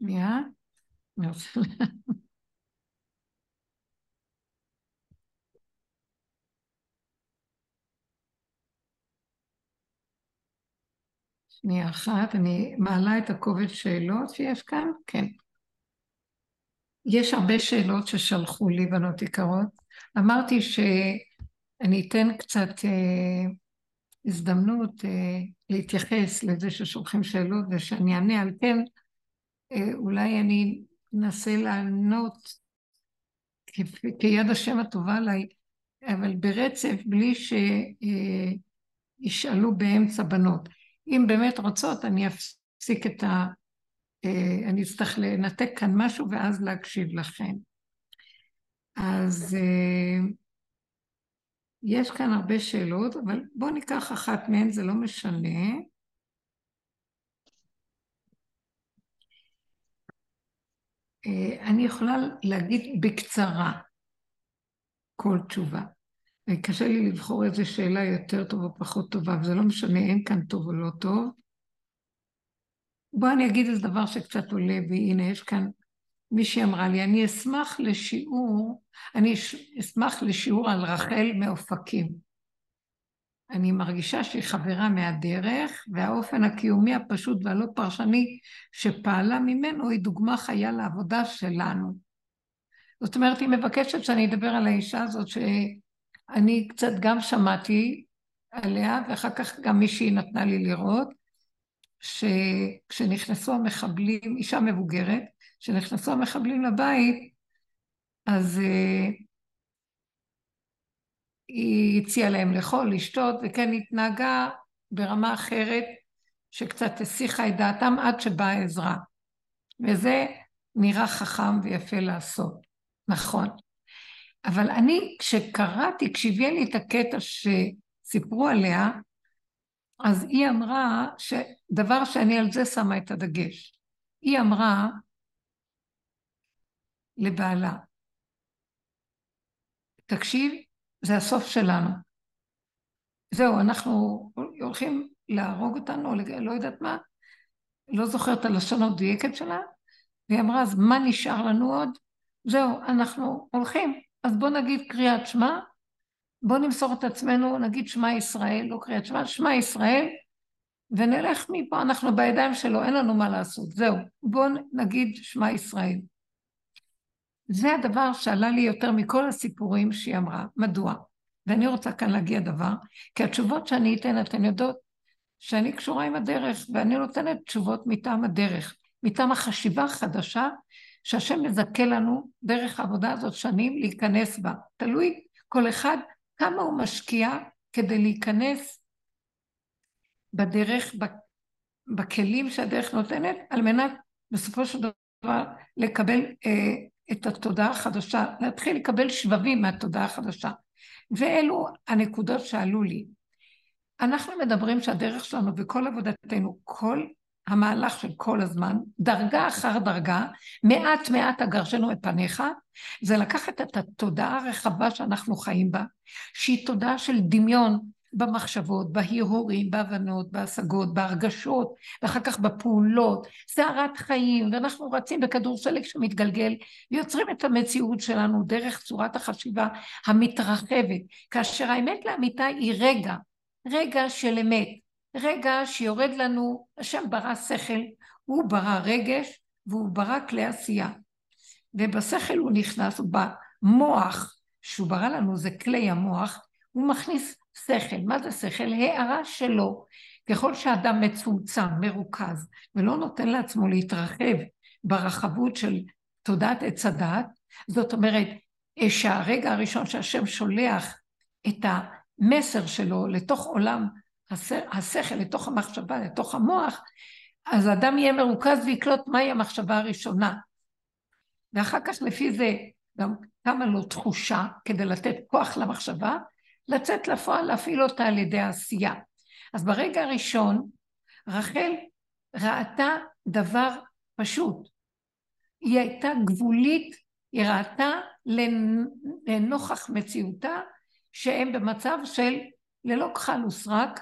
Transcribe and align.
שנייה. 0.00 0.38
שנייה 11.48 11.90
אחת, 11.90 12.34
אני 12.34 12.74
מעלה 12.78 13.18
את 13.18 13.30
הכובד 13.30 13.68
שאלות 13.68 14.30
שיש 14.30 14.62
כאן, 14.62 14.88
כן. 15.06 15.24
יש 17.06 17.34
הרבה 17.34 17.58
שאלות 17.58 18.06
ששלחו 18.06 18.68
לי 18.68 18.86
בנות 18.86 19.22
יקרות. 19.22 19.68
אמרתי 20.18 20.62
שאני 20.62 22.08
אתן 22.08 22.36
קצת 22.36 22.84
אה, 22.84 23.50
הזדמנות 24.24 25.04
אה, 25.04 25.40
להתייחס 25.70 26.42
לזה 26.42 26.70
ששולחים 26.70 27.22
שאלות 27.22 27.64
ושאני 27.70 28.14
אענה 28.14 28.40
על 28.40 28.50
כן, 28.60 28.76
אולי 29.94 30.40
אני 30.40 30.82
אנסה 31.14 31.56
לענות 31.56 32.60
כיד 34.20 34.50
השם 34.50 34.78
הטובה 34.78 35.16
עליי, 35.16 35.46
אבל 36.06 36.36
ברצף, 36.36 36.96
בלי 37.06 37.34
שישאלו 39.20 39.70
אה, 39.70 39.74
באמצע 39.76 40.22
בנות. 40.22 40.68
אם 41.08 41.24
באמת 41.28 41.58
רוצות, 41.58 42.04
אני 42.04 42.26
אפסיק 42.26 43.06
את 43.06 43.22
ה... 43.22 43.46
אה, 44.24 44.68
אני 44.68 44.82
אצטרך 44.82 45.18
לנתק 45.18 45.70
כאן 45.76 45.90
משהו 45.94 46.30
ואז 46.30 46.62
להקשיב 46.62 47.08
לכם. 47.18 47.52
אז 48.96 49.54
אה, 49.54 50.18
יש 51.82 52.10
כאן 52.10 52.32
הרבה 52.32 52.60
שאלות, 52.60 53.16
אבל 53.16 53.42
בואו 53.54 53.70
ניקח 53.70 54.12
אחת 54.12 54.48
מהן, 54.48 54.70
זה 54.70 54.82
לא 54.82 54.94
משנה. 54.94 55.58
אני 61.60 61.84
יכולה 61.84 62.16
להגיד 62.44 63.00
בקצרה 63.00 63.72
כל 65.16 65.38
תשובה. 65.48 65.82
קשה 66.62 66.88
לי 66.88 67.08
לבחור 67.10 67.44
איזה 67.44 67.64
שאלה 67.64 68.04
יותר 68.04 68.44
טובה 68.44 68.64
או 68.64 68.74
פחות 68.78 69.10
טובה, 69.10 69.38
וזה 69.40 69.54
לא 69.54 69.62
משנה, 69.62 69.98
אין 69.98 70.24
כאן 70.24 70.44
טוב 70.44 70.66
או 70.66 70.72
לא 70.72 70.90
טוב. 71.00 71.30
בואו 73.12 73.32
אני 73.32 73.46
אגיד 73.46 73.66
איזה 73.66 73.88
דבר 73.88 74.06
שקצת 74.06 74.52
עולה 74.52 74.78
בי, 74.88 75.10
הנה 75.10 75.22
יש 75.22 75.42
כאן 75.42 75.66
מישהי 76.30 76.64
אמרה 76.64 76.88
לי, 76.88 77.04
אני 77.04 77.24
אשמח 77.24 77.80
לשיעור, 77.80 78.82
אני 79.14 79.34
אשמח 79.78 80.22
לשיעור 80.22 80.70
על 80.70 80.80
רחל 80.80 81.32
מאופקים. 81.34 82.29
אני 83.52 83.72
מרגישה 83.72 84.24
שהיא 84.24 84.42
חברה 84.42 84.88
מהדרך, 84.88 85.84
והאופן 85.92 86.44
הקיומי 86.44 86.94
הפשוט 86.94 87.38
והלא 87.44 87.66
פרשני 87.74 88.38
שפעלה 88.72 89.40
ממנו 89.40 89.88
היא 89.88 90.00
דוגמה 90.00 90.36
חיה 90.36 90.72
לעבודה 90.72 91.24
שלנו. 91.24 91.94
זאת 93.00 93.16
אומרת, 93.16 93.40
היא 93.40 93.48
מבקשת 93.48 94.04
שאני 94.04 94.26
אדבר 94.26 94.48
על 94.48 94.66
האישה 94.66 95.02
הזאת 95.02 95.28
שאני 95.28 96.68
קצת 96.68 96.92
גם 97.00 97.20
שמעתי 97.20 98.04
עליה, 98.50 99.00
ואחר 99.08 99.30
כך 99.30 99.60
גם 99.60 99.78
מישהי 99.78 100.10
נתנה 100.10 100.44
לי 100.44 100.58
לראות, 100.64 101.08
שכשנכנסו 102.00 103.52
המחבלים, 103.52 104.36
אישה 104.36 104.60
מבוגרת, 104.60 105.22
כשנכנסו 105.60 106.12
המחבלים 106.12 106.62
לבית, 106.62 107.32
אז 108.26 108.58
uh, 108.58 109.29
היא 111.52 112.02
הציעה 112.02 112.30
להם 112.30 112.52
לאכול, 112.52 112.94
לשתות, 112.94 113.34
וכן 113.42 113.72
התנהגה 113.72 114.50
ברמה 114.90 115.34
אחרת, 115.34 115.84
שקצת 116.50 117.00
הסיחה 117.00 117.48
את 117.48 117.56
דעתם 117.56 117.96
עד 117.98 118.20
שבאה 118.20 118.62
עזרה. 118.62 118.96
וזה 119.86 120.26
נראה 120.74 121.06
חכם 121.06 121.60
ויפה 121.62 122.00
לעשות, 122.00 122.66
נכון. 123.08 123.48
אבל 124.44 124.70
אני, 124.70 125.16
כשקראתי, 125.18 126.12
כשהביאה 126.12 126.50
לי 126.50 126.64
את 126.64 126.74
הקטע 126.74 127.16
שסיפרו 127.20 128.48
עליה, 128.48 128.90
אז 129.98 130.24
היא 130.28 130.48
אמרה, 130.48 131.06
דבר 131.70 132.04
שאני 132.04 132.38
על 132.38 132.52
זה 132.52 132.64
שמה 132.64 132.96
את 132.98 133.10
הדגש. 133.10 133.78
היא 134.22 134.38
אמרה 134.40 134.88
לבעלה, 137.16 137.72
תקשיב, 140.06 140.52
זה 141.02 141.16
הסוף 141.16 141.46
שלנו. 141.46 141.90
זהו, 143.34 143.60
אנחנו 143.60 144.22
הולכים 144.60 145.08
להרוג 145.28 145.76
אותנו, 145.78 146.14
לא 146.40 146.52
יודעת 146.52 146.80
מה, 146.80 146.96
לא 147.88 148.06
זוכרת 148.06 148.40
את 148.40 148.44
הלשון 148.44 148.82
המדויקת 148.82 149.36
שלה, 149.36 149.58
והיא 150.28 150.40
אמרה, 150.40 150.62
אז 150.62 150.74
מה 150.74 150.98
נשאר 150.98 151.46
לנו 151.46 151.74
עוד? 151.74 151.88
זהו, 152.44 152.80
אנחנו 152.88 153.48
הולכים, 153.52 154.00
אז 154.24 154.36
בואו 154.36 154.50
נגיד 154.50 154.80
קריאת 154.88 155.26
שמע, 155.26 155.58
בואו 156.42 156.58
נמסור 156.58 156.92
את 156.92 157.04
עצמנו, 157.04 157.58
נגיד 157.58 157.88
שמע 157.88 158.12
ישראל, 158.12 158.66
לא 158.66 158.78
קריאת 158.82 159.06
שמע, 159.06 159.26
שמע 159.26 159.54
ישראל, 159.54 160.08
ונלך 160.90 161.46
מפה, 161.48 161.82
אנחנו 161.82 162.16
בידיים 162.16 162.54
שלו, 162.54 162.82
אין 162.82 162.94
לנו 162.94 163.14
מה 163.14 163.28
לעשות, 163.28 163.66
זהו, 163.68 163.96
בואו 164.22 164.48
נגיד 164.72 165.16
שמע 165.16 165.50
ישראל. 165.50 166.00
זה 167.52 167.74
הדבר 167.74 168.12
שעלה 168.12 168.50
לי 168.50 168.60
יותר 168.60 168.92
מכל 168.92 169.28
הסיפורים 169.28 169.92
שהיא 169.92 170.16
אמרה. 170.16 170.44
מדוע? 170.56 170.94
ואני 171.46 171.66
רוצה 171.66 171.92
כאן 171.92 172.10
להגיע 172.10 172.40
דבר, 172.40 172.72
כי 173.14 173.24
התשובות 173.24 173.66
שאני 173.66 173.96
אתן, 173.96 174.20
אתן 174.20 174.44
יודעות 174.44 174.76
שאני 175.38 175.72
קשורה 175.72 176.04
עם 176.04 176.14
הדרך, 176.14 176.66
ואני 176.74 176.98
נותנת 176.98 177.38
תשובות 177.46 177.82
מטעם 177.86 178.24
הדרך, 178.24 178.76
מטעם 179.02 179.32
החשיבה 179.32 179.84
החדשה 179.84 180.48
שהשם 181.04 181.42
מזכה 181.42 181.84
לנו 181.84 182.30
דרך 182.42 182.80
העבודה 182.80 183.12
הזאת 183.12 183.34
שנים 183.34 183.78
להיכנס 183.78 184.38
בה. 184.38 184.52
תלוי 184.76 185.20
כל 185.48 185.68
אחד 185.68 185.96
כמה 186.36 186.62
הוא 186.62 186.78
משקיע 186.78 187.38
כדי 187.72 187.98
להיכנס 187.98 188.82
בדרך, 190.32 190.94
בכלים 191.96 192.50
שהדרך 192.50 192.94
נותנת, 192.94 193.36
על 193.50 193.62
מנת 193.62 193.92
בסופו 194.30 194.66
של 194.66 194.78
דבר 194.80 195.44
לקבל 195.76 196.20
אה, 196.46 196.74
את 197.12 197.26
התודעה 197.26 197.70
החדשה, 197.70 198.24
להתחיל 198.40 198.76
לקבל 198.76 199.08
שבבים 199.08 199.62
מהתודעה 199.62 200.04
החדשה. 200.04 200.50
ואלו 201.10 201.66
הנקודות 201.88 202.40
שעלו 202.46 202.82
לי. 202.82 203.06
אנחנו 204.00 204.32
מדברים 204.38 204.80
שהדרך 204.80 205.24
שלנו 205.24 205.52
וכל 205.56 205.86
עבודתנו, 205.86 206.58
כל 206.64 207.06
המהלך 207.46 208.00
של 208.00 208.08
כל 208.16 208.40
הזמן, 208.40 208.76
דרגה 209.00 209.48
אחר 209.48 209.78
דרגה, 209.78 210.26
מעט 210.62 211.10
מעט 211.10 211.42
אגרשנו 211.42 211.90
מפניך, 211.90 212.42
זה 213.02 213.16
לקחת 213.16 213.60
את 213.60 213.76
התודעה 213.76 214.38
הרחבה 214.38 214.90
שאנחנו 214.90 215.36
חיים 215.36 215.70
בה, 215.70 215.84
שהיא 216.34 216.66
תודעה 216.66 216.98
של 216.98 217.20
דמיון, 217.20 217.80
במחשבות, 218.12 218.92
בהרהורים, 218.92 219.70
בהבנות, 219.70 220.32
בהשגות, 220.32 220.94
בהרגשות, 220.94 221.74
ואחר 222.02 222.20
כך 222.20 222.38
בפעולות, 222.38 223.26
סערת 223.48 223.96
חיים, 223.96 224.50
ואנחנו 224.52 224.90
רצים 224.90 225.20
בכדור 225.20 225.56
שלג 225.56 225.84
שמתגלגל, 225.84 226.54
ויוצרים 226.90 227.26
את 227.30 227.44
המציאות 227.44 228.00
שלנו 228.00 228.42
דרך 228.46 228.82
צורת 228.82 229.16
החשיבה 229.16 229.68
המתרחבת, 230.06 231.00
כאשר 231.30 231.70
האמת 231.70 232.00
לאמיתה 232.04 232.46
היא 232.46 232.74
רגע, 232.78 233.14
רגע 233.70 234.10
של 234.10 234.38
אמת, 234.38 234.68
רגע 235.16 235.62
שיורד 235.64 236.10
לנו, 236.16 236.66
השם 236.78 237.02
ברא 237.10 237.34
שכל, 237.34 237.80
הוא 238.24 238.44
ברא 238.44 238.80
רגש, 238.84 239.40
והוא 239.66 239.88
ברא 239.88 240.18
כלי 240.28 240.44
עשייה. 240.44 240.88
ובשכל 241.74 242.38
הוא 242.38 242.50
נכנס, 242.50 243.00
במוח. 243.00 244.40
שהוא 244.62 244.88
ברא 244.88 245.08
לנו, 245.08 245.36
זה 245.36 245.50
כלי 245.50 245.90
המוח, 245.90 246.46
הוא 246.72 246.88
מכניס 246.88 247.36
שכל. 247.66 247.96
מה 248.06 248.18
זה 248.18 248.32
שכל? 248.32 248.72
הערה 248.72 249.24
שלו. 249.24 249.86
ככל 250.30 250.54
שאדם 250.54 251.00
מצומצם, 251.00 251.66
מרוכז, 251.80 252.48
ולא 252.74 252.96
נותן 252.96 253.28
לעצמו 253.28 253.68
להתרחב 253.68 254.36
ברחבות 254.84 255.56
של 255.56 255.80
תודעת 256.22 256.62
עץ 256.62 256.86
הדעת, 256.86 257.26
זאת 257.68 257.92
אומרת 257.92 258.26
שהרגע 258.88 259.52
הראשון 259.52 259.86
שהשם 259.86 260.26
שולח 260.26 260.98
את 261.48 261.64
המסר 261.64 262.66
שלו 262.66 263.06
לתוך 263.06 263.46
עולם 263.46 263.88
השכל, 264.72 265.14
לתוך 265.14 265.48
המחשבה, 265.48 265.98
לתוך 265.98 266.34
המוח, 266.34 266.82
אז 267.46 267.66
האדם 267.66 267.98
יהיה 267.98 268.12
מרוכז 268.12 268.64
ויקלוט 268.64 269.00
מהי 269.06 269.30
המחשבה 269.30 269.78
הראשונה. 269.78 270.34
ואחר 271.52 271.78
כך 271.84 271.96
לפי 272.02 272.32
זה 272.32 272.56
גם 272.98 273.14
קמה 273.44 273.66
לו 273.66 273.82
תחושה 273.82 274.46
כדי 274.64 274.84
לתת 274.84 275.14
כוח 275.26 275.56
למחשבה, 275.56 276.16
לצאת 276.70 277.08
לפועל, 277.08 277.44
להפעיל 277.44 277.82
אותה 277.82 278.04
על 278.04 278.18
ידי 278.18 278.38
העשייה. 278.38 278.94
אז 279.54 279.64
ברגע 279.64 280.02
הראשון, 280.02 280.68
רחל 281.28 281.72
ראתה 282.36 282.96
דבר 283.26 283.70
פשוט. 284.16 284.68
היא 285.60 285.78
הייתה 285.78 286.08
גבולית, 286.24 286.96
היא 287.32 287.44
ראתה 287.44 287.90
לנוכח 289.26 289.90
מציאותה 289.90 290.60
שהם 291.12 291.52
במצב 291.52 291.98
של 292.04 292.38
ללא 292.84 293.12
כחל 293.14 293.44
וסרק, 293.46 294.00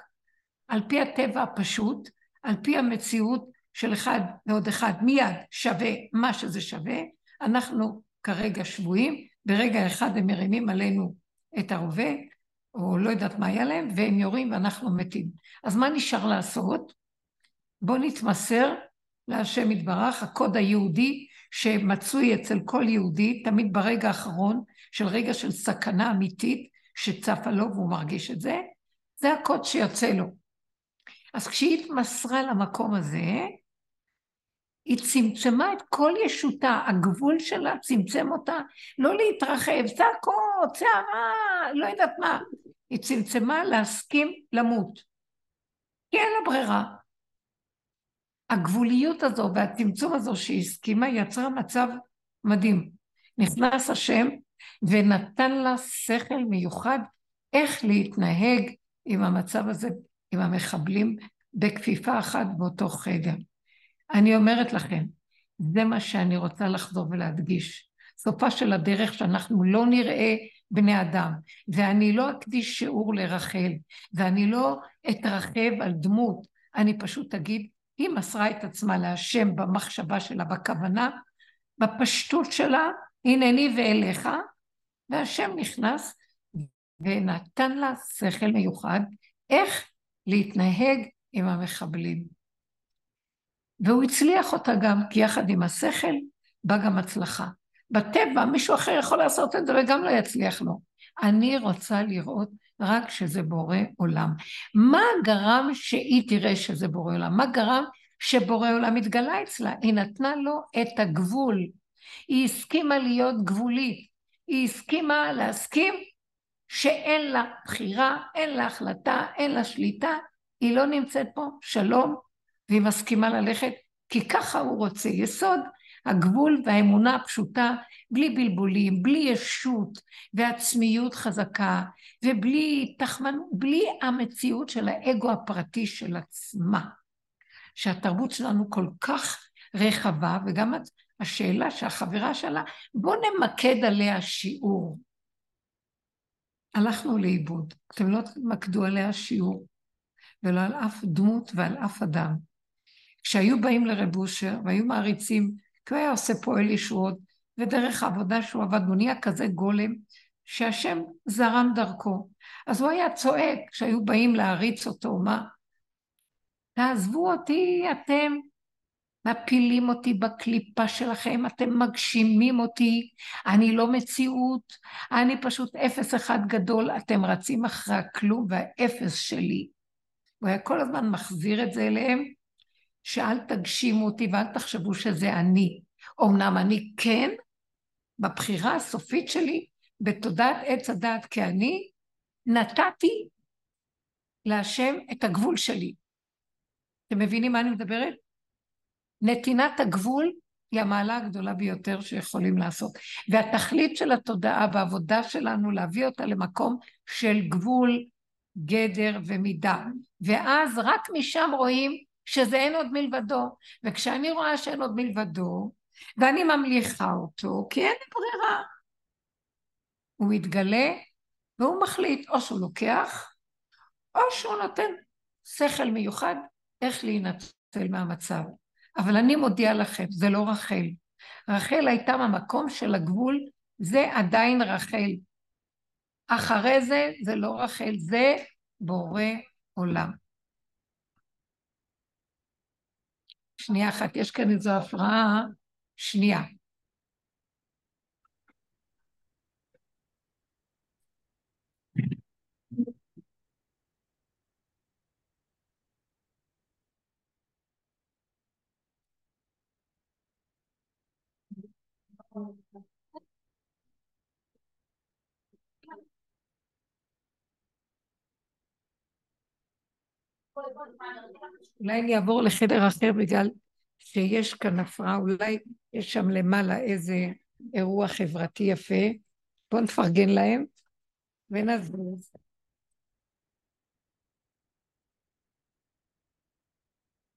על 0.68 0.80
פי 0.88 1.00
הטבע 1.00 1.42
הפשוט, 1.42 2.08
על 2.42 2.54
פי 2.62 2.78
המציאות 2.78 3.50
של 3.72 3.92
אחד 3.92 4.20
ועוד 4.46 4.68
אחד 4.68 4.92
מיד 5.02 5.36
שווה 5.50 5.90
מה 6.12 6.34
שזה 6.34 6.60
שווה, 6.60 6.98
אנחנו 7.40 8.02
כרגע 8.22 8.64
שבויים, 8.64 9.26
ברגע 9.44 9.86
אחד 9.86 10.16
הם 10.16 10.26
מרימים 10.26 10.68
עלינו 10.68 11.14
את 11.58 11.72
הרובה, 11.72 12.10
או 12.78 12.98
לא 12.98 13.10
יודעת 13.10 13.38
מה 13.38 13.46
היה 13.46 13.64
להם, 13.64 13.88
והם 13.96 14.18
יורים 14.18 14.52
ואנחנו 14.52 14.96
מתים. 14.96 15.26
אז 15.64 15.76
מה 15.76 15.88
נשאר 15.88 16.26
לעשות? 16.26 16.92
בואו 17.82 17.98
נתמסר 17.98 18.74
להשם 19.28 19.70
יתברך, 19.70 20.22
הקוד 20.22 20.56
היהודי 20.56 21.26
שמצוי 21.50 22.34
אצל 22.34 22.58
כל 22.64 22.84
יהודי, 22.88 23.42
תמיד 23.42 23.72
ברגע 23.72 24.08
האחרון, 24.08 24.62
של 24.92 25.06
רגע 25.06 25.34
של 25.34 25.50
סכנה 25.50 26.10
אמיתית 26.10 26.68
שצפה 26.94 27.50
לו 27.50 27.74
והוא 27.74 27.90
מרגיש 27.90 28.30
את 28.30 28.40
זה, 28.40 28.60
זה 29.16 29.32
הקוד 29.32 29.64
שיוצא 29.64 30.10
לו. 30.12 30.24
אז 31.34 31.48
כשהיא 31.48 31.84
התמסרה 31.84 32.42
למקום 32.42 32.94
הזה, 32.94 33.46
היא 34.84 34.98
צמצמה 34.98 35.72
את 35.72 35.82
כל 35.88 36.12
ישותה, 36.24 36.82
הגבול 36.86 37.38
שלה 37.38 37.78
צמצם 37.82 38.32
אותה, 38.32 38.58
לא 38.98 39.16
להתרחב, 39.16 39.86
צעקות, 39.86 40.76
צערה, 40.76 41.72
לא 41.74 41.86
יודעת 41.86 42.12
מה. 42.18 42.40
היא 42.90 42.98
צמצמה 42.98 43.64
להסכים 43.64 44.34
למות. 44.52 44.98
כי 46.10 46.16
אין 46.16 46.28
לה 46.32 46.50
ברירה. 46.50 46.84
הגבוליות 48.50 49.22
הזו 49.22 49.50
והצמצום 49.54 50.12
הזו 50.12 50.36
שהיא 50.36 50.60
הסכימה 50.60 51.08
יצרה 51.08 51.48
מצב 51.48 51.88
מדהים. 52.44 52.90
נכנס 53.38 53.90
השם 53.90 54.28
ונתן 54.82 55.52
לה 55.52 55.74
שכל 55.78 56.44
מיוחד 56.44 56.98
איך 57.52 57.84
להתנהג 57.84 58.72
עם 59.04 59.22
המצב 59.22 59.68
הזה, 59.68 59.88
עם 60.32 60.40
המחבלים, 60.40 61.16
בכפיפה 61.54 62.18
אחת 62.18 62.46
באותו 62.56 62.88
חדר. 62.88 63.34
אני 64.14 64.36
אומרת 64.36 64.72
לכם, 64.72 65.04
זה 65.58 65.84
מה 65.84 66.00
שאני 66.00 66.36
רוצה 66.36 66.68
לחזור 66.68 67.06
ולהדגיש. 67.10 67.88
סופה 68.18 68.50
של 68.50 68.72
הדרך 68.72 69.14
שאנחנו 69.14 69.64
לא 69.64 69.86
נראה 69.86 70.36
בני 70.70 71.00
אדם, 71.00 71.32
ואני 71.68 72.12
לא 72.12 72.30
אקדיש 72.30 72.78
שיעור 72.78 73.14
לרחל, 73.14 73.72
ואני 74.12 74.50
לא 74.50 74.76
אתרחב 75.10 75.80
על 75.80 75.92
דמות, 75.92 76.46
אני 76.76 76.98
פשוט 76.98 77.34
אגיד, 77.34 77.68
היא 77.98 78.08
מסרה 78.08 78.50
את 78.50 78.64
עצמה 78.64 78.98
להשם 78.98 79.56
במחשבה 79.56 80.20
שלה, 80.20 80.44
בכוונה, 80.44 81.10
בפשטות 81.78 82.52
שלה, 82.52 82.88
הנני 83.24 83.74
ואליך, 83.76 84.28
והשם 85.10 85.50
נכנס 85.56 86.14
ונתן 87.00 87.76
לה 87.76 87.92
שכל 88.18 88.46
מיוחד 88.46 89.00
איך 89.50 89.90
להתנהג 90.26 91.08
עם 91.32 91.48
המחבלים. 91.48 92.24
והוא 93.80 94.04
הצליח 94.04 94.52
אותה 94.52 94.72
גם, 94.82 95.02
כי 95.10 95.20
יחד 95.20 95.50
עם 95.50 95.62
השכל 95.62 96.14
בא 96.64 96.84
גם 96.84 96.98
הצלחה. 96.98 97.46
בטבע 97.90 98.44
מישהו 98.44 98.74
אחר 98.74 98.96
יכול 98.98 99.18
לעשות 99.18 99.56
את 99.56 99.66
זה 99.66 99.72
וגם 99.76 100.04
לא 100.04 100.10
יצליח 100.10 100.62
לו. 100.62 100.80
אני 101.22 101.58
רוצה 101.58 102.02
לראות 102.02 102.48
רק 102.80 103.10
שזה 103.10 103.42
בורא 103.42 103.76
עולם. 103.96 104.28
מה 104.74 105.02
גרם 105.24 105.70
שהיא 105.74 106.28
תראה 106.28 106.56
שזה 106.56 106.88
בורא 106.88 107.14
עולם? 107.14 107.36
מה 107.36 107.46
גרם 107.46 107.84
שבורא 108.18 108.72
עולם 108.72 108.96
התגלה 108.96 109.42
אצלה? 109.42 109.72
היא 109.82 109.94
נתנה 109.94 110.36
לו 110.36 110.60
את 110.82 110.98
הגבול. 110.98 111.66
היא 112.28 112.44
הסכימה 112.44 112.98
להיות 112.98 113.44
גבולית. 113.44 114.08
היא 114.46 114.64
הסכימה 114.64 115.32
להסכים 115.32 115.94
שאין 116.68 117.32
לה 117.32 117.44
בחירה, 117.64 118.16
אין 118.34 118.56
לה 118.56 118.66
החלטה, 118.66 119.26
אין 119.36 119.50
לה 119.50 119.64
שליטה, 119.64 120.16
היא 120.60 120.76
לא 120.76 120.86
נמצאת 120.86 121.26
פה, 121.34 121.48
שלום, 121.60 122.16
והיא 122.68 122.80
מסכימה 122.80 123.40
ללכת, 123.40 123.72
כי 124.08 124.28
ככה 124.28 124.60
הוא 124.60 124.78
רוצה. 124.78 125.08
יסוד 125.08 125.60
הגבול 126.08 126.62
והאמונה 126.64 127.14
הפשוטה, 127.14 127.74
בלי 128.10 128.30
בלבולים, 128.30 129.02
בלי 129.02 129.18
ישות 129.18 129.98
ועצמיות 130.34 131.14
חזקה, 131.14 131.84
ובלי 132.24 132.96
תחמנות, 132.98 133.48
בלי 133.52 133.82
המציאות 134.02 134.68
של 134.68 134.88
האגו 134.88 135.30
הפרטי 135.30 135.86
של 135.86 136.16
עצמה. 136.16 136.88
שהתרבות 137.74 138.30
שלנו 138.30 138.70
כל 138.70 138.86
כך 139.00 139.48
רחבה, 139.74 140.38
וגם 140.46 140.74
השאלה 141.20 141.70
שהחברה 141.70 142.34
שאלה, 142.34 142.62
בואו 142.94 143.20
נמקד 143.20 143.84
עליה 143.84 144.22
שיעור. 144.22 144.98
הלכנו 146.74 147.18
לאיבוד. 147.18 147.74
אתם 147.94 148.10
לא 148.10 148.20
תמקדו 148.34 148.84
עליה 148.84 149.12
שיעור, 149.12 149.66
ולא 150.42 150.60
על 150.60 150.72
אף 150.72 151.04
דמות 151.04 151.52
ועל 151.54 151.76
אף 151.76 152.02
אדם. 152.02 152.36
כשהיו 153.24 153.60
באים 153.60 153.86
לרב 153.86 154.16
אושר 154.16 154.58
והיו 154.64 154.84
מעריצים, 154.84 155.54
כי 155.88 155.94
הוא 155.94 156.00
היה 156.00 156.10
עושה 156.10 156.34
פועל 156.42 156.70
ישועות, 156.70 157.18
ודרך 157.58 158.02
העבודה 158.02 158.42
שהוא 158.42 158.62
עבד, 158.62 158.80
הוא 158.86 158.96
נהיה 158.96 159.20
כזה 159.20 159.46
גולם, 159.46 159.94
שהשם 160.44 160.98
זרם 161.24 161.72
דרכו. 161.74 162.28
אז 162.66 162.80
הוא 162.80 162.90
היה 162.90 163.12
צועק 163.12 163.58
כשהיו 163.70 164.04
באים 164.04 164.34
להריץ 164.34 164.86
אותו, 164.86 165.18
מה? 165.18 165.44
תעזבו 166.74 167.32
אותי 167.32 167.84
אתם, 167.90 168.32
מפילים 169.24 169.88
אותי 169.88 170.14
בקליפה 170.14 170.88
שלכם, 170.88 171.46
אתם 171.46 171.78
מגשימים 171.78 172.60
אותי, 172.60 173.10
אני 173.46 173.72
לא 173.72 173.92
מציאות, 173.92 174.72
אני 175.12 175.40
פשוט 175.40 175.76
אפס 175.76 176.14
אחד 176.14 176.38
גדול, 176.46 176.90
אתם 176.90 177.24
רצים 177.24 177.64
אחרי 177.64 177.96
הכלום 177.96 178.46
והאפס 178.48 179.14
שלי. 179.14 179.68
הוא 180.38 180.48
היה 180.48 180.58
כל 180.58 180.80
הזמן 180.80 181.08
מחזיר 181.08 181.62
את 181.62 181.72
זה 181.72 181.86
אליהם, 181.86 182.37
שאל 183.08 183.38
תגשימו 183.38 184.06
אותי 184.06 184.28
ואל 184.32 184.52
תחשבו 184.54 184.94
שזה 184.94 185.32
אני. 185.32 185.80
אמנם 186.22 186.56
אני 186.56 186.92
כן, 186.96 187.30
בבחירה 188.18 188.74
הסופית 188.74 189.28
שלי, 189.28 189.66
בתודעת 190.00 190.56
עץ 190.64 190.90
הדעת 190.90 191.26
כאני, 191.26 191.88
נתתי 192.46 193.28
להשם 194.46 194.94
את 195.12 195.24
הגבול 195.24 195.56
שלי. 195.56 195.94
אתם 197.06 197.18
מבינים 197.18 197.52
מה 197.52 197.60
אני 197.60 197.70
מדברת? 197.70 198.14
נתינת 199.22 199.80
הגבול 199.80 200.32
היא 200.72 200.80
המעלה 200.80 201.16
הגדולה 201.16 201.54
ביותר 201.54 202.00
שיכולים 202.00 202.58
לעשות. 202.58 202.92
והתכלית 203.28 203.96
של 203.96 204.12
התודעה 204.12 204.66
בעבודה 204.66 205.22
שלנו 205.22 205.70
להביא 205.70 206.06
אותה 206.06 206.26
למקום 206.26 206.78
של 207.06 207.40
גבול, 207.48 208.04
גדר 208.64 209.18
ומידה. 209.26 209.84
ואז 210.20 210.78
רק 210.78 211.08
משם 211.12 211.50
רואים 211.58 212.07
שזה 212.30 212.56
אין 212.56 212.74
עוד 212.74 212.86
מלבדו. 212.92 213.56
וכשאני 213.84 214.30
רואה 214.30 214.56
שאין 214.56 214.82
עוד 214.82 214.92
מלבדו, 214.94 215.72
ואני 216.16 216.44
ממליכה 216.44 217.12
אותו, 217.12 217.66
כי 217.70 217.80
אין 217.80 217.92
לי 217.92 218.06
ברירה. 218.14 218.62
הוא 220.16 220.28
מתגלה 220.30 220.94
והוא 221.58 221.82
מחליט 221.82 222.28
או 222.28 222.40
שהוא 222.40 222.60
לוקח, 222.60 223.32
או 224.14 224.20
שהוא 224.30 224.56
נותן 224.62 224.90
שכל 225.44 225.90
מיוחד 225.90 226.34
איך 226.82 227.04
להינצל 227.04 227.88
מהמצב. 227.90 228.42
אבל 228.98 229.16
אני 229.16 229.36
מודיע 229.36 229.74
לכם, 229.74 230.06
זה 230.10 230.28
לא 230.30 230.44
רחל. 230.48 230.84
רחל 231.48 231.88
הייתה 231.88 232.16
במקום 232.16 232.70
של 232.70 232.94
הגבול, 232.94 233.40
זה 233.78 234.10
עדיין 234.14 234.62
רחל. 234.62 235.10
אחרי 236.28 236.80
זה, 236.80 237.12
זה 237.24 237.34
לא 237.34 237.60
רחל, 237.60 237.92
זה 237.96 238.36
בורא 238.80 239.22
עולם. 239.74 240.27
שנייה 243.68 243.88
אחת, 243.88 244.16
יש 244.16 244.30
כאן 244.30 244.50
איזו 244.50 244.70
הפרעה 244.70 245.42
שנייה. 245.96 246.42
אולי 271.80 272.00
אני 272.00 272.16
אעבור 272.16 272.42
לחדר 272.42 272.88
אחר 272.88 273.12
בגלל 273.18 273.50
שיש 273.98 274.54
כאן 274.54 274.78
הפרעה, 274.78 275.16
אולי 275.16 275.58
יש 275.92 276.12
שם 276.12 276.30
למעלה 276.30 276.80
איזה 276.80 277.14
אירוע 277.74 278.08
חברתי 278.08 278.62
יפה. 278.62 278.94
בואו 279.70 279.82
נפרגן 279.82 280.28
להם 280.28 280.64
ונזוז. 281.50 282.32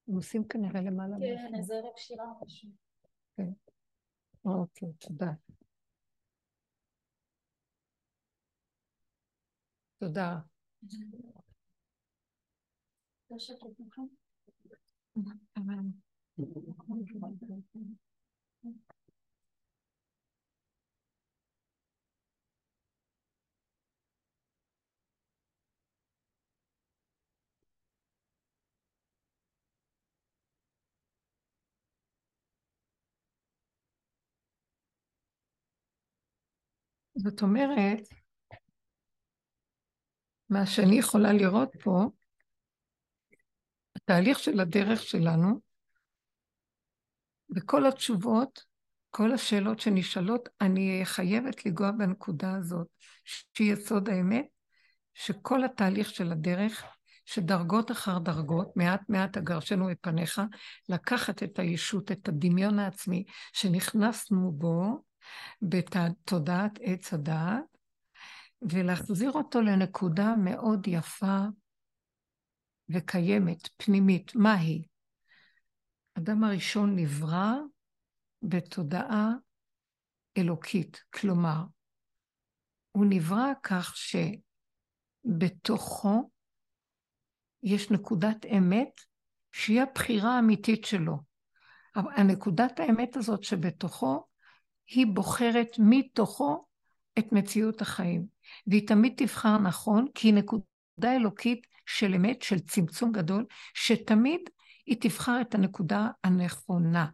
הם 0.08 0.16
עושים 0.16 0.44
כנראה 0.48 0.82
למעלה. 0.82 1.16
כן, 1.20 1.56
איזה 1.58 1.74
ערב 1.74 1.98
שירה 1.98 2.26
פשוט. 2.46 2.70
כן. 3.38 3.50
אוקיי, 4.46 4.90
תודה. 5.00 5.32
תודה. 10.00 10.40
זאת 37.16 37.42
אומרת, 37.42 38.00
מה 40.50 40.66
שאני 40.66 41.00
יכולה 41.00 41.34
לראות 41.34 41.70
פה, 41.84 42.06
התהליך 44.04 44.40
של 44.40 44.60
הדרך 44.60 45.02
שלנו, 45.02 45.60
וכל 47.56 47.86
התשובות, 47.86 48.64
כל 49.10 49.32
השאלות 49.32 49.80
שנשאלות, 49.80 50.50
אני 50.62 51.02
חייבת 51.04 51.66
לנגוע 51.66 51.92
בנקודה 51.92 52.56
הזאת, 52.56 52.88
שהיא 53.26 53.74
יסוד 53.74 54.10
האמת, 54.10 54.46
שכל 55.14 55.64
התהליך 55.64 56.10
של 56.10 56.32
הדרך, 56.32 56.84
שדרגות 57.26 57.92
אחר 57.92 58.20
דרגות, 58.20 58.78
מעט 58.78 59.02
מעט 59.10 59.38
אגרשנו 59.38 59.88
מפניך, 59.88 60.42
לקחת 60.90 61.44
את 61.44 61.60
הישות, 61.60 62.12
את 62.12 62.28
הדמיון 62.28 62.80
העצמי 62.80 63.24
שנכנסנו 63.54 64.52
בו, 64.52 65.04
בתודעת 65.62 66.80
עץ 66.82 67.14
הדעת, 67.14 67.64
ולהחזיר 68.62 69.32
אותו 69.32 69.62
לנקודה 69.62 70.36
מאוד 70.44 70.88
יפה 70.88 71.38
וקיימת, 72.92 73.70
פנימית. 73.78 74.36
מה 74.36 74.54
היא? 74.54 74.84
אדם 76.18 76.44
הראשון 76.44 76.96
נברא 76.96 77.54
בתודעה 78.44 79.30
אלוקית, 80.38 81.04
כלומר, 81.14 81.64
הוא 82.92 83.06
נברא 83.10 83.52
כך 83.64 83.96
שבתוכו 85.26 86.30
יש 87.64 87.92
נקודת 87.92 88.46
אמת 88.46 89.02
שהיא 89.52 89.82
הבחירה 89.82 90.36
האמיתית 90.36 90.86
שלו. 90.86 91.18
הנקודת 91.96 92.80
האמת 92.80 93.18
הזאת 93.18 93.44
שבתוכו, 93.44 94.26
היא 94.88 95.08
בוחרת 95.14 95.70
מתוכו 95.80 96.66
את 97.20 97.32
מציאות 97.32 97.82
החיים. 97.82 98.26
והיא 98.68 98.88
תמיד 98.88 99.14
תבחר 99.18 99.58
נכון, 99.58 100.06
כי 100.16 100.28
היא 100.28 100.34
נקודה 100.34 101.16
אלוקית 101.16 101.68
של 101.98 102.14
אמת, 102.14 102.42
של 102.42 102.60
צמצום 102.60 103.12
גדול, 103.12 103.46
שתמיד 103.74 104.42
היא 104.86 104.98
תבחר 105.00 105.42
את 105.42 105.56
הנקודה 105.56 106.08
הנכונה. 106.24 107.08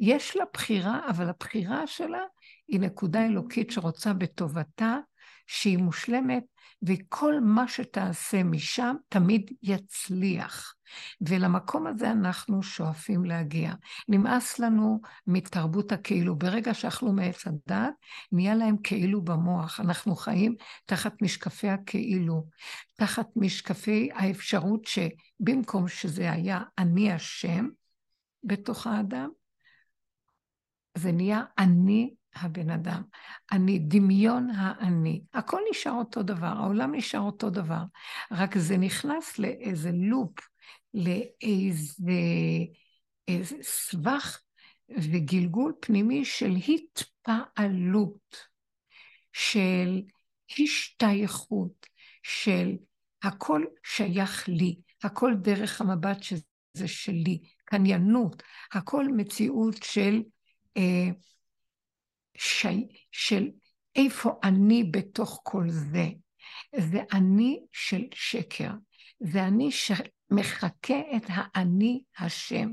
יש 0.00 0.36
לה 0.36 0.44
בחירה, 0.52 1.00
אבל 1.10 1.28
הבחירה 1.28 1.86
שלה 1.86 2.22
היא 2.68 2.80
נקודה 2.80 3.26
אלוקית 3.26 3.70
שרוצה 3.70 4.12
בטובתה, 4.12 4.96
שהיא 5.46 5.78
מושלמת, 5.78 6.44
וכל 6.82 7.40
מה 7.40 7.68
שתעשה 7.68 8.42
משם 8.42 8.96
תמיד 9.08 9.50
יצליח. 9.62 10.73
ולמקום 11.20 11.86
הזה 11.86 12.10
אנחנו 12.10 12.62
שואפים 12.62 13.24
להגיע. 13.24 13.74
נמאס 14.08 14.58
לנו 14.58 15.00
מתרבות 15.26 15.92
הכאילו. 15.92 16.36
ברגע 16.36 16.74
שאכלו 16.74 17.12
מעץ 17.12 17.46
הדת, 17.46 17.92
נהיה 18.32 18.54
להם 18.54 18.76
כאילו 18.82 19.22
במוח. 19.22 19.80
אנחנו 19.80 20.16
חיים 20.16 20.54
תחת 20.86 21.22
משקפי 21.22 21.68
הכאילו, 21.68 22.46
תחת 22.96 23.26
משקפי 23.36 24.08
האפשרות 24.14 24.84
שבמקום 24.84 25.88
שזה 25.88 26.32
היה 26.32 26.60
אני 26.78 27.12
השם 27.12 27.68
בתוך 28.44 28.86
האדם, 28.86 29.28
זה 30.98 31.12
נהיה 31.12 31.42
אני 31.58 32.14
הבן 32.36 32.70
אדם. 32.70 33.02
אני, 33.52 33.78
דמיון 33.78 34.50
האני. 34.50 35.22
הכל 35.34 35.60
נשאר 35.70 35.92
אותו 35.92 36.22
דבר, 36.22 36.46
העולם 36.46 36.94
נשאר 36.94 37.20
אותו 37.20 37.50
דבר, 37.50 37.82
רק 38.30 38.58
זה 38.58 38.76
נכנס 38.78 39.38
לאיזה 39.38 39.90
לופ, 39.92 40.48
לאיזה 40.94 42.12
איזה 43.28 43.56
סבך 43.62 44.40
וגלגול 44.88 45.74
פנימי 45.80 46.24
של 46.24 46.54
התפעלות, 46.68 48.36
של 49.32 50.02
השתייכות, 50.60 51.86
של 52.22 52.76
הכל 53.22 53.64
שייך 53.84 54.48
לי, 54.48 54.76
הכל 55.02 55.34
דרך 55.42 55.80
המבט 55.80 56.22
שזה 56.22 56.88
שלי, 56.88 57.42
קניינות, 57.64 58.42
הכל 58.72 59.06
מציאות 59.16 59.82
של 59.82 60.22
אה, 60.76 61.08
שי, 62.36 62.86
של 63.12 63.48
איפה 63.96 64.30
אני 64.44 64.84
בתוך 64.84 65.40
כל 65.42 65.64
זה. 65.68 66.06
זה 66.76 66.98
אני 67.12 67.60
של 67.72 68.02
שקר. 68.14 68.70
זה 69.20 69.44
אני 69.44 69.70
שמחקה 70.30 71.00
את 71.16 71.24
האני 71.28 72.02
השם, 72.18 72.68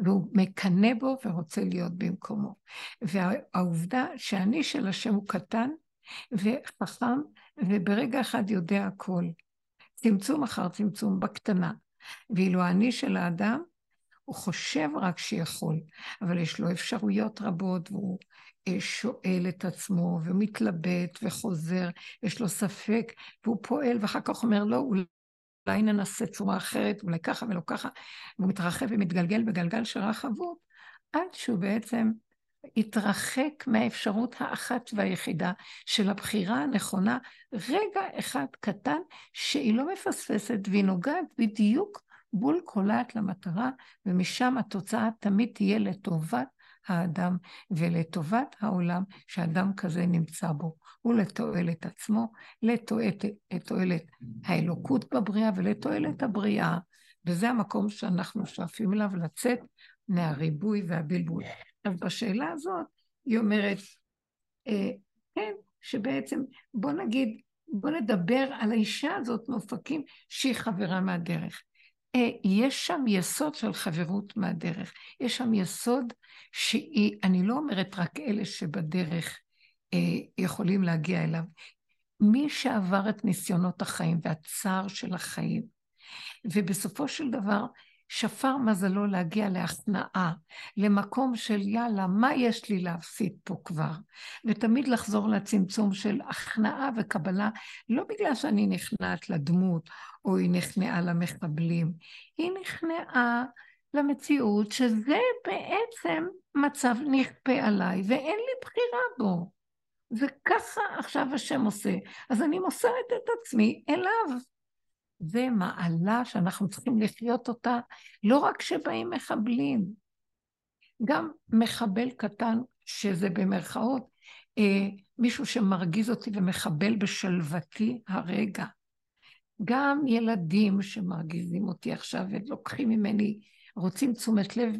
והוא 0.00 0.28
מקנא 0.32 0.94
בו 0.94 1.16
ורוצה 1.24 1.64
להיות 1.64 1.98
במקומו. 1.98 2.54
והעובדה 3.02 4.06
שאני 4.16 4.62
של 4.62 4.86
השם 4.86 5.14
הוא 5.14 5.28
קטן 5.28 5.70
וחכם, 6.32 7.20
וברגע 7.58 8.20
אחד 8.20 8.50
יודע 8.50 8.86
הכל. 8.86 9.24
צמצום 9.94 10.42
אחר 10.42 10.68
צמצום 10.68 11.20
בקטנה. 11.20 11.72
ואילו 12.30 12.62
האני 12.62 12.92
של 12.92 13.16
האדם, 13.16 13.62
הוא 14.24 14.36
חושב 14.36 14.88
רק 15.00 15.18
שיכול, 15.18 15.80
אבל 16.22 16.38
יש 16.38 16.60
לו 16.60 16.70
אפשרויות 16.70 17.40
רבות, 17.40 17.90
והוא 17.92 18.18
אה, 18.68 18.80
שואל 18.80 19.46
את 19.48 19.64
עצמו 19.64 20.20
ומתלבט 20.24 21.18
וחוזר, 21.22 21.88
יש 22.22 22.40
לו 22.40 22.48
ספק, 22.48 23.12
והוא 23.44 23.58
פועל, 23.62 23.98
ואחר 24.00 24.20
כך 24.20 24.42
אומר, 24.42 24.64
לא, 24.64 24.76
אולי 24.76 25.04
ננסה 25.68 26.26
צורה 26.26 26.56
אחרת, 26.56 27.02
אולי 27.02 27.18
ככה 27.18 27.46
ולא 27.46 27.60
ככה, 27.66 27.88
והוא 28.38 28.48
מתרחב 28.48 28.86
ומתגלגל 28.90 29.42
בגלגל 29.42 29.84
של 29.84 30.00
רחבות, 30.00 30.58
עד 31.12 31.28
שהוא 31.32 31.58
בעצם 31.58 32.10
התרחק 32.76 33.66
מהאפשרות 33.66 34.34
האחת 34.38 34.90
והיחידה 34.92 35.52
של 35.86 36.10
הבחירה 36.10 36.62
הנכונה, 36.62 37.18
רגע 37.52 38.00
אחד 38.18 38.46
קטן 38.60 38.98
שהיא 39.32 39.74
לא 39.74 39.92
מפספסת 39.92 40.58
והיא 40.70 40.84
נוגעת 40.84 41.24
בדיוק 41.38 42.02
בול 42.32 42.60
קולעת 42.64 43.16
למטרה, 43.16 43.70
ומשם 44.06 44.58
התוצאה 44.58 45.08
תמיד 45.20 45.50
תהיה 45.54 45.78
לטובת 45.78 46.48
האדם 46.88 47.36
ולטובת 47.70 48.56
העולם 48.60 49.02
שאדם 49.26 49.74
כזה 49.76 50.06
נמצא 50.06 50.52
בו, 50.52 50.76
ולתועלת 51.04 51.86
עצמו, 51.86 52.32
לתועלת 52.62 54.04
האלוקות 54.44 55.14
בבריאה 55.14 55.50
ולתועלת 55.56 56.22
הבריאה. 56.22 56.78
וזה 57.26 57.50
המקום 57.50 57.90
שאנחנו 57.90 58.46
שואפים 58.46 58.92
אליו 58.92 59.08
לצאת 59.24 59.58
מהריבוי 60.08 60.82
והבלבול. 60.88 61.44
אז 61.84 62.00
בשאלה 62.00 62.50
הזאת 62.52 62.86
היא 63.26 63.38
אומרת, 63.38 63.78
אה, 64.68 64.90
כן, 65.34 65.52
שבעצם 65.80 66.40
בוא 66.74 66.92
נגיד, 66.92 67.40
בוא 67.72 67.90
נדבר 67.90 68.48
על 68.60 68.72
האישה 68.72 69.16
הזאת 69.16 69.48
מאופקים 69.48 70.02
שהיא 70.28 70.54
חברה 70.54 71.00
מהדרך. 71.00 71.62
אה, 72.14 72.28
יש 72.44 72.86
שם 72.86 73.04
יסוד 73.06 73.54
של 73.54 73.72
חברות 73.72 74.36
מהדרך. 74.36 74.92
יש 75.20 75.36
שם 75.36 75.54
יסוד 75.54 76.12
שהיא, 76.52 77.18
אני 77.24 77.42
לא 77.42 77.54
אומרת 77.54 77.98
רק 77.98 78.20
אלה 78.20 78.44
שבדרך 78.44 79.38
יכולים 80.38 80.82
להגיע 80.82 81.24
אליו. 81.24 81.42
מי 82.20 82.48
שעבר 82.48 83.08
את 83.08 83.24
ניסיונות 83.24 83.82
החיים 83.82 84.20
והצער 84.22 84.88
של 84.88 85.14
החיים, 85.14 85.62
ובסופו 86.44 87.08
של 87.08 87.30
דבר 87.30 87.66
שפר 88.08 88.56
מזלו 88.56 89.06
להגיע 89.06 89.48
להכנעה, 89.48 90.32
למקום 90.76 91.36
של 91.36 91.68
יאללה, 91.68 92.06
מה 92.06 92.34
יש 92.34 92.70
לי 92.70 92.78
להפסיד 92.78 93.32
פה 93.44 93.56
כבר? 93.64 93.92
ותמיד 94.44 94.88
לחזור 94.88 95.28
לצמצום 95.28 95.94
של 95.94 96.20
הכנעה 96.28 96.90
וקבלה, 96.96 97.50
לא 97.88 98.04
בגלל 98.08 98.34
שאני 98.34 98.66
נכנעת 98.66 99.30
לדמות, 99.30 99.90
או 100.24 100.36
היא 100.36 100.50
נכנעה 100.50 101.00
למחבלים, 101.00 101.92
היא 102.38 102.50
נכנעה 102.60 103.44
למציאות 103.94 104.72
שזה 104.72 105.18
בעצם 105.46 106.24
מצב 106.54 106.94
נכפה 107.10 107.52
עליי, 107.52 108.02
ואין 108.06 108.36
לי 108.36 108.52
בחירה 108.62 109.00
בו. 109.18 109.59
וככה 110.12 110.80
עכשיו 110.98 111.26
השם 111.34 111.64
עושה. 111.64 111.92
אז 112.30 112.42
אני 112.42 112.58
מוסרת 112.58 112.92
את 113.16 113.28
עצמי 113.40 113.82
אליו. 113.88 114.38
זה 115.18 115.50
מעלה 115.50 116.24
שאנחנו 116.24 116.68
צריכים 116.68 117.00
לחיות 117.00 117.48
אותה, 117.48 117.78
לא 118.24 118.38
רק 118.38 118.56
כשבאים 118.56 119.10
מחבלים, 119.10 119.84
גם 121.04 121.30
מחבל 121.48 122.10
קטן, 122.10 122.58
שזה 122.86 123.30
במרכאות, 123.30 124.02
אה, 124.58 124.88
מישהו 125.18 125.46
שמרגיז 125.46 126.10
אותי 126.10 126.30
ומחבל 126.34 126.96
בשלוותי 126.96 128.02
הרגע. 128.08 128.64
גם 129.64 130.06
ילדים 130.06 130.82
שמרגיזים 130.82 131.68
אותי 131.68 131.92
עכשיו 131.92 132.22
ולוקחים 132.30 132.88
ממני, 132.88 133.40
רוצים 133.76 134.12
תשומת 134.12 134.56
לב 134.56 134.74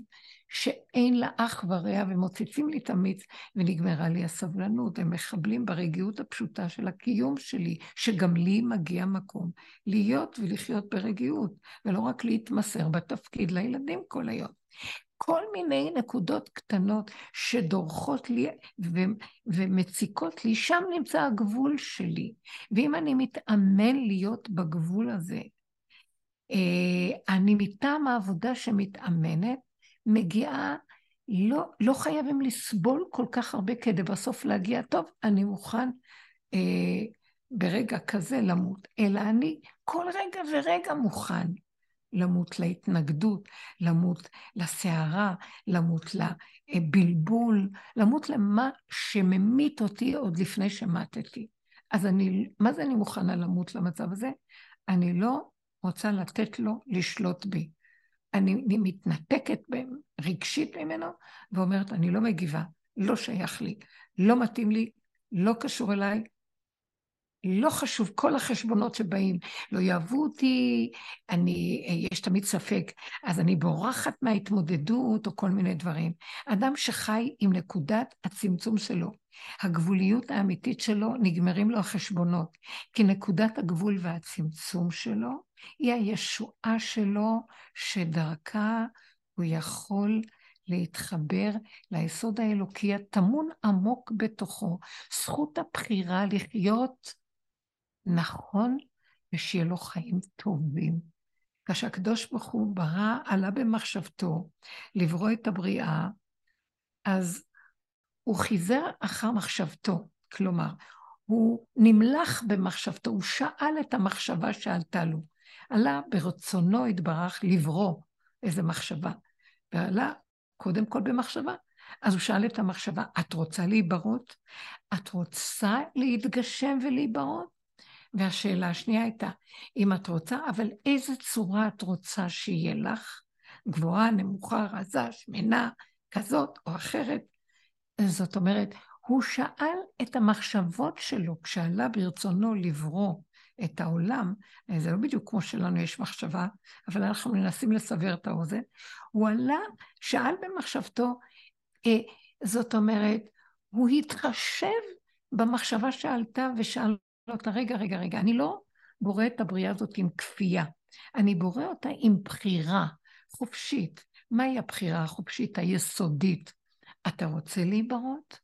שאין 0.49 1.18
לה 1.18 1.28
אח 1.37 1.64
ורע 1.68 2.04
ומוצצים 2.09 2.68
לי 2.68 2.78
את 2.78 2.90
המיץ 2.90 3.23
ונגמרה 3.56 4.09
לי 4.09 4.25
הסבלנות. 4.25 4.99
הם 4.99 5.11
מחבלים 5.11 5.64
ברגיעות 5.64 6.20
הפשוטה 6.20 6.68
של 6.68 6.88
הקיום 6.88 7.37
שלי, 7.37 7.78
שגם 7.97 8.37
לי 8.37 8.61
מגיע 8.61 9.06
מקום 9.06 9.50
להיות 9.87 10.38
ולחיות 10.42 10.94
ברגיעות, 10.94 11.52
ולא 11.85 12.00
רק 12.00 12.25
להתמסר 12.25 12.88
בתפקיד 12.88 13.50
לילדים 13.50 14.00
כל 14.09 14.28
היום. 14.28 14.61
כל 15.16 15.42
מיני 15.52 15.90
נקודות 15.97 16.49
קטנות 16.49 17.11
שדורכות 17.32 18.30
לי 18.30 18.49
ו- 18.85 19.14
ומציקות 19.47 20.44
לי, 20.44 20.54
שם 20.54 20.82
נמצא 20.90 21.23
הגבול 21.23 21.78
שלי. 21.78 22.32
ואם 22.73 22.94
אני 22.94 23.14
מתאמן 23.14 23.97
להיות 23.97 24.50
בגבול 24.50 25.11
הזה, 25.11 25.40
אני 27.28 27.54
מטעם 27.59 28.07
העבודה 28.07 28.54
שמתאמנת, 28.54 29.59
מגיעה, 30.07 30.76
לא, 31.28 31.71
לא 31.80 31.95
חייבים 31.95 32.40
לסבול 32.40 33.04
כל 33.11 33.26
כך 33.33 33.54
הרבה 33.54 33.75
כדי 33.75 34.02
בסוף 34.02 34.45
להגיע, 34.45 34.83
טוב, 34.83 35.07
אני 35.25 35.45
מוכן 35.45 35.88
אה, 36.54 37.04
ברגע 37.50 37.99
כזה 37.99 38.40
למות, 38.40 38.88
אלא 38.99 39.21
אני 39.21 39.61
כל 39.85 40.07
רגע 40.14 40.40
ורגע 40.52 40.95
מוכן 40.95 41.47
למות 42.12 42.59
להתנגדות, 42.59 43.49
למות 43.80 44.28
לסערה, 44.57 45.35
למות 45.66 46.07
לבלבול, 46.69 47.69
למות 47.97 48.28
למה 48.28 48.71
שממית 48.90 49.80
אותי 49.80 50.14
עוד 50.14 50.38
לפני 50.38 50.71
שמטתי. 50.71 51.47
אז 51.90 52.07
אני, 52.07 52.49
מה 52.61 52.73
זה 52.73 52.83
אני 52.83 52.95
מוכנה 52.95 53.37
למות 53.37 53.75
למצב 53.75 54.12
הזה? 54.12 54.30
אני 54.88 55.12
לא 55.12 55.50
רוצה 55.82 56.10
לתת 56.10 56.58
לו 56.58 56.80
לשלוט 56.87 57.46
בי. 57.46 57.70
אני, 58.34 58.54
אני 58.54 58.78
מתנתקת 58.78 59.60
רגשית 60.20 60.76
ממנו 60.76 61.06
ואומרת, 61.52 61.92
אני 61.92 62.10
לא 62.10 62.20
מגיבה, 62.20 62.62
לא 62.96 63.16
שייך 63.16 63.62
לי, 63.62 63.78
לא 64.18 64.42
מתאים 64.42 64.70
לי, 64.70 64.90
לא 65.32 65.52
קשור 65.60 65.92
אליי, 65.92 66.22
לא 67.44 67.70
חשוב, 67.70 68.10
כל 68.14 68.37
החשבונות 68.37 68.94
שבאים, 68.94 69.38
לא 69.72 69.80
יאהבו 69.80 70.22
אותי, 70.22 70.90
אני, 71.30 71.87
יש 72.12 72.20
תמיד 72.20 72.44
ספק, 72.44 72.92
אז 73.25 73.40
אני 73.40 73.56
בורחת 73.56 74.14
מההתמודדות 74.22 75.26
או 75.26 75.37
כל 75.37 75.50
מיני 75.50 75.75
דברים. 75.75 76.12
אדם 76.46 76.72
שחי 76.76 77.34
עם 77.40 77.52
נקודת 77.52 78.14
הצמצום 78.25 78.78
שלו, 78.78 79.10
הגבוליות 79.62 80.30
האמיתית 80.30 80.80
שלו, 80.80 81.14
נגמרים 81.20 81.70
לו 81.70 81.78
החשבונות, 81.78 82.58
כי 82.92 83.04
נקודת 83.04 83.58
הגבול 83.58 83.99
והצמצום 84.00 84.90
שלו 84.90 85.50
היא 85.79 85.93
הישועה 85.93 86.79
שלו, 86.79 87.40
שדרכה 87.75 88.87
הוא 89.35 89.45
יכול 89.49 90.23
להתחבר 90.69 91.50
ליסוד 91.90 92.40
האלוקי 92.40 92.95
הטמון 92.95 93.49
עמוק 93.64 94.12
בתוכו. 94.17 94.79
זכות 95.14 95.59
הבחירה 95.59 96.26
לחיות 96.26 97.14
נכון 98.07 98.79
ושיהיה 99.33 99.64
לו 99.64 99.76
חיים 99.76 100.21
טובים. 100.37 101.00
כשהקדוש 101.64 102.31
ברוך 102.31 102.47
הוא 102.47 102.76
ברא, 102.76 103.19
עלה 103.25 103.50
במחשבתו 103.50 104.49
לברוא 104.95 105.31
את 105.33 105.47
הבריאה, 105.47 106.09
אז 107.05 107.45
הוא 108.25 108.37
חיזר 108.37 108.83
אחר 109.00 109.31
מחשבתו. 109.31 110.09
כלומר, 110.33 110.69
הוא 111.25 111.67
נמלח 111.76 112.43
במחשבתו, 112.47 113.11
הוא 113.11 113.23
שאל 113.23 113.75
את 113.81 113.95
המחשבה 113.95 114.52
שעלתה 114.52 115.05
לו. 115.05 115.19
עלה 115.70 116.00
ברצונו 116.10 116.86
התברך 116.86 117.40
לברוא 117.42 118.00
איזה 118.42 118.62
מחשבה. 118.62 119.10
ועלה 119.72 120.12
קודם 120.56 120.86
כל 120.86 121.00
במחשבה. 121.00 121.54
אז 122.02 122.12
הוא 122.12 122.20
שאל 122.20 122.46
את 122.46 122.58
המחשבה, 122.58 123.04
את 123.20 123.33
רוצה 123.33 123.66
להיברות? 123.66 124.37
את 124.94 125.09
רוצה 125.09 125.80
להתגשם 125.96 126.78
ולהיברות? 126.83 127.46
והשאלה 128.14 128.70
השנייה 128.70 129.02
הייתה, 129.02 129.30
אם 129.76 129.92
את 129.92 130.09
רוצה, 130.09 130.38
אבל 130.50 130.68
איזה 130.87 131.12
צורה 131.16 131.68
את 131.68 131.83
רוצה 131.83 132.28
שיהיה 132.28 132.74
לך? 132.74 133.20
גבוהה, 133.68 134.11
נמוכה, 134.11 134.66
רזה, 134.72 135.12
שמנה, 135.12 135.70
כזאת 136.11 136.59
או 136.66 136.74
אחרת? 136.76 137.22
זאת 138.00 138.37
אומרת, 138.37 138.74
הוא 139.06 139.22
שאל 139.22 139.78
את 140.02 140.16
המחשבות 140.16 140.98
שלו 140.98 141.42
כשעלה 141.42 141.88
ברצונו 141.88 142.54
לברוא 142.54 143.14
את 143.64 143.81
העולם, 143.81 144.35
זה 144.79 144.90
לא 144.90 144.96
בדיוק 144.96 145.31
כמו 145.31 145.40
שלנו 145.40 145.81
יש 145.81 146.01
מחשבה, 146.01 146.46
אבל 146.88 147.03
אנחנו 147.03 147.33
מנסים 147.33 147.73
לסבר 147.73 148.14
את 148.14 148.27
האוזן, 148.27 148.61
הוא 149.11 149.29
עלה, 149.29 149.59
שאל 150.01 150.35
במחשבתו, 150.42 151.18
אה, 151.87 151.99
זאת 152.44 152.75
אומרת, 152.75 153.23
הוא 153.70 153.88
התחשב 153.88 154.66
במחשבה 155.33 155.92
שעלתה 155.92 156.49
ושאל 156.59 156.96
אותה, 157.31 157.51
רגע, 157.51 157.77
רגע, 157.77 157.96
רגע, 157.96 158.20
אני 158.20 158.33
לא 158.33 158.61
בורא 159.01 159.27
את 159.27 159.40
הבריאה 159.40 159.70
הזאת 159.70 159.90
עם 159.96 160.09
כפייה, 160.18 160.64
אני 161.14 161.35
בורא 161.35 161.64
אותה 161.64 161.88
עם 161.99 162.23
בחירה 162.23 162.87
חופשית. 163.37 164.05
מהי 164.31 164.59
הבחירה 164.59 165.03
החופשית 165.03 165.59
היסודית? 165.59 166.53
אתה 167.09 167.27
רוצה 167.27 167.64
להיברות? 167.64 168.38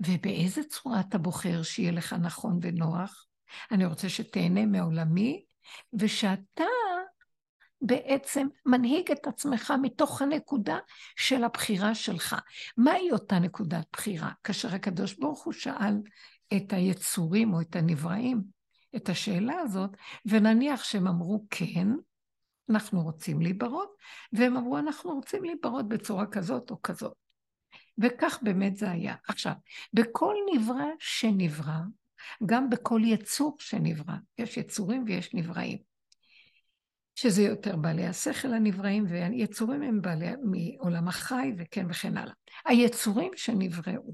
ובאיזה 0.00 0.64
צורה 0.64 1.00
אתה 1.00 1.18
בוחר 1.18 1.62
שיהיה 1.62 1.92
לך 1.92 2.12
נכון 2.12 2.58
ונוח? 2.62 3.26
אני 3.70 3.84
רוצה 3.86 4.08
שתהנה 4.08 4.66
מעולמי, 4.66 5.44
ושאתה 5.92 6.64
בעצם 7.82 8.46
מנהיג 8.66 9.10
את 9.10 9.26
עצמך 9.26 9.72
מתוך 9.82 10.22
הנקודה 10.22 10.78
של 11.16 11.44
הבחירה 11.44 11.94
שלך. 11.94 12.36
מהי 12.76 13.12
אותה 13.12 13.38
נקודת 13.38 13.86
בחירה? 13.92 14.30
כאשר 14.44 14.74
הקדוש 14.74 15.14
ברוך 15.14 15.44
הוא 15.44 15.52
שאל 15.52 15.94
את 16.56 16.72
היצורים 16.72 17.54
או 17.54 17.60
את 17.60 17.76
הנבראים 17.76 18.42
את 18.96 19.08
השאלה 19.08 19.54
הזאת, 19.60 19.90
ונניח 20.26 20.84
שהם 20.84 21.06
אמרו 21.06 21.46
כן, 21.50 21.88
אנחנו 22.70 23.02
רוצים 23.02 23.40
להיברות, 23.40 23.94
והם 24.32 24.56
אמרו 24.56 24.78
אנחנו 24.78 25.10
רוצים 25.10 25.44
להיברות 25.44 25.88
בצורה 25.88 26.26
כזאת 26.26 26.70
או 26.70 26.82
כזאת. 26.82 27.12
וכך 27.98 28.38
באמת 28.42 28.76
זה 28.76 28.90
היה. 28.90 29.14
עכשיו, 29.28 29.52
בכל 29.92 30.34
נברא 30.54 30.86
שנברא, 30.98 31.80
גם 32.46 32.70
בכל 32.70 33.00
יצור 33.04 33.56
שנברא, 33.58 34.14
יש 34.38 34.56
יצורים 34.56 35.04
ויש 35.06 35.34
נבראים. 35.34 35.78
שזה 37.14 37.42
יותר 37.42 37.76
בעלי 37.76 38.06
השכל 38.06 38.52
הנבראים, 38.52 39.04
והיצורים 39.08 39.82
הם 39.82 40.02
בעלי 40.02 40.26
מעולם 40.42 41.08
החי 41.08 41.52
וכן 41.58 41.86
וכן 41.90 42.16
הלאה. 42.16 42.32
היצורים 42.64 43.30
שנבראו 43.36 44.12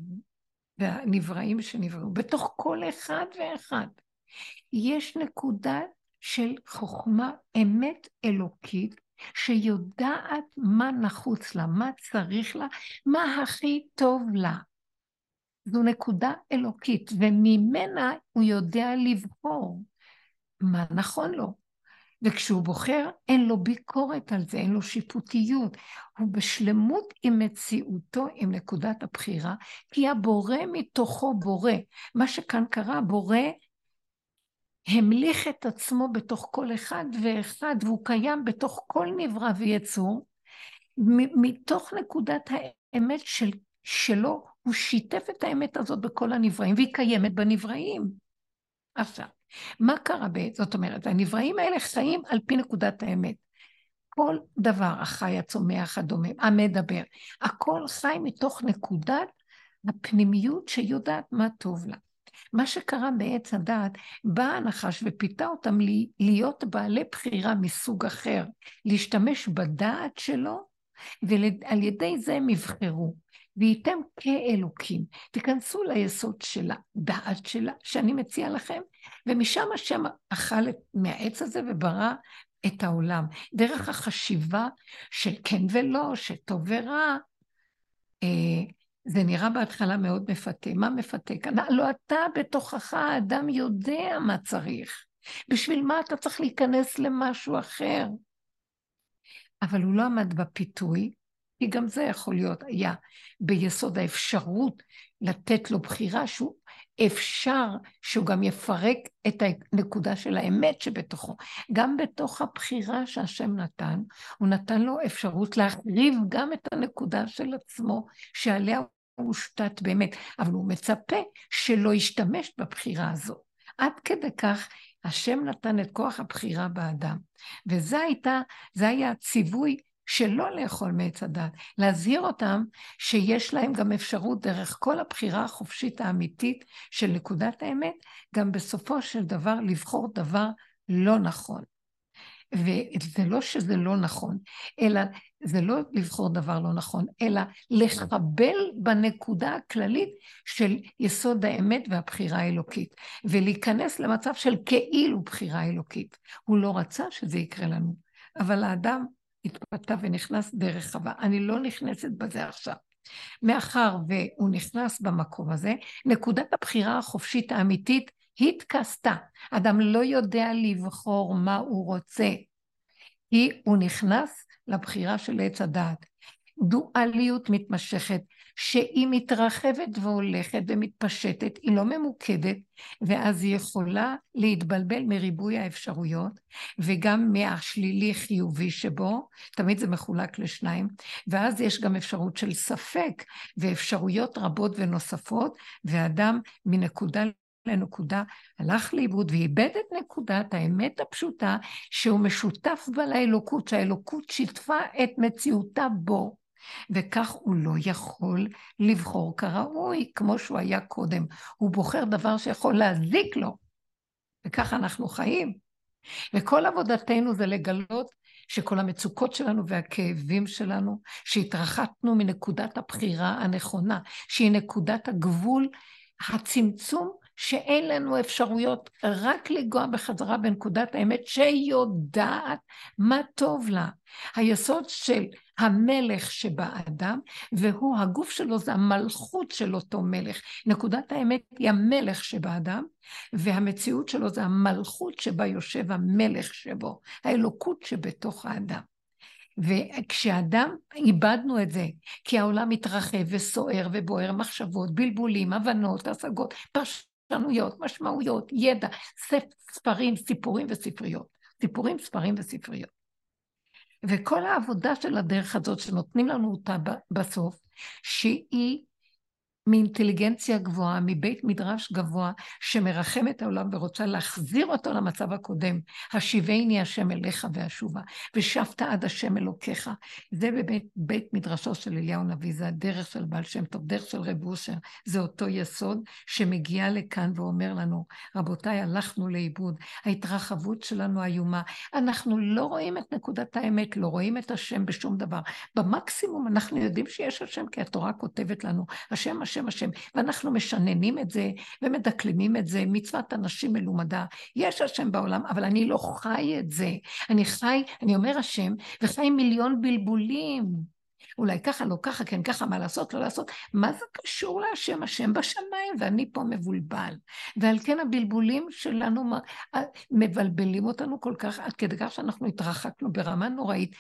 והנבראים 0.79 1.63
שנבראו, 1.63 2.11
בתוך 2.11 2.55
כל 2.57 2.89
אחד 2.89 3.27
ואחד 3.39 3.87
יש 4.73 5.17
נקודה 5.17 5.81
של 6.21 6.55
חוכמה, 6.67 7.31
אמת 7.63 8.09
אלוקית, 8.25 9.01
שיודעת 9.35 10.45
מה 10.57 10.91
נחוץ 10.93 11.55
לה, 11.55 11.67
מה 11.67 11.91
צריך 12.11 12.57
לה, 12.57 12.67
מה 13.07 13.43
הכי 13.43 13.87
טוב 13.95 14.23
לה. 14.35 14.57
זו 15.67 15.83
נקודה 15.83 16.33
אלוקית, 16.53 17.11
וממנה 17.19 18.13
הוא 18.33 18.43
יודע 18.43 18.91
לבחור 18.97 19.83
מה 20.61 20.85
נכון 20.91 21.33
לו. 21.33 21.67
וכשהוא 22.23 22.63
בוחר, 22.63 23.11
אין 23.29 23.45
לו 23.45 23.57
ביקורת 23.57 24.33
על 24.33 24.43
זה, 24.49 24.59
אין 24.59 24.73
לו 24.73 24.83
שיפוטיות. 24.83 25.77
הוא 26.19 26.29
בשלמות 26.31 27.15
עם 27.23 27.39
מציאותו, 27.39 28.27
עם 28.35 28.53
נקודת 28.53 29.03
הבחירה, 29.03 29.55
כי 29.91 30.09
הבורא 30.09 30.57
מתוכו 30.73 31.35
בורא. 31.35 31.73
מה 32.15 32.29
שכאן 32.29 32.65
קרה, 32.71 33.01
בורא 33.01 33.39
המליך 34.89 35.49
את 35.49 35.67
עצמו 35.67 36.13
בתוך 36.13 36.49
כל 36.51 36.75
אחד 36.75 37.05
ואחד, 37.23 37.77
והוא 37.83 38.05
קיים 38.05 38.45
בתוך 38.45 38.85
כל 38.87 39.09
נברא 39.17 39.51
ויצור, 39.57 40.27
מתוך 41.37 41.93
נקודת 41.95 42.51
האמת 42.51 43.21
של, 43.21 43.51
שלו, 43.85 44.56
הוא 44.67 44.75
שיתף 44.75 45.27
את 45.31 45.45
האמת 45.45 45.77
הזאת 45.77 46.01
בכל 46.01 46.33
הנבראים, 46.33 46.75
והיא 46.75 46.95
קיימת 46.95 47.35
בנבראים. 47.35 48.11
עכשיו, 48.95 49.27
מה 49.81 49.99
קרה 49.99 50.29
ב... 50.33 50.39
זאת 50.55 50.75
אומרת, 50.75 51.07
הנבראים 51.07 51.59
האלה 51.59 51.81
חיים 51.81 52.23
על 52.29 52.39
פי 52.47 52.57
נקודת 52.57 53.03
האמת. 53.03 53.35
כל 54.09 54.39
דבר, 54.59 54.95
החי, 55.01 55.39
הצומח, 55.39 55.99
הדומם, 55.99 56.33
המדבר, 56.41 57.03
הכל 57.41 57.89
חי 57.89 58.17
מתוך 58.23 58.63
נקודת 58.63 59.29
הפנימיות 59.89 60.69
שיודעת 60.69 61.25
מה 61.33 61.49
טוב 61.59 61.87
לה. 61.87 61.97
מה 62.53 62.67
שקרה 62.67 63.11
בעץ 63.19 63.55
הדעת, 63.55 63.93
בא 64.25 64.43
הנחש 64.43 65.03
ופיתה 65.07 65.47
אותם 65.47 65.79
להיות 66.21 66.65
בעלי 66.65 67.05
בחירה 67.13 67.55
מסוג 67.55 68.07
אחר, 68.07 68.45
להשתמש 68.85 69.49
בדעת 69.49 70.19
שלו, 70.19 70.67
ועל 71.23 71.83
ידי 71.83 72.19
זה 72.19 72.35
הם 72.35 72.49
יבחרו. 72.49 73.26
וייתם 73.57 73.99
כאלוקים. 74.21 75.05
תיכנסו 75.31 75.83
ליסוד 75.83 76.43
של 76.43 76.71
הדעת 76.71 77.47
שלה, 77.47 77.73
שאני 77.83 78.13
מציע 78.13 78.51
לכם, 78.51 78.81
ומשם 79.27 79.67
השם 79.75 80.03
אכל 80.29 80.65
מהעץ 80.95 81.43
הזה 81.43 81.61
וברא 81.71 82.13
את 82.67 82.83
העולם. 82.83 83.25
דרך 83.55 83.89
החשיבה 83.89 84.69
של 85.11 85.35
כן 85.45 85.63
ולא, 85.71 86.15
שטוב 86.15 86.63
ורע, 86.67 87.17
אה, 88.23 88.29
זה 89.05 89.23
נראה 89.23 89.51
בהתחלה 89.51 89.97
מאוד 89.97 90.31
מפתה. 90.31 90.71
מה 90.75 90.91
מפתה? 90.91 91.35
לא 91.71 91.91
אתה 91.91 92.17
בתוכך, 92.35 92.95
האדם 92.95 93.49
יודע 93.49 94.19
מה 94.27 94.39
צריך. 94.39 95.05
בשביל 95.49 95.83
מה 95.83 96.01
אתה 96.01 96.17
צריך 96.17 96.41
להיכנס 96.41 96.99
למשהו 96.99 97.59
אחר? 97.59 98.07
אבל 99.63 99.83
הוא 99.83 99.95
לא 99.95 100.03
עמד 100.03 100.35
בפיתוי, 100.35 101.11
כי 101.59 101.67
גם 101.67 101.89
זה 101.89 102.03
יכול 102.03 102.35
להיות, 102.35 102.63
היה 102.67 102.95
ביסוד 103.41 103.99
האפשרות 103.99 104.83
לתת 105.21 105.71
לו 105.71 105.79
בחירה 105.79 106.27
שהוא 106.27 106.55
אפשר 107.07 107.69
שהוא 108.03 108.27
גם 108.27 108.43
יפרק 108.43 108.99
את 109.27 109.43
הנקודה 109.73 110.17
של 110.17 110.37
האמת 110.37 110.81
שבתוכו. 110.81 111.37
גם 111.73 111.97
בתוך 111.97 112.43
הבחירה 112.43 113.07
שהשם 113.07 113.57
נתן, 113.57 114.01
הוא 114.39 114.49
נתן 114.49 114.83
לו 114.83 114.97
אפשרות 115.07 115.57
להחריב 115.57 116.15
גם 116.29 116.53
את 116.53 116.69
הנקודה 116.73 117.29
של 117.29 117.55
עצמו, 117.55 118.07
שעליה 118.35 118.81
הוא 119.15 119.27
הושתת 119.27 119.83
באמת, 119.83 120.17
אבל 120.39 120.53
הוא 120.53 120.69
מצפה 120.69 121.17
שלא 121.51 121.95
ישתמש 121.95 122.53
בבחירה 122.59 123.11
הזו. 123.11 123.35
עד 123.79 123.93
כדי 124.05 124.31
כך 124.39 124.69
השם 125.05 125.39
נתן 125.45 125.81
את 125.81 125.89
כוח 125.93 126.21
הבחירה 126.21 126.69
באדם. 126.69 127.17
וזה 127.67 127.99
הייתה, 127.99 128.41
זה 128.75 128.89
היה 128.89 129.11
הציווי 129.11 129.77
שלא 130.07 130.51
לאכול 130.51 130.93
מעץ 130.93 131.23
הדת, 131.23 131.53
להזהיר 131.79 132.21
אותם 132.21 132.65
שיש 132.99 133.55
להם 133.55 133.73
גם 133.73 133.93
אפשרות 133.93 134.41
דרך 134.41 134.77
כל 134.81 134.99
הבחירה 134.99 135.45
החופשית 135.45 136.01
האמיתית 136.01 136.65
של 136.91 137.07
נקודת 137.07 137.63
האמת, 137.63 137.95
גם 138.35 138.53
בסופו 138.53 139.03
של 139.03 139.23
דבר 139.23 139.55
לבחור 139.63 140.09
דבר 140.15 140.49
לא 140.89 141.19
נכון. 141.19 141.63
וזה 142.55 143.25
לא 143.27 143.41
שזה 143.41 143.77
לא 143.77 143.97
נכון, 143.97 144.39
אלא 144.81 145.01
זה 145.45 145.61
לא 145.61 145.77
לבחור 145.93 146.29
דבר 146.29 146.61
לא 146.61 146.73
נכון, 146.73 147.07
אלא 147.23 147.41
לחבל 147.71 148.57
בנקודה 148.77 149.55
הכללית 149.55 150.09
של 150.45 150.77
יסוד 151.01 151.45
האמת 151.45 151.85
והבחירה 151.91 152.39
האלוקית, 152.39 152.95
ולהיכנס 153.25 153.99
למצב 153.99 154.35
של 154.35 154.57
כאילו 154.67 155.23
בחירה 155.23 155.65
אלוקית. 155.65 156.19
הוא 156.45 156.59
לא 156.59 156.77
רצה 156.77 157.05
שזה 157.11 157.39
יקרה 157.39 157.67
לנו, 157.67 157.97
אבל 158.39 158.65
האדם 158.65 159.07
התפתה 159.47 159.95
ונכנס 160.01 160.55
דרך 160.55 160.93
חווה. 160.93 161.13
אני 161.19 161.41
לא 161.41 161.61
נכנסת 161.61 162.11
בזה 162.11 162.49
עכשיו. 162.49 162.75
מאחר 163.43 163.97
והוא 164.09 164.51
נכנס 164.51 165.01
במקום 165.01 165.51
הזה, 165.51 165.75
נקודת 166.07 166.53
הבחירה 166.53 166.99
החופשית 166.99 167.53
האמיתית 167.53 168.11
התכסתה. 168.41 169.15
אדם 169.51 169.81
לא 169.81 170.05
יודע 170.05 170.51
לבחור 170.55 171.35
מה 171.35 171.57
הוא 171.57 171.87
רוצה, 171.87 172.31
כי 173.31 173.63
הוא 173.65 173.77
נכנס 173.77 174.47
לבחירה 174.69 175.19
של 175.19 175.41
עץ 175.41 175.61
הדעת. 175.61 176.07
דואליות 176.63 177.51
מתמשכת, 177.51 178.21
שהיא 178.57 179.07
מתרחבת 179.11 179.99
והולכת 180.03 180.63
ומתפשטת, 180.69 181.59
היא 181.63 181.77
לא 181.77 181.85
ממוקדת, 181.85 182.57
ואז 183.01 183.43
היא 183.43 183.57
יכולה 183.57 184.17
להתבלבל 184.35 185.03
מריבוי 185.03 185.59
האפשרויות, 185.59 186.33
וגם 186.79 187.33
מהשלילי-חיובי 187.33 188.71
שבו, 188.71 189.29
תמיד 189.57 189.79
זה 189.79 189.87
מחולק 189.87 190.39
לשניים, 190.39 190.89
ואז 191.27 191.61
יש 191.61 191.81
גם 191.81 191.97
אפשרות 191.97 192.37
של 192.37 192.53
ספק, 192.53 193.25
ואפשרויות 193.57 194.39
רבות 194.39 194.73
ונוספות, 194.77 195.57
ואדם 195.85 196.41
מנקודה 196.67 197.25
לנקודה, 197.67 198.23
הלך 198.59 198.95
לאיבוד 198.95 199.31
ואיבד 199.31 199.71
את 199.71 199.97
נקודת 200.01 200.55
האמת 200.55 201.01
הפשוטה 201.01 201.57
שהוא 201.91 202.21
משותף 202.21 202.89
בה 202.97 203.07
לאלוקות, 203.07 203.69
שהאלוקות 203.69 204.31
שיתפה 204.31 204.79
את 205.03 205.11
מציאותה 205.19 205.87
בו. 205.89 206.46
וכך 206.91 207.31
הוא 207.31 207.55
לא 207.55 207.73
יכול 207.87 208.49
לבחור 208.79 209.37
כראוי, 209.37 210.13
כמו 210.15 210.39
שהוא 210.39 210.59
היה 210.59 210.81
קודם. 210.81 211.27
הוא 211.57 211.71
בוחר 211.71 212.05
דבר 212.05 212.37
שיכול 212.37 212.79
להזיק 212.79 213.37
לו, 213.37 213.57
וככה 214.47 214.77
אנחנו 214.77 215.09
חיים. 215.09 215.55
וכל 216.35 216.67
עבודתנו 216.67 217.35
זה 217.35 217.47
לגלות 217.47 218.07
שכל 218.49 218.79
המצוקות 218.79 219.35
שלנו 219.35 219.63
והכאבים 219.69 220.47
שלנו, 220.47 221.01
שהתרחקנו 221.25 222.15
מנקודת 222.15 222.79
הבחירה 222.79 223.29
הנכונה, 223.29 223.99
שהיא 224.29 224.51
נקודת 224.51 225.09
הגבול, 225.09 225.69
הצמצום 226.29 227.17
שאין 227.37 227.89
לנו 227.89 228.21
אפשרויות 228.21 228.91
רק 229.05 229.51
לגוע 229.51 229.87
בחזרה 229.87 230.37
בנקודת 230.37 230.95
האמת 230.95 231.27
שיודעת 231.27 232.59
מה 232.99 233.21
טוב 233.35 233.69
לה. 233.69 233.89
היסוד 234.35 234.89
של 234.89 235.25
המלך 235.59 236.31
שבאדם, 236.31 237.21
והוא, 237.53 237.99
הגוף 237.99 238.31
שלו 238.31 238.59
זה 238.59 238.73
המלכות 238.73 239.51
של 239.51 239.75
אותו 239.75 240.03
מלך. 240.03 240.41
נקודת 240.67 241.13
האמת 241.13 241.41
היא 241.59 241.69
המלך 241.69 242.25
שבאדם, 242.25 242.85
והמציאות 243.33 244.09
שלו 244.09 244.29
זה 244.29 244.43
המלכות 244.43 245.19
שבה 245.19 245.47
יושב 245.47 245.93
המלך 245.93 246.55
שבו, 246.55 247.01
האלוקות 247.25 247.83
שבתוך 247.83 248.47
האדם. 248.47 248.81
וכשאדם, 249.59 250.77
איבדנו 250.95 251.63
את 251.63 251.71
זה, 251.71 251.87
כי 252.25 252.39
העולם 252.39 252.69
מתרחב 252.69 253.25
וסוער 253.29 253.89
ובוער, 253.93 254.33
מחשבות, 254.33 254.95
בלבולים, 254.95 255.53
הבנות, 255.53 256.07
השגות, 256.07 256.55
פרשנויות, 256.73 257.77
משמעויות, 257.81 258.49
ידע, 258.53 258.89
ספרים, 259.73 260.17
סיפורים 260.17 260.67
וספריות. 260.71 261.27
סיפורים, 261.61 261.99
ספרים 261.99 262.35
וספריות. 262.39 262.96
וכל 264.05 264.47
העבודה 264.47 264.97
של 264.97 265.17
הדרך 265.17 265.57
הזאת 265.57 265.79
שנותנים 265.79 266.29
לנו 266.29 266.51
אותה 266.51 266.77
בסוף, 267.11 267.61
שהיא 268.03 268.83
מאינטליגנציה 269.67 270.59
גבוהה, 270.59 271.01
מבית 271.01 271.45
מדרש 271.45 271.93
גבוה, 271.93 272.33
שמרחם 272.61 273.29
את 273.29 273.43
העולם 273.43 273.69
ורוצה 273.73 274.07
להחזיר 274.07 274.67
אותו 274.67 274.93
למצב 274.93 275.33
הקודם. 275.33 275.81
השיבני 276.13 276.81
השם 276.81 277.11
אליך 277.11 277.47
ואשובה, 277.55 278.01
ושבת 278.37 278.83
עד 278.83 279.05
השם 279.05 279.37
אלוקיך. 279.37 279.91
זה 280.31 280.51
בבית 280.51 280.85
בית 280.97 281.25
מדרשו 281.33 281.75
של 281.75 281.93
אליהו 281.93 282.21
הנביא, 282.21 282.55
זה 282.55 282.67
הדרך 282.67 283.07
של 283.07 283.25
בעל 283.25 283.43
שם 283.43 283.65
טוב, 283.65 283.83
דרך 283.87 284.07
של 284.07 284.21
רב 284.21 284.45
אושר. 284.45 284.75
זה 285.05 285.21
אותו 285.21 285.49
יסוד 285.49 286.01
שמגיע 286.27 286.91
לכאן 286.91 287.33
ואומר 287.35 287.75
לנו, 287.75 288.05
רבותיי, 288.37 288.81
הלכנו 288.81 289.29
לאיבוד, 289.29 289.77
ההתרחבות 290.05 290.83
שלנו 290.83 291.25
איומה. 291.25 291.63
אנחנו 291.95 292.39
לא 292.39 292.65
רואים 292.65 292.99
את 292.99 293.13
נקודת 293.13 293.57
האמת, 293.57 293.97
לא 293.97 294.07
רואים 294.07 294.39
את 294.39 294.51
השם 294.51 294.87
בשום 294.87 295.17
דבר. 295.17 295.41
במקסימום 295.77 296.47
אנחנו 296.47 296.79
יודעים 296.79 297.07
שיש 297.07 297.43
השם, 297.43 297.67
כי 297.73 297.81
התורה 297.81 298.13
כותבת 298.13 298.65
לנו, 298.65 298.87
השם, 299.11 299.43
השם, 299.43 299.56
השם 299.57 299.69
השם, 299.69 299.91
ואנחנו 300.15 300.51
משננים 300.51 301.19
את 301.19 301.31
זה 301.31 301.51
ומדקלמים 301.83 302.57
את 302.57 302.67
זה, 302.67 302.85
מצוות 302.87 303.33
אנשים 303.33 303.73
מלומדה. 303.73 304.25
יש 304.57 304.83
השם 304.83 305.13
בעולם, 305.13 305.47
אבל 305.47 305.65
אני 305.65 305.87
לא 305.87 305.99
חי 305.99 306.59
את 306.59 306.71
זה. 306.71 306.91
אני 307.31 307.45
חי, 307.45 307.83
אני 308.03 308.17
אומר 308.17 308.39
השם, 308.39 308.73
וחי 309.03 309.31
מיליון 309.31 309.81
בלבולים. 309.81 310.96
אולי 311.39 311.61
ככה, 311.61 311.85
לא 311.85 311.97
ככה, 312.03 312.25
כן 312.25 312.43
ככה, 312.43 312.67
מה 312.67 312.79
לעשות, 312.79 313.15
לא 313.15 313.21
לעשות. 313.21 313.51
מה 313.73 313.93
זה 313.93 314.05
קשור 314.13 314.61
להשם? 314.61 315.03
השם 315.03 315.33
בשמיים, 315.33 315.95
ואני 315.99 316.31
פה 316.33 316.45
מבולבל. 316.45 317.15
ועל 317.57 317.79
כן 317.79 318.01
הבלבולים 318.01 318.67
שלנו 318.71 319.25
מבלבלים 320.11 320.85
אותנו 320.85 321.21
כל 321.21 321.35
כך, 321.39 321.61
עד 321.61 321.73
כדי 321.73 321.97
כך 321.97 322.13
שאנחנו 322.13 322.47
התרחקנו 322.47 323.13
ברמה 323.13 323.49
נוראית 323.49 323.97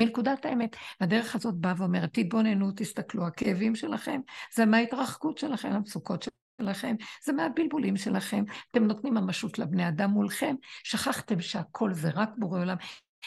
מנקודת 0.00 0.44
האמת. 0.44 0.76
הדרך 1.00 1.34
הזאת 1.34 1.54
באה 1.54 1.74
ואומרת, 1.76 2.10
תתבוננו, 2.12 2.70
תסתכלו, 2.76 3.26
הכאבים 3.26 3.74
שלכם, 3.74 4.20
זה 4.54 4.66
מההתרחקות 4.66 5.38
שלכם, 5.38 5.72
המצוקות 5.72 6.28
שלכם, 6.60 6.96
זה 7.24 7.32
מהבלבולים 7.32 7.96
שלכם. 7.96 8.44
אתם 8.70 8.84
נותנים 8.84 9.14
ממשות 9.14 9.58
לבני 9.58 9.88
אדם 9.88 10.10
מולכם, 10.10 10.54
שכחתם 10.84 11.40
שהכל 11.40 11.92
זה 11.92 12.10
רק 12.14 12.30
בורא 12.38 12.60
עולם. 12.60 12.76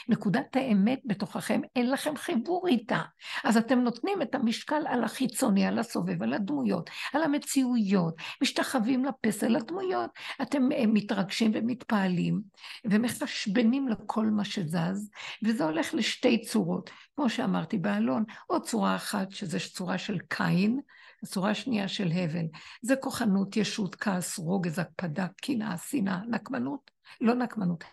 נקודת 0.07 0.55
האמת 0.55 0.99
בתוככם, 1.05 1.61
אין 1.75 1.91
לכם 1.91 2.15
חיבור 2.15 2.67
איתה. 2.67 3.01
אז 3.43 3.57
אתם 3.57 3.79
נותנים 3.79 4.21
את 4.21 4.35
המשקל 4.35 4.81
על 4.87 5.03
החיצוני, 5.03 5.65
על 5.65 5.79
הסובב, 5.79 6.23
על 6.23 6.33
הדמויות, 6.33 6.89
על 7.13 7.23
המציאויות, 7.23 8.15
משתחווים 8.41 9.05
לפסל 9.05 9.55
הדמויות. 9.55 10.09
אתם 10.41 10.71
אה, 10.71 10.83
מתרגשים 10.87 11.51
ומתפעלים 11.53 12.41
ומחשבנים 12.85 13.87
לכל 13.87 14.25
מה 14.25 14.45
שזז, 14.45 15.09
וזה 15.43 15.63
הולך 15.63 15.93
לשתי 15.93 16.41
צורות. 16.41 16.89
כמו 17.15 17.29
שאמרתי 17.29 17.77
באלון, 17.77 18.23
עוד 18.47 18.63
צורה 18.63 18.95
אחת, 18.95 19.31
שזו 19.31 19.57
צורה 19.73 19.97
של 19.97 20.19
קין, 20.19 20.79
הצורה 21.23 21.51
השנייה 21.51 21.87
של 21.87 22.11
הבל. 22.11 22.45
זה 22.81 22.95
כוחנות, 22.95 23.57
ישות, 23.57 23.95
כעס, 23.95 24.37
רוגז, 24.37 24.79
הקפדה, 24.79 25.27
קנאה, 25.41 25.77
שנאה, 25.77 26.19
נקמנות, 26.29 26.91
לא 27.21 27.33
נקמנות, 27.35 27.83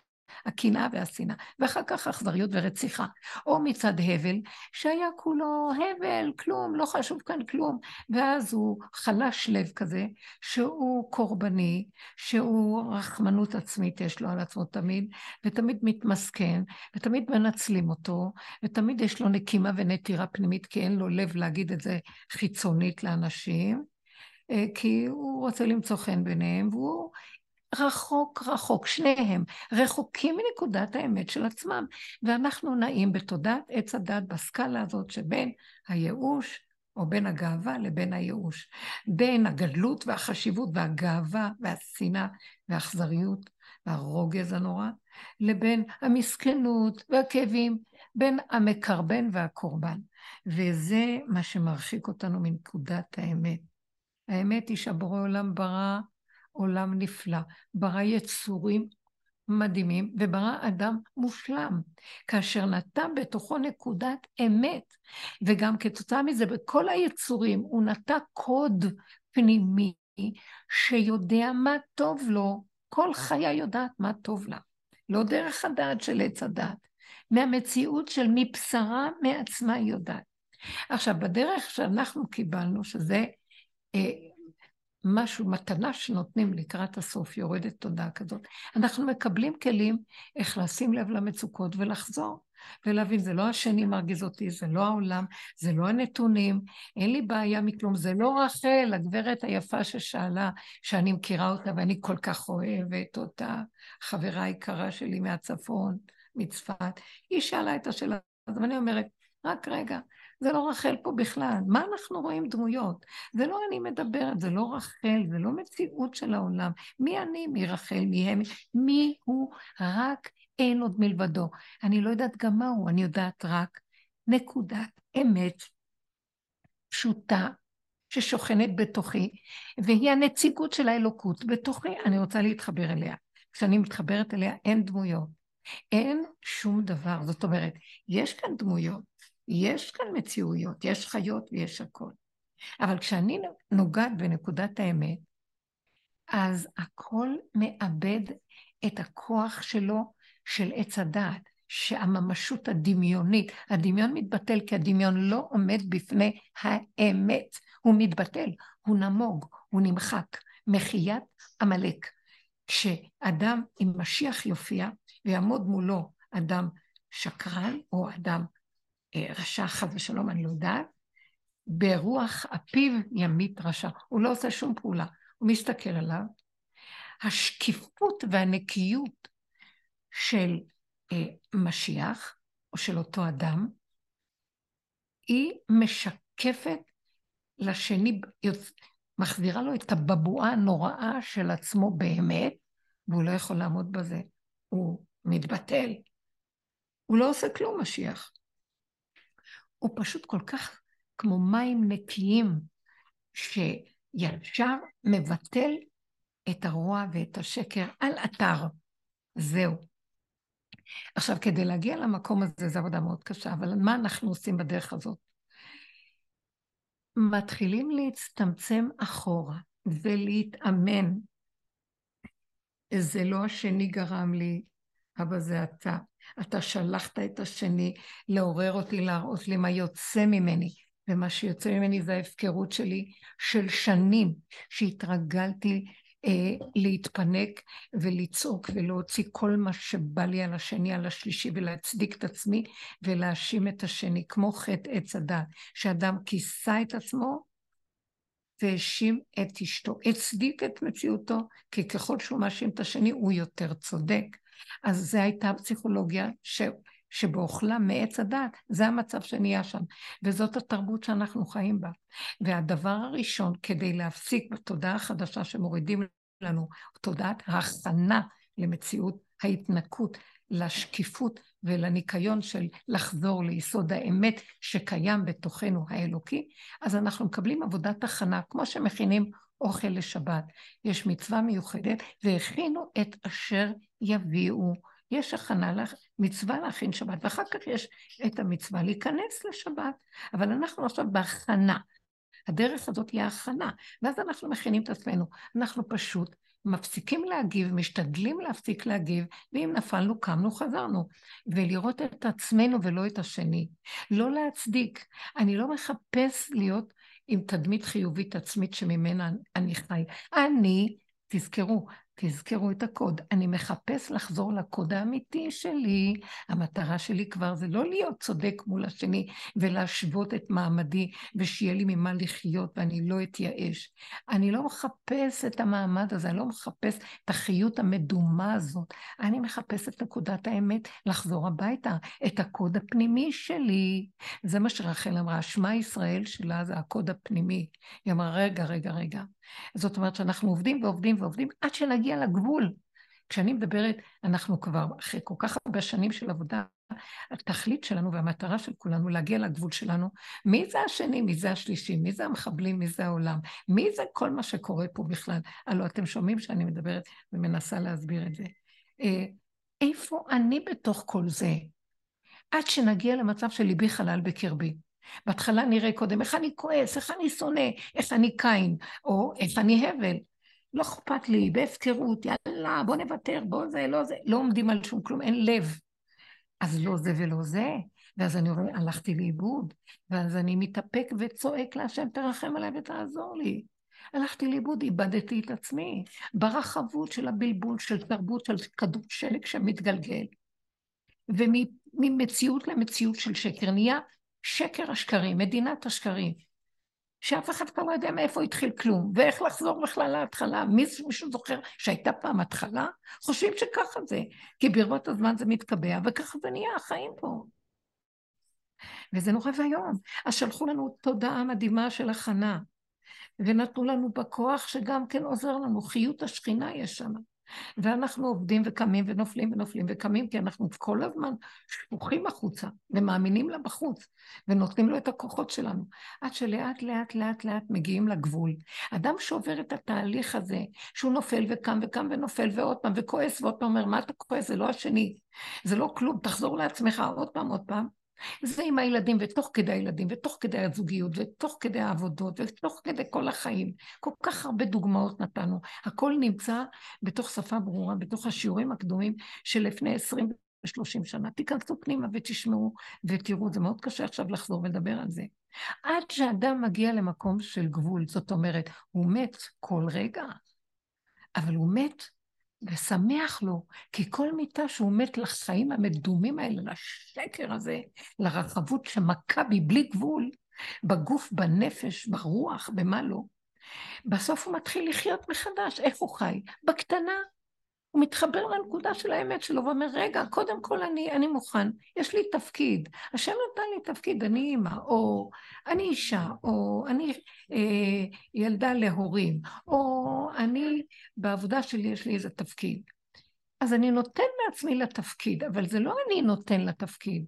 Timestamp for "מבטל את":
205.04-206.64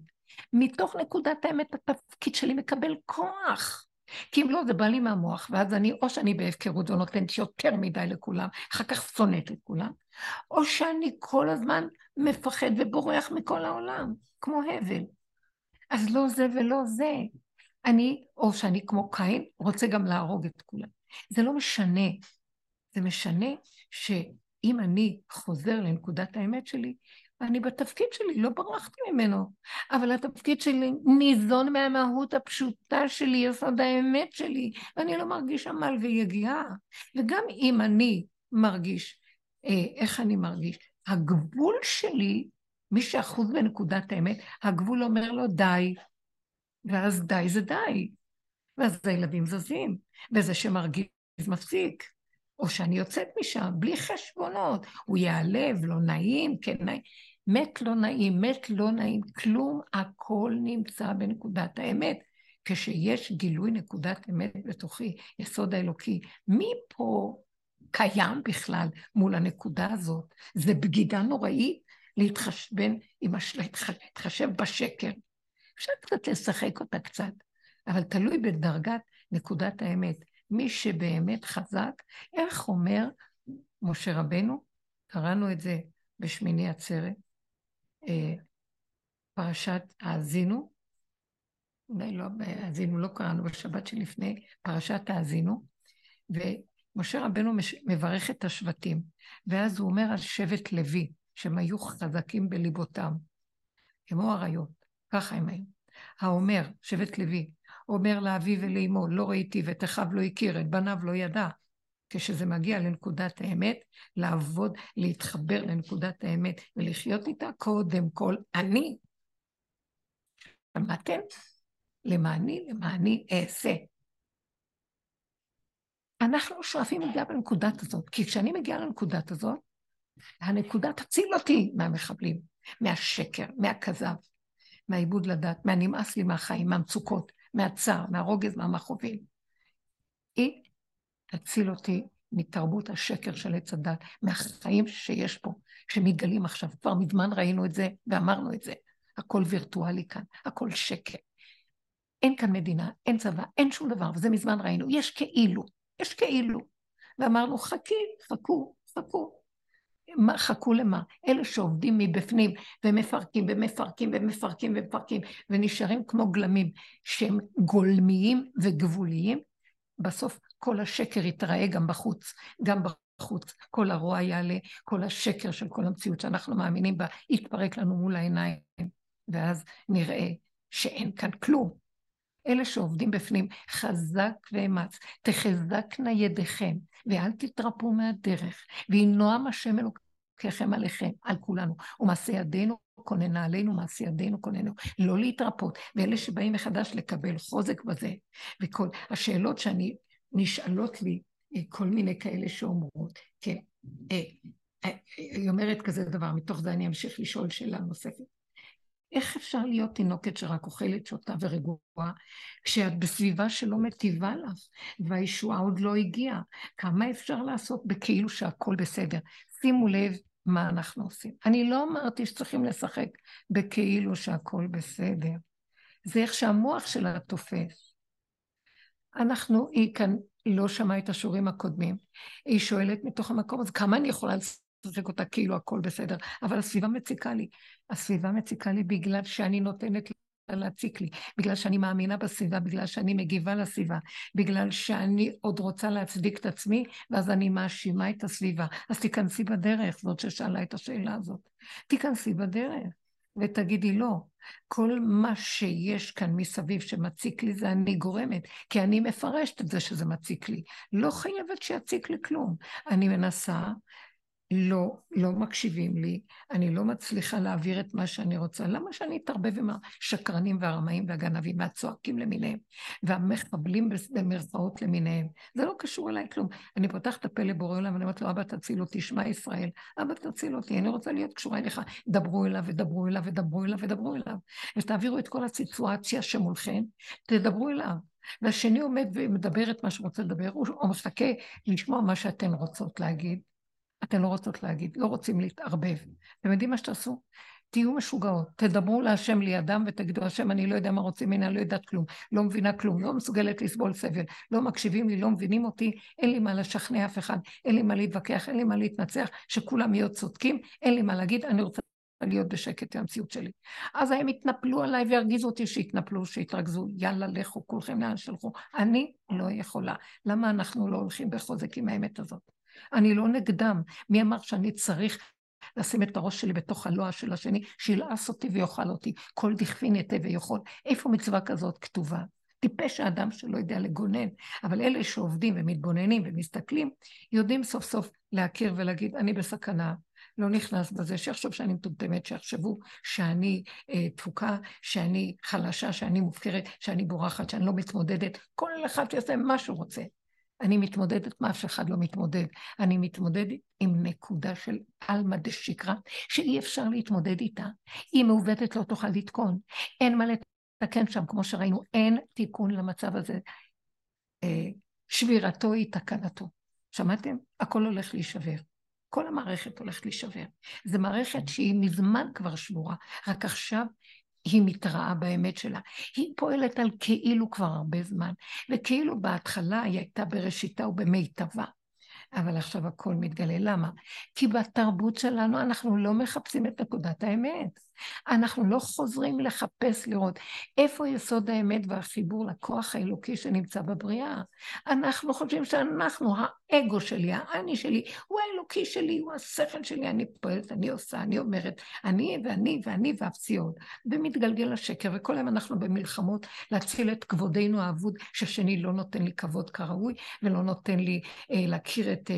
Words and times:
מתוך 0.53 0.95
נקודת 0.95 1.45
האמת 1.45 1.73
התפקיד 1.73 2.35
שלי 2.35 2.53
מקבל 2.53 2.95
כוח. 3.05 3.85
כי 4.31 4.41
אם 4.41 4.49
לא, 4.49 4.63
זה 4.67 4.73
בא 4.73 4.85
לי 4.85 4.99
מהמוח, 4.99 5.47
ואז 5.51 5.73
אני, 5.73 5.91
או 6.01 6.09
שאני 6.09 6.33
בהפקרות 6.33 6.89
ונותנת 6.89 7.37
יותר 7.37 7.75
מדי 7.75 8.05
לכולם, 8.07 8.47
אחר 8.73 8.83
כך 8.83 9.09
שונאת 9.17 9.51
את 9.51 9.57
כולם, 9.63 9.91
או 10.51 10.65
שאני 10.65 11.11
כל 11.19 11.49
הזמן 11.49 11.87
מפחד 12.17 12.71
ובורח 12.77 13.31
מכל 13.31 13.65
העולם, 13.65 14.13
כמו 14.41 14.61
הבל. 14.71 15.03
אז 15.89 16.09
לא 16.09 16.27
זה 16.27 16.47
ולא 16.55 16.85
זה. 16.85 17.13
אני, 17.85 18.25
או 18.37 18.53
שאני 18.53 18.81
כמו 18.85 19.11
קין, 19.11 19.45
רוצה 19.59 19.87
גם 19.87 20.05
להרוג 20.05 20.45
את 20.45 20.61
כולם. 20.65 20.87
זה 21.29 21.43
לא 21.43 21.53
משנה. 21.53 22.09
זה 22.95 23.01
משנה 23.01 23.45
שאם 23.91 24.79
אני 24.79 25.19
חוזר 25.31 25.81
לנקודת 25.81 26.37
האמת 26.37 26.67
שלי, 26.67 26.95
אני 27.41 27.59
בתפקיד 27.59 28.07
שלי, 28.11 28.41
לא 28.41 28.49
ברחתי 28.49 29.01
ממנו, 29.11 29.51
אבל 29.91 30.11
התפקיד 30.11 30.61
שלי 30.61 30.93
ניזון 31.05 31.73
מהמהות 31.73 32.33
הפשוטה 32.33 33.07
שלי, 33.07 33.37
יסוד 33.37 33.81
האמת 33.81 34.33
שלי, 34.33 34.71
ואני 34.97 35.17
לא 35.17 35.25
מרגיש 35.25 35.67
עמל 35.67 35.97
ויגיעה. 36.01 36.63
וגם 37.17 37.43
אם 37.49 37.81
אני 37.81 38.25
מרגיש, 38.51 39.19
אה, 39.65 39.85
איך 39.95 40.19
אני 40.19 40.35
מרגיש? 40.35 40.77
הגבול 41.07 41.75
שלי, 41.83 42.47
מי 42.91 43.01
שאחוז 43.01 43.51
בנקודת 43.51 44.11
האמת, 44.11 44.37
הגבול 44.63 45.03
אומר 45.03 45.31
לו 45.31 45.47
די, 45.47 45.95
ואז 46.85 47.23
די 47.23 47.49
זה 47.49 47.61
די. 47.61 48.09
ואז 48.77 48.99
הילדים 49.03 49.45
זזים, 49.45 49.97
וזה 50.31 50.53
שמרגיש 50.53 51.07
מפסיק. 51.47 52.03
או 52.59 52.69
שאני 52.69 52.97
יוצאת 52.97 53.27
משם 53.39 53.71
בלי 53.73 53.97
חשבונות, 53.97 54.85
הוא 55.05 55.17
ייעלב, 55.17 55.85
לא 55.85 55.95
נעים, 56.01 56.57
כן 56.61 56.75
נעים. 56.79 57.01
מת 57.47 57.81
לא 57.81 57.95
נעים, 57.95 58.41
מת 58.41 58.69
לא 58.69 58.91
נעים, 58.91 59.21
כלום, 59.21 59.81
הכל 59.93 60.53
נמצא 60.63 61.13
בנקודת 61.13 61.79
האמת. 61.79 62.19
כשיש 62.65 63.31
גילוי 63.31 63.71
נקודת 63.71 64.29
אמת 64.29 64.53
בתוכי, 64.65 65.15
יסוד 65.39 65.73
האלוקי, 65.73 66.21
מי 66.47 66.71
פה 66.87 67.37
קיים 67.91 68.43
בכלל 68.43 68.87
מול 69.15 69.35
הנקודה 69.35 69.87
הזאת? 69.91 70.33
זה 70.55 70.73
בגידה 70.73 71.21
נוראית 71.21 71.81
להתחשבן, 72.17 72.95
עם 73.21 73.35
הש... 73.35 73.55
להתחשב 73.55 74.49
בשקר. 74.57 75.09
אפשר 75.77 75.91
קצת 76.01 76.27
לשחק 76.27 76.79
אותה 76.79 76.99
קצת, 76.99 77.33
אבל 77.87 78.03
תלוי 78.03 78.37
בדרגת 78.37 79.01
נקודת 79.31 79.81
האמת. 79.81 80.17
מי 80.49 80.69
שבאמת 80.69 81.45
חזק, 81.45 82.03
איך 82.33 82.67
אומר 82.67 83.07
משה 83.81 84.19
רבנו? 84.19 84.63
קראנו 85.07 85.51
את 85.51 85.61
זה 85.61 85.79
בשמיני 86.19 86.69
עצרת, 86.69 87.13
אה, 88.07 88.33
פרשת 89.33 89.83
האזינו, 90.01 90.71
אולי 91.89 92.11
לא, 92.11 92.25
האזינו 92.39 92.97
לא 92.97 93.07
קראנו 93.07 93.43
בשבת 93.43 93.87
שלפני, 93.87 94.45
פרשת 94.61 95.01
האזינו, 95.07 95.65
ומשה 96.29 97.25
רבנו 97.25 97.53
מברך 97.85 98.29
את 98.29 98.43
השבטים, 98.43 99.01
ואז 99.47 99.79
הוא 99.79 99.89
אומר 99.89 100.07
על 100.11 100.17
שבט 100.17 100.71
לוי, 100.71 101.11
שהם 101.35 101.57
היו 101.57 101.79
חזקים 101.79 102.49
בליבותם, 102.49 103.11
כמו 104.07 104.33
אריות, 104.33 104.69
ככה 105.09 105.35
הם 105.35 105.49
היו. 105.49 105.63
האומר, 106.21 106.61
שבט 106.81 107.17
לוי, 107.17 107.49
אומר 107.89 108.19
לאביו 108.19 108.61
ולאמו, 108.61 109.07
לא 109.07 109.29
ראיתי 109.29 109.61
ואת 109.65 109.83
אחיו 109.83 110.05
לא 110.11 110.21
הכיר, 110.21 110.61
את 110.61 110.69
בניו 110.69 110.97
לא 111.03 111.15
ידע. 111.15 111.47
כשזה 112.09 112.45
מגיע 112.45 112.79
לנקודת 112.79 113.41
האמת, 113.41 113.77
לעבוד, 114.15 114.77
להתחבר 114.97 115.61
לנקודת 115.61 116.23
האמת 116.23 116.61
ולחיות 116.75 117.27
איתה, 117.27 117.49
קודם 117.57 118.09
כל 118.09 118.35
אני. 118.55 118.97
שמעתם? 120.77 121.19
למעני, 122.05 122.65
למעני 122.69 123.25
אעשה. 123.31 123.73
אנחנו 126.21 126.63
שואפים 126.63 127.01
להגיע 127.01 127.23
בנקודת 127.23 127.81
הזאת, 127.81 128.09
כי 128.09 128.25
כשאני 128.25 128.51
מגיעה 128.51 128.79
לנקודת 128.79 129.31
הזאת, 129.31 129.59
הנקודה 130.41 130.93
תציל 130.93 131.29
אותי 131.33 131.71
מהמחבלים, 131.75 132.39
מהשקר, 132.81 133.45
מהכזב, 133.57 134.13
מהעיבוד 134.89 135.25
לדת, 135.25 135.57
מהנמאס 135.65 136.17
לי 136.17 136.23
מהחיים, 136.23 136.67
מהמצוקות, 136.67 137.31
מהצער, 137.57 138.05
מהרוגז, 138.09 138.55
מהמכאובים. 138.55 139.19
היא 140.35 140.63
תציל 141.25 141.69
אותי 141.69 142.03
מתרבות 142.31 142.89
השקר 142.89 143.35
של 143.35 143.55
עץ 143.55 143.73
הדת, 143.73 143.99
מהחיים 144.21 144.87
שיש 144.87 145.37
פה, 145.37 145.53
שמתגלים 145.91 146.45
עכשיו. 146.45 146.69
כבר 146.81 146.93
מזמן 146.93 147.29
ראינו 147.33 147.65
את 147.65 147.73
זה 147.73 147.87
ואמרנו 148.07 148.53
את 148.53 148.63
זה. 148.63 148.73
הכל 149.17 149.43
וירטואלי 149.45 150.07
כאן, 150.07 150.23
הכל 150.45 150.71
שקר. 150.71 151.17
אין 152.21 152.35
כאן 152.35 152.51
מדינה, 152.51 152.89
אין 153.05 153.17
צבא, 153.17 153.43
אין 153.57 153.71
שום 153.71 153.89
דבר, 153.89 154.11
וזה 154.15 154.29
מזמן 154.29 154.61
ראינו. 154.61 154.87
יש 154.89 155.11
כאילו, 155.11 155.65
יש 155.99 156.13
כאילו. 156.13 156.59
ואמרנו, 157.19 157.57
חכי, 157.57 157.95
חכו, 158.29 158.75
חכו. 158.95 159.36
מה, 160.15 160.37
חכו 160.37 160.73
למה? 160.73 161.01
אלה 161.27 161.45
שעובדים 161.45 161.97
מבפנים 161.97 162.51
ומפרקים 162.85 163.45
ומפרקים 163.49 164.11
ומפרקים 164.13 164.73
ומפרקים 164.75 165.21
ונשארים 165.49 166.03
כמו 166.07 166.31
גלמים 166.31 166.71
שהם 167.03 167.37
גולמיים 167.57 168.51
וגבוליים, 168.61 169.39
בסוף 169.99 170.39
כל 170.57 170.79
השקר 170.79 171.25
יתראה 171.25 171.67
גם 171.67 171.87
בחוץ, 171.87 172.33
גם 172.63 172.83
בחוץ. 172.83 173.53
כל 173.69 173.91
הרוע 173.91 174.21
יעלה, 174.21 174.57
כל 174.83 175.03
השקר 175.03 175.51
של 175.51 175.67
כל 175.67 175.85
המציאות 175.85 176.19
שאנחנו 176.19 176.55
מאמינים 176.55 176.97
בה 176.97 177.05
יתפרק 177.29 177.77
לנו 177.77 177.95
מול 177.95 178.15
העיניים, 178.15 178.57
ואז 179.27 179.63
נראה 179.89 180.27
שאין 180.71 181.11
כאן 181.11 181.31
כלום. 181.31 181.73
אלה 182.47 182.65
שעובדים 182.65 183.11
בפנים, 183.11 183.47
חזק 183.69 184.33
ואמץ, 184.51 184.99
תחזקנה 185.21 186.11
ידיכם, 186.11 186.75
ואל 187.09 187.31
תתרפו 187.31 187.91
מהדרך, 187.91 188.65
ויהי 188.89 189.05
נועם 189.05 189.47
השם 189.47 189.79
אלוקיכם 189.79 190.73
עליכם, 190.73 191.09
על 191.21 191.35
כולנו, 191.39 191.75
ומעשה 191.99 192.33
ידינו 192.33 192.77
כוננה 192.95 193.45
עלינו, 193.45 193.73
מעשה 193.73 194.03
ידינו 194.03 194.41
כוננו, 194.41 194.71
לא 194.99 195.19
להתרפות. 195.19 195.77
ואלה 195.95 196.17
שבאים 196.17 196.53
מחדש 196.53 196.91
לקבל 196.95 197.37
חוזק 197.37 197.83
בזה, 197.83 198.13
וכל 198.63 198.89
השאלות 199.09 199.57
שאני, 199.57 199.95
נשאלות 200.31 201.01
לי, 201.01 201.21
אה, 201.55 201.61
כל 201.69 201.87
מיני 201.87 202.19
כאלה 202.19 202.49
שאומרות, 202.49 203.19
כן, 203.41 203.57
אה, 204.11 204.21
אה, 204.85 204.91
היא 205.17 205.49
אומרת 205.49 205.81
כזה 205.81 206.05
דבר, 206.05 206.31
מתוך 206.31 206.61
זה 206.61 206.71
אני 206.71 206.87
אמשיך 206.87 207.19
לשאול 207.19 207.49
שאלה 207.49 207.79
נוספת. 207.79 208.36
איך 209.11 209.35
אפשר 209.35 209.65
להיות 209.65 209.95
תינוקת 209.95 210.37
שרק 210.37 210.65
אוכלת, 210.65 211.05
שותה 211.05 211.33
ורגועה, 211.39 212.11
כשאת 212.63 212.99
בסביבה 212.99 213.49
שלא 213.49 213.77
מטיבה 213.77 214.35
לך, 214.35 214.59
והישועה 214.99 215.59
עוד 215.59 215.79
לא 215.79 215.95
הגיעה? 215.95 216.41
כמה 216.77 217.11
אפשר 217.11 217.43
לעשות 217.43 217.81
בכאילו 217.85 218.29
שהכל 218.29 218.75
בסדר? 218.75 219.19
שימו 219.61 219.87
לב 219.87 220.17
מה 220.45 220.69
אנחנו 220.69 221.03
עושים. 221.03 221.31
אני 221.45 221.69
לא 221.69 221.83
אמרתי 221.83 222.25
שצריכים 222.25 222.65
לשחק 222.65 223.07
בכאילו 223.49 224.15
שהכל 224.15 224.67
בסדר. 224.71 225.33
זה 226.03 226.19
איך 226.19 226.33
שהמוח 226.33 226.87
שלה 226.87 227.19
תופס. 227.19 227.93
אנחנו, 229.15 229.69
היא 229.71 229.95
כאן 229.95 230.15
לא 230.45 230.67
שמעה 230.67 230.97
את 230.97 231.09
השיעורים 231.09 231.47
הקודמים. 231.47 231.97
היא 232.45 232.59
שואלת 232.59 232.99
מתוך 233.03 233.31
המקום 233.31 233.61
הזה, 233.61 233.71
כמה 233.71 233.97
אני 233.97 234.07
יכולה 234.07 234.37
לשחק 234.85 235.07
אותה 235.07 235.25
כאילו 235.25 235.55
הכל 235.55 235.79
בסדר? 235.79 236.17
אבל 236.43 236.57
הסביבה 236.57 236.87
מציקה 236.87 237.33
לי. 237.33 237.47
הסביבה 237.89 238.31
מציקה 238.31 238.71
לי 238.71 238.83
בגלל 238.83 239.23
שאני 239.23 239.59
נותנת 239.59 240.09
לה 240.49 240.55
להציק 240.55 241.01
לי, 241.01 241.09
בגלל 241.37 241.55
שאני 241.55 241.77
מאמינה 241.77 242.17
בסביבה, 242.17 242.59
בגלל 242.59 242.85
שאני 242.85 243.13
מגיבה 243.13 243.55
לסביבה, 243.55 243.97
בגלל 244.35 244.71
שאני 244.71 245.35
עוד 245.41 245.59
רוצה 245.59 245.89
להצדיק 245.89 246.37
את 246.37 246.45
עצמי, 246.45 246.83
ואז 247.09 247.29
אני 247.29 247.49
מאשימה 247.49 248.09
את 248.09 248.23
הסביבה. 248.23 248.65
אז 248.89 248.99
תיכנסי 248.99 249.43
בדרך, 249.43 249.97
זאת 249.99 250.19
ששאלה 250.19 250.63
את 250.63 250.73
השאלה 250.73 251.15
הזאת. 251.15 251.39
תיכנסי 251.87 252.33
בדרך. 252.33 252.93
ותגידי 253.41 253.91
לא, 253.91 254.15
כל 254.67 254.99
מה 254.99 255.35
שיש 255.35 256.11
כאן 256.11 256.31
מסביב 256.35 256.81
שמציק 256.81 257.43
לי 257.43 257.53
זה 257.53 257.71
אני 257.71 257.95
גורמת, 257.95 258.41
כי 258.69 258.81
אני 258.81 258.99
מפרשת 258.99 259.61
את 259.61 259.67
זה 259.67 259.79
שזה 259.79 260.05
מציק 260.05 260.49
לי. 260.49 260.63
לא 260.93 261.11
חייבת 261.11 261.61
שיציק 261.61 262.09
לי 262.09 262.17
כלום. 262.23 262.55
אני 262.89 263.07
מנסה 263.07 263.63
לא, 264.51 264.97
לא 265.11 265.31
מקשיבים 265.31 265.97
לי, 265.97 266.21
אני 266.51 266.75
לא 266.75 266.85
מצליחה 266.85 267.39
להעביר 267.39 267.79
את 267.79 267.93
מה 267.93 268.07
שאני 268.07 268.37
רוצה. 268.37 268.67
למה 268.67 268.93
שאני 268.93 269.19
אתערבב 269.23 269.59
עם 269.59 269.69
השקרנים 269.69 270.57
והרמאים 270.61 271.05
והגנבים 271.07 271.55
והצועקים 271.59 272.19
למיניהם 272.19 272.57
והמחבלים 273.03 273.89
במרכאות 274.09 274.81
למיניהם? 274.81 275.27
זה 275.53 275.65
לא 275.65 275.75
קשור 275.79 276.09
אליי 276.09 276.27
כלום. 276.31 276.47
אני 276.77 276.87
פותחת 276.87 277.19
את 277.19 277.25
הפה 277.25 277.43
לבורא 277.43 277.77
עולם 277.77 277.93
ואני 277.93 278.03
אומרת 278.03 278.21
לו, 278.21 278.29
אבא 278.29 278.43
תציל 278.43 278.81
אותי, 278.81 279.01
שמע 279.01 279.27
ישראל, 279.27 279.69
אבא 280.01 280.13
תציל 280.13 280.55
אותי, 280.55 280.79
אני 280.79 280.89
רוצה 280.89 281.11
להיות 281.11 281.33
קשורה 281.33 281.59
אליך. 281.59 281.81
דברו 282.07 282.45
אליו 282.45 282.63
ודברו 282.65 283.07
אליו 283.07 283.23
ודברו 283.25 283.65
אליו 283.65 283.79
ודברו 283.79 284.15
אליו. 284.15 284.35
ותעבירו 284.77 285.19
את 285.19 285.27
כל 285.27 285.43
הסיטואציה 285.43 286.21
שמולכם, 286.21 286.83
תדברו 287.27 287.69
אליו. 287.69 287.95
והשני 288.41 288.79
עומד 288.79 289.07
ומדבר 289.13 289.71
את 289.71 289.83
מה 289.83 289.91
שרוצה 289.91 290.23
לדבר, 290.23 290.49
הוא 290.53 290.89
מחכה 290.89 291.25
לשמוע 291.67 292.01
מה 292.01 292.15
שאתן 292.15 292.53
רוצות 292.53 292.99
להגיד. 292.99 293.39
אתן 294.07 294.21
לא 294.21 294.27
רוצות 294.27 294.63
להגיד, 294.63 294.97
לא 294.97 295.05
רוצים 295.05 295.39
להתערבב. 295.39 295.97
אתם 296.41 296.51
יודעים 296.51 296.69
מה 296.69 296.77
שתעשו? 296.77 297.21
תהיו 297.69 297.93
משוגעות, 297.93 298.47
תדברו 298.55 299.01
להשם 299.01 299.41
לידם 299.41 299.83
ותגידו, 299.87 300.23
השם, 300.23 300.51
אני 300.51 300.67
לא 300.67 300.75
יודע 300.75 300.91
מה 300.91 301.01
רוצים 301.01 301.29
ממני, 301.29 301.47
אני 301.47 301.55
לא 301.55 301.59
יודעת 301.59 301.85
כלום, 301.85 302.05
לא 302.31 302.43
מבינה 302.43 302.73
כלום, 302.73 303.03
לא 303.03 303.13
מסוגלת 303.13 303.61
לסבול 303.61 303.93
סבל, 303.93 304.23
לא 304.51 304.61
מקשיבים 304.61 305.09
לי, 305.09 305.17
לא 305.17 305.29
מבינים 305.29 305.65
אותי, 305.65 305.91
אין 306.19 306.31
לי 306.31 306.39
מה 306.39 306.53
לשכנע 306.53 307.05
אף 307.05 307.17
אחד, 307.17 307.37
אין 307.65 307.75
לי 307.75 307.81
מה 307.81 307.95
להתווכח, 307.95 308.49
אין 308.49 308.57
לי 308.57 308.63
מה 308.63 308.75
להתנצח, 308.75 309.29
שכולם 309.47 309.93
יהיו 309.93 310.11
צודקים, 310.11 310.59
אין 310.81 310.93
לי 310.93 311.01
מה 311.01 311.15
להגיד, 311.15 311.45
אני 311.45 311.61
רוצה 311.61 311.81
להיות 312.23 312.47
בשקט 312.47 312.95
עם 312.95 313.01
המציאות 313.01 313.31
שלי. 313.31 313.51
אז 313.93 314.11
הם 314.11 314.27
יתנפלו 314.27 314.83
עליי 314.83 315.05
וירגיזו 315.05 315.47
אותי 315.47 315.67
שיתנפלו, 315.67 316.25
שיתרכזו, 316.25 316.87
יאללה, 316.97 317.27
לכו, 317.27 317.67
כולכם 317.67 318.01
לאן 318.01 318.17
שלחו. 318.17 318.51
אני 318.77 319.11
לא 319.29 319.51
יכולה. 319.51 319.95
למה 320.25 320.49
אנחנו 320.49 320.87
לא 320.87 320.97
הולכים 320.97 321.29
בחוזק 321.29 321.77
עם 321.77 321.89
האמת 321.89 322.19
הזאת? 322.19 322.56
אני 322.93 323.13
לא 323.13 323.27
נגדם. 323.27 323.81
מי 324.09 324.21
אמר 324.21 324.39
שאני 324.39 324.71
צריך 324.71 325.19
לשים 325.77 326.03
את 326.03 326.17
הראש 326.17 326.41
שלי 326.41 326.53
בתוך 326.53 326.87
הלוע 326.87 327.11
של 327.11 327.33
השני, 327.33 327.63
שילעס 327.77 328.29
אותי 328.29 328.47
ויאכל 328.51 328.89
אותי. 328.89 329.13
כל 329.33 329.53
דכפין 329.55 329.95
יתה 329.95 330.15
ויאכל. 330.23 330.59
איפה 330.85 331.09
מצווה 331.09 331.41
כזאת 331.41 331.77
כתובה? 331.77 332.19
טיפש 332.59 332.99
האדם 332.99 333.31
שלא 333.31 333.57
יודע 333.57 333.79
לגונן, 333.79 334.27
אבל 334.63 334.81
אלה 334.81 335.03
שעובדים 335.03 335.53
ומתבוננים 335.57 336.23
ומסתכלים, 336.25 336.89
יודעים 337.31 337.63
סוף 337.63 337.83
סוף 337.83 338.09
להכיר 338.31 338.73
ולהגיד, 338.77 339.15
אני 339.15 339.33
בסכנה, 339.33 339.93
לא 340.37 340.49
נכנס 340.49 340.91
בזה, 340.91 341.17
שיחשוב 341.17 341.53
שאני 341.53 341.73
מטומטמת, 341.73 342.25
שיחשבו 342.25 342.79
שאני 343.03 343.63
אה, 343.93 344.09
תפוקה, 344.09 344.57
שאני 344.81 345.35
חלשה, 345.43 345.93
שאני 345.93 346.21
מופקרת, 346.21 346.69
שאני 346.79 347.05
בורחת, 347.05 347.49
שאני 347.49 347.65
לא 347.65 347.73
מתמודדת, 347.75 348.37
כל 348.55 348.71
אחד 348.85 349.11
שיעשה 349.11 349.35
מה 349.35 349.57
שהוא 349.57 349.77
רוצה. 349.77 350.01
אני 350.61 350.77
מתמודדת 350.77 351.41
מה 351.41 351.49
אף 351.49 351.65
אחד 351.65 351.89
לא 351.89 351.97
מתמודד. 351.99 352.45
אני 352.79 352.97
מתמודדת 352.97 353.59
עם 353.79 354.03
נקודה 354.03 354.55
של 354.55 354.77
עלמא 355.07 355.37
דשקרא, 355.37 355.93
שאי 356.29 356.59
אפשר 356.59 356.89
להתמודד 356.89 357.39
איתה. 357.41 357.65
היא 358.11 358.25
מעוותת, 358.25 358.75
לא 358.75 358.83
תוכל 358.83 359.07
לתקון. 359.07 359.59
אין 360.01 360.17
מה 360.17 360.25
לתקן 360.25 361.07
שם, 361.07 361.25
כמו 361.25 361.43
שראינו, 361.43 361.81
אין 361.93 362.17
תיקון 362.33 362.71
למצב 362.71 363.15
הזה. 363.15 363.39
אה, 364.43 364.67
שבירתו 365.09 365.73
היא 365.73 365.91
תקנתו. 365.91 366.49
שמעתם? 366.91 367.35
הכל 367.59 367.85
הולך 367.85 368.13
להישבר. 368.13 368.55
כל 369.09 369.27
המערכת 369.27 369.79
הולכת 369.79 370.05
להישבר. 370.05 370.43
זו 370.85 370.99
מערכת 370.99 371.47
שהיא 371.47 371.75
מזמן 371.75 372.27
כבר 372.35 372.55
שבורה, 372.55 372.95
רק 373.27 373.45
עכשיו 373.45 373.85
היא 374.51 374.61
מתראה 374.65 375.13
באמת 375.13 375.57
שלה. 375.57 375.79
היא 376.15 376.33
פועלת 376.37 376.79
על 376.79 376.91
כאילו 376.99 377.49
כבר 377.49 377.65
הרבה 377.65 378.03
זמן, 378.03 378.31
וכאילו 378.71 379.21
בהתחלה 379.21 379.81
היא 379.81 379.97
הייתה 379.97 380.25
בראשיתה 380.25 380.87
ובמיטבה. 380.87 381.65
אבל 382.33 382.57
עכשיו 382.57 382.87
הכל 382.87 383.15
מתגלה. 383.15 383.57
למה? 383.59 383.89
כי 384.35 384.47
בתרבות 384.47 385.15
שלנו 385.15 385.61
אנחנו 385.61 385.97
לא 385.97 386.13
מחפשים 386.13 386.65
את 386.65 386.81
נקודת 386.81 387.23
האמת. 387.23 387.86
אנחנו 388.27 388.63
לא 388.63 388.79
חוזרים 388.79 389.39
לחפש 389.39 390.07
לראות 390.07 390.39
איפה 390.77 391.07
יסוד 391.07 391.49
האמת 391.49 391.81
והחיבור 391.87 392.45
לכוח 392.45 392.95
האלוקי 392.95 393.37
שנמצא 393.37 393.81
בבריאה. 393.81 394.41
אנחנו 394.87 395.33
חושבים 395.33 395.65
שאנחנו, 395.65 396.35
האגו 396.71 397.01
שלי, 397.01 397.31
האני 397.33 397.75
שלי, 397.75 398.03
הוא 398.27 398.39
האלוקי 398.39 398.85
שלי, 398.85 399.19
הוא 399.19 399.33
השכל 399.33 399.83
שלי, 399.83 400.09
אני 400.09 400.25
פועלת, 400.41 400.71
אני 400.71 400.89
עושה, 400.89 401.21
אני 401.21 401.39
אומרת, 401.39 401.81
אני 402.05 402.37
ואני 402.43 402.81
ואני 402.85 403.13
והפציעות. 403.19 403.75
ומתגלגל 404.05 404.73
השקר, 404.73 405.09
וכל 405.13 405.35
היום 405.35 405.47
אנחנו 405.47 405.79
במלחמות 405.79 406.47
להציל 406.71 407.11
את 407.11 407.23
כבודנו 407.23 407.81
האבוד, 407.81 408.13
שהשני 408.33 408.81
לא 408.81 408.93
נותן 408.93 409.23
לי 409.23 409.31
כבוד 409.33 409.69
כראוי, 409.69 410.13
ולא 410.43 410.63
נותן 410.63 410.99
לי 410.99 411.21
אה, 411.51 411.63
להכיר 411.67 412.13
את 412.13 412.31